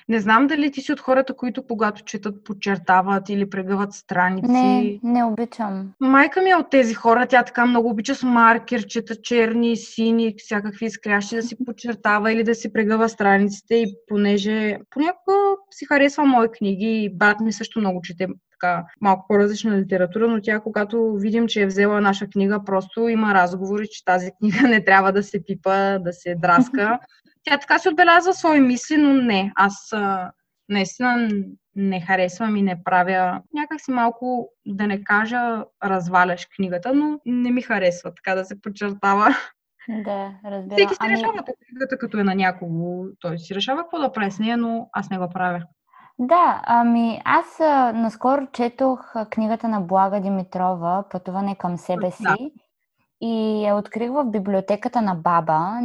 Не 0.09 0.19
знам 0.19 0.47
дали 0.47 0.71
ти 0.71 0.81
си 0.81 0.91
от 0.91 0.99
хората, 0.99 1.35
които 1.35 1.63
когато 1.67 2.03
четат, 2.03 2.43
подчертават 2.43 3.29
или 3.29 3.49
прегъват 3.49 3.93
страници. 3.93 4.51
Не, 4.51 4.99
не 5.03 5.23
обичам. 5.23 5.93
Майка 5.99 6.41
ми 6.41 6.49
е 6.49 6.55
от 6.55 6.69
тези 6.69 6.93
хора. 6.93 7.25
Тя 7.29 7.43
така 7.43 7.65
много 7.65 7.89
обича 7.89 8.15
с 8.15 8.23
маркер, 8.23 8.85
чета 8.87 9.15
черни, 9.21 9.77
сини, 9.77 10.35
всякакви 10.37 10.85
изкрящи 10.85 11.35
да 11.35 11.43
си 11.43 11.55
подчертава 11.65 12.31
или 12.31 12.43
да 12.43 12.55
си 12.55 12.73
прегъва 12.73 13.09
страниците. 13.09 13.75
И 13.75 13.95
понеже 14.07 14.77
понякога 14.89 15.33
си 15.71 15.85
харесва 15.85 16.25
мои 16.25 16.47
книги, 16.51 17.09
брат 17.13 17.39
ми 17.39 17.53
също 17.53 17.79
много 17.79 18.01
чете 18.01 18.27
така 18.61 18.85
малко 19.01 19.25
по-различна 19.27 19.77
литература, 19.77 20.27
но 20.27 20.41
тя, 20.41 20.59
когато 20.59 21.13
видим, 21.13 21.47
че 21.47 21.61
е 21.61 21.67
взела 21.67 22.01
наша 22.01 22.27
книга, 22.27 22.63
просто 22.65 23.07
има 23.07 23.33
разговори, 23.33 23.87
че 23.91 24.05
тази 24.05 24.31
книга 24.39 24.67
не 24.67 24.85
трябва 24.85 25.11
да 25.11 25.23
се 25.23 25.45
пипа, 25.45 25.99
да 25.99 26.13
се 26.13 26.35
драска. 26.35 26.99
Тя 27.43 27.57
така 27.57 27.79
си 27.79 27.89
отбелязва 27.89 28.33
свои 28.33 28.59
мисли, 28.59 28.97
но 28.97 29.13
не. 29.13 29.51
Аз 29.55 29.93
наистина 30.69 31.29
не 31.75 32.01
харесвам 32.01 32.55
и 32.55 32.61
не 32.61 32.83
правя 32.83 33.41
някак 33.53 33.81
си 33.81 33.91
малко, 33.91 34.49
да 34.65 34.87
не 34.87 35.03
кажа, 35.03 35.63
разваляш 35.83 36.47
книгата, 36.55 36.93
но 36.93 37.19
не 37.25 37.51
ми 37.51 37.61
харесва 37.61 38.13
така 38.15 38.35
да 38.35 38.45
се 38.45 38.61
подчертава. 38.61 39.35
Да, 39.89 40.31
разбира. 40.45 40.75
Всеки 40.75 40.93
си 40.93 40.99
ами... 40.99 41.13
решава 41.13 41.43
книгата, 41.69 41.97
като 41.99 42.17
е 42.17 42.23
на 42.23 42.35
някого. 42.35 43.05
Той 43.19 43.39
си 43.39 43.55
решава 43.55 43.81
какво 43.81 43.99
да 43.99 44.11
прави 44.11 44.31
с 44.31 44.39
нея, 44.39 44.57
но 44.57 44.89
аз 44.93 45.09
не 45.09 45.17
го 45.17 45.29
правя. 45.29 45.63
Да, 46.19 46.61
ами 46.65 47.21
аз 47.25 47.59
а, 47.59 47.93
наскоро 47.93 48.47
четох 48.51 49.15
а, 49.15 49.25
книгата 49.25 49.67
на 49.67 49.81
Блага 49.81 50.21
Димитрова 50.21 51.03
Пътуване 51.11 51.55
към 51.55 51.77
себе 51.77 52.11
си 52.11 52.23
да. 52.23 52.35
и 53.21 53.63
я 53.65 53.75
открих 53.75 54.11
в 54.11 54.25
библиотеката 54.25 55.01
на 55.01 55.15
баба. 55.15 55.79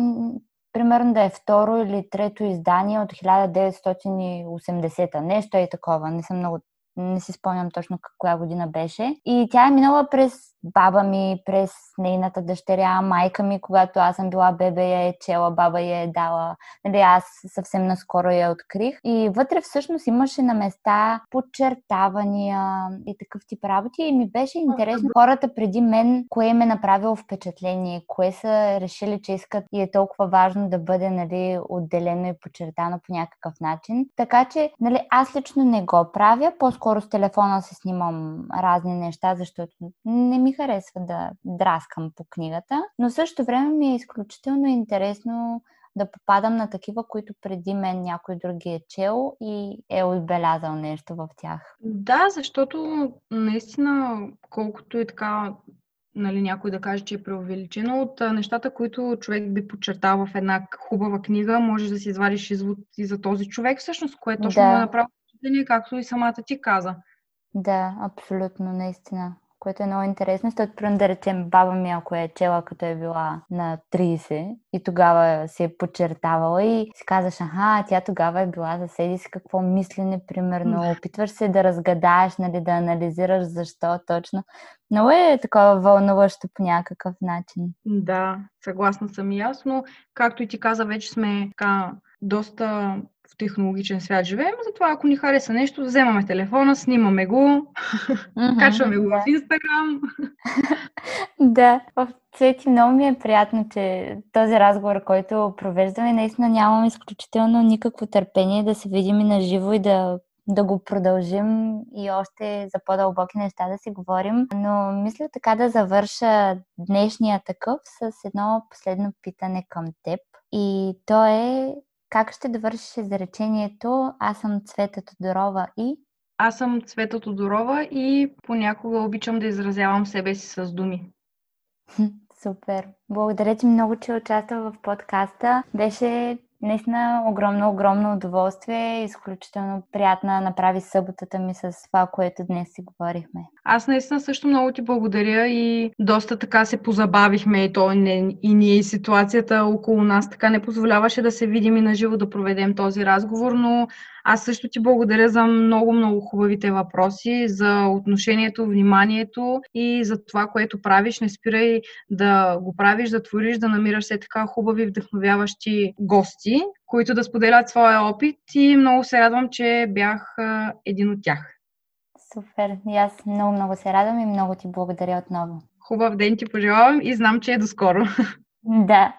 Примерно 0.72 1.12
да 1.12 1.22
е 1.22 1.30
второ 1.30 1.76
или 1.76 2.08
трето 2.10 2.44
издание 2.44 3.00
от 3.00 3.12
1980-та. 3.12 5.20
Нещо 5.20 5.56
е 5.56 5.68
такова, 5.70 6.10
не 6.10 6.22
съм 6.22 6.38
много 6.38 6.58
не 6.96 7.20
си 7.20 7.32
спомням 7.32 7.70
точно 7.70 7.98
коя 8.18 8.36
година 8.36 8.66
беше. 8.66 9.16
И 9.24 9.48
тя 9.50 9.66
е 9.66 9.70
минала 9.70 10.08
през 10.10 10.54
баба 10.64 11.02
ми, 11.02 11.42
през 11.44 11.72
нейната 11.98 12.42
дъщеря, 12.42 13.02
майка 13.02 13.42
ми, 13.42 13.60
когато 13.60 14.00
аз 14.00 14.16
съм 14.16 14.30
била 14.30 14.52
бебе, 14.52 14.88
я 14.88 15.08
е 15.08 15.14
чела, 15.20 15.50
баба 15.50 15.80
я 15.80 16.00
е 16.00 16.06
дала. 16.06 16.56
Нали, 16.84 17.00
аз 17.00 17.24
съвсем 17.46 17.86
наскоро 17.86 18.30
я 18.30 18.50
открих. 18.50 18.98
И 19.04 19.30
вътре 19.36 19.60
всъщност 19.60 20.06
имаше 20.06 20.42
на 20.42 20.54
места 20.54 21.20
подчертавания 21.30 22.88
и 23.06 23.16
такъв 23.18 23.42
тип 23.46 23.64
работи. 23.64 24.02
И 24.02 24.12
ми 24.12 24.30
беше 24.30 24.58
интересно 24.58 25.10
хората 25.16 25.54
преди 25.54 25.80
мен, 25.80 26.26
кое 26.30 26.46
им 26.46 26.62
е 26.62 26.66
направило 26.66 27.16
впечатление, 27.16 28.04
кое 28.06 28.32
са 28.32 28.80
решили, 28.80 29.22
че 29.22 29.32
искат 29.32 29.64
и 29.72 29.82
е 29.82 29.90
толкова 29.90 30.26
важно 30.26 30.68
да 30.68 30.78
бъде 30.78 31.10
нали, 31.10 31.58
отделено 31.68 32.28
и 32.28 32.38
подчертано 32.42 33.00
по 33.06 33.12
някакъв 33.12 33.54
начин. 33.60 34.06
Така 34.16 34.44
че 34.44 34.72
нали, 34.80 35.00
аз 35.10 35.36
лично 35.36 35.64
не 35.64 35.82
го 35.82 36.06
правя, 36.12 36.52
по-скоро 36.58 36.83
с 37.00 37.08
телефона 37.08 37.62
се 37.62 37.74
снимам 37.74 38.46
разни 38.62 38.94
неща, 38.94 39.34
защото 39.34 39.72
не 40.04 40.38
ми 40.38 40.52
харесва 40.52 41.00
да 41.00 41.30
драскам 41.44 42.10
по 42.16 42.24
книгата, 42.30 42.82
но 42.98 43.10
също 43.10 43.44
време 43.44 43.68
ми 43.68 43.86
е 43.86 43.94
изключително 43.94 44.66
интересно 44.66 45.62
да 45.96 46.10
попадам 46.10 46.56
на 46.56 46.70
такива, 46.70 47.08
които 47.08 47.32
преди 47.40 47.74
мен 47.74 48.02
някой 48.02 48.36
други 48.36 48.68
е 48.68 48.80
чел 48.88 49.36
и 49.40 49.78
е 49.90 50.04
отбелязал 50.04 50.74
нещо 50.74 51.14
в 51.14 51.28
тях. 51.36 51.76
Да, 51.80 52.26
защото 52.30 53.08
наистина, 53.30 54.20
колкото 54.50 54.98
и 54.98 55.06
така 55.06 55.54
нали, 56.14 56.42
някой 56.42 56.70
да 56.70 56.80
каже, 56.80 57.04
че 57.04 57.14
е 57.14 57.22
преувеличено, 57.22 58.02
от 58.02 58.20
нещата, 58.20 58.74
които 58.74 59.16
човек 59.20 59.52
би 59.52 59.68
подчертал 59.68 60.26
в 60.26 60.34
една 60.34 60.66
хубава 60.78 61.22
книга, 61.22 61.60
може 61.60 61.88
да 61.88 61.98
си 61.98 62.08
извадиш 62.08 62.50
извод 62.50 62.78
и 62.98 63.06
за 63.06 63.20
този 63.20 63.48
човек, 63.48 63.78
всъщност, 63.78 64.16
което 64.20 64.42
точно 64.42 64.62
да. 64.62 64.68
му 64.68 64.76
е 64.76 64.78
направо 64.78 65.08
впечатление, 65.44 65.64
както 65.64 65.96
и 65.96 66.04
самата 66.04 66.34
ти 66.46 66.60
каза. 66.60 66.96
Да, 67.54 67.96
абсолютно, 68.00 68.72
наистина 68.72 69.36
което 69.64 69.82
е 69.82 69.86
много 69.86 70.02
интересно, 70.02 70.50
защото, 70.50 70.76
примерно, 70.76 70.98
да 70.98 71.08
речем, 71.08 71.50
баба 71.50 71.72
ми, 71.72 71.90
ако 71.90 72.14
е 72.14 72.32
чела, 72.34 72.64
като 72.64 72.86
е 72.86 72.94
била 72.94 73.42
на 73.50 73.78
30 73.92 74.56
и 74.72 74.82
тогава 74.82 75.48
се 75.48 75.64
е 75.64 75.76
подчертавала 75.76 76.62
и 76.62 76.90
си 76.94 77.04
казваш, 77.06 77.40
аха, 77.40 77.84
тя 77.88 78.00
тогава 78.00 78.40
е 78.40 78.46
била 78.46 78.78
за 78.78 78.88
седи 78.88 79.18
си 79.18 79.30
какво 79.30 79.60
мислене, 79.60 80.20
примерно, 80.26 80.92
опитваш 80.98 81.30
се 81.30 81.48
да 81.48 81.64
разгадаеш, 81.64 82.36
нали, 82.36 82.60
да 82.60 82.70
анализираш 82.70 83.44
защо 83.44 84.00
точно. 84.06 84.42
Много 84.90 85.10
е 85.10 85.38
такова 85.42 85.80
вълнуващо 85.80 86.48
по 86.54 86.62
някакъв 86.62 87.14
начин. 87.20 87.64
Да, 87.84 88.38
съгласна 88.64 89.08
съм 89.08 89.32
и 89.32 89.40
аз, 89.40 89.64
но 89.64 89.84
както 90.14 90.42
и 90.42 90.48
ти 90.48 90.60
каза, 90.60 90.84
вече 90.84 91.10
сме 91.10 91.48
така 91.50 91.92
доста 92.22 92.96
технологичен 93.38 94.00
свят 94.00 94.24
живеем, 94.24 94.54
затова 94.66 94.92
ако 94.92 95.06
ни 95.06 95.16
хареса 95.16 95.52
нещо, 95.52 95.84
вземаме 95.84 96.26
телефона, 96.26 96.76
снимаме 96.76 97.26
го, 97.26 97.36
mm-hmm, 97.36 98.58
качваме 98.58 98.96
го 98.96 99.08
в 99.08 99.22
Инстаграм. 99.26 100.00
да, 101.40 101.80
в 101.96 102.08
Цвети 102.36 102.68
много 102.68 102.96
ми 102.96 103.06
е 103.06 103.18
приятно, 103.22 103.66
че 103.72 104.16
този 104.32 104.54
разговор, 104.54 105.04
който 105.04 105.54
провеждаме, 105.56 106.12
наистина 106.12 106.48
нямам 106.48 106.84
изключително 106.84 107.62
никакво 107.62 108.06
търпение 108.06 108.62
да 108.62 108.74
се 108.74 108.88
видим 108.88 109.20
и 109.20 109.24
на 109.24 109.40
живо 109.40 109.72
и 109.72 109.78
да 109.78 110.18
да 110.46 110.64
го 110.64 110.84
продължим 110.84 111.78
и 111.96 112.10
още 112.10 112.68
за 112.74 112.80
по-дълбоки 112.86 113.38
неща 113.38 113.68
да 113.68 113.78
си 113.78 113.90
говорим. 113.90 114.46
Но 114.54 114.92
мисля 114.92 115.28
така 115.32 115.54
да 115.54 115.70
завърша 115.70 116.58
днешния 116.78 117.40
такъв 117.46 117.80
с 117.84 118.24
едно 118.24 118.66
последно 118.70 119.12
питане 119.22 119.66
към 119.68 119.84
теб. 120.02 120.20
И 120.52 120.94
то 121.06 121.26
е 121.26 121.74
как 122.14 122.32
ще 122.32 122.48
довършиш 122.48 122.96
изречението 122.96 124.12
Аз 124.18 124.38
съм 124.40 124.60
Цвета 124.64 125.02
Тодорова 125.02 125.66
и? 125.76 125.96
Аз 126.38 126.58
съм 126.58 126.80
Цвета 126.80 127.20
Тодорова 127.20 127.82
и 127.82 128.34
понякога 128.42 128.98
обичам 128.98 129.38
да 129.38 129.46
изразявам 129.46 130.06
себе 130.06 130.34
си 130.34 130.48
с 130.48 130.72
думи. 130.72 131.12
Супер! 132.42 132.88
Благодаря 133.08 133.56
ти 133.56 133.66
много, 133.66 133.96
че 133.96 134.12
участва 134.12 134.70
в 134.70 134.82
подкаста. 134.82 135.62
Беше 135.74 136.38
наистина 136.62 137.24
огромно, 137.26 137.70
огромно 137.70 138.12
удоволствие. 138.12 139.04
Изключително 139.04 139.82
приятна 139.92 140.40
направи 140.40 140.80
съботата 140.80 141.38
ми 141.38 141.54
с 141.54 141.72
това, 141.86 142.06
което 142.06 142.44
днес 142.46 142.68
си 142.72 142.82
говорихме. 142.82 143.40
Аз 143.66 143.88
наистина 143.88 144.20
също 144.20 144.48
много 144.48 144.72
ти 144.72 144.82
благодаря 144.82 145.46
и 145.48 145.90
доста 145.98 146.38
така 146.38 146.64
се 146.64 146.76
позабавихме 146.76 147.64
и 147.64 147.72
то 147.72 147.94
не, 147.94 148.36
и 148.42 148.54
ние 148.54 148.76
и 148.76 148.82
ситуацията 148.82 149.64
около 149.64 150.04
нас 150.04 150.30
така 150.30 150.50
не 150.50 150.62
позволяваше 150.62 151.22
да 151.22 151.30
се 151.30 151.46
видим 151.46 151.76
и 151.76 151.80
наживо 151.80 152.16
да 152.16 152.30
проведем 152.30 152.74
този 152.74 153.06
разговор, 153.06 153.52
но 153.52 153.88
аз 154.24 154.44
също 154.44 154.68
ти 154.68 154.80
благодаря 154.80 155.28
за 155.28 155.44
много-много 155.44 156.20
хубавите 156.20 156.70
въпроси, 156.70 157.44
за 157.48 157.86
отношението, 157.86 158.66
вниманието 158.66 159.60
и 159.74 160.04
за 160.04 160.24
това, 160.24 160.46
което 160.46 160.82
правиш. 160.82 161.20
Не 161.20 161.28
спирай 161.28 161.80
да 162.10 162.58
го 162.62 162.76
правиш, 162.76 163.10
да 163.10 163.22
твориш, 163.22 163.58
да 163.58 163.68
намираш 163.68 164.04
все 164.04 164.18
така 164.18 164.46
хубави, 164.46 164.86
вдъхновяващи 164.86 165.92
гости, 166.00 166.62
които 166.86 167.14
да 167.14 167.24
споделят 167.24 167.68
своя 167.68 168.02
опит 168.02 168.36
и 168.54 168.76
много 168.76 169.04
се 169.04 169.20
радвам, 169.20 169.48
че 169.50 169.86
бях 169.88 170.36
един 170.86 171.10
от 171.10 171.18
тях. 171.22 171.54
Супер. 172.34 172.76
И 172.88 172.96
аз 172.96 173.26
много-много 173.26 173.76
се 173.76 173.92
радвам 173.92 174.20
и 174.20 174.26
много 174.26 174.54
ти 174.54 174.68
благодаря 174.68 175.18
отново. 175.18 175.62
Хубав 175.80 176.16
ден 176.16 176.36
ти 176.36 176.46
пожелавам 176.46 177.00
и 177.02 177.14
знам, 177.14 177.40
че 177.40 177.52
е 177.52 177.58
доскоро. 177.58 178.04
Да. 178.64 179.12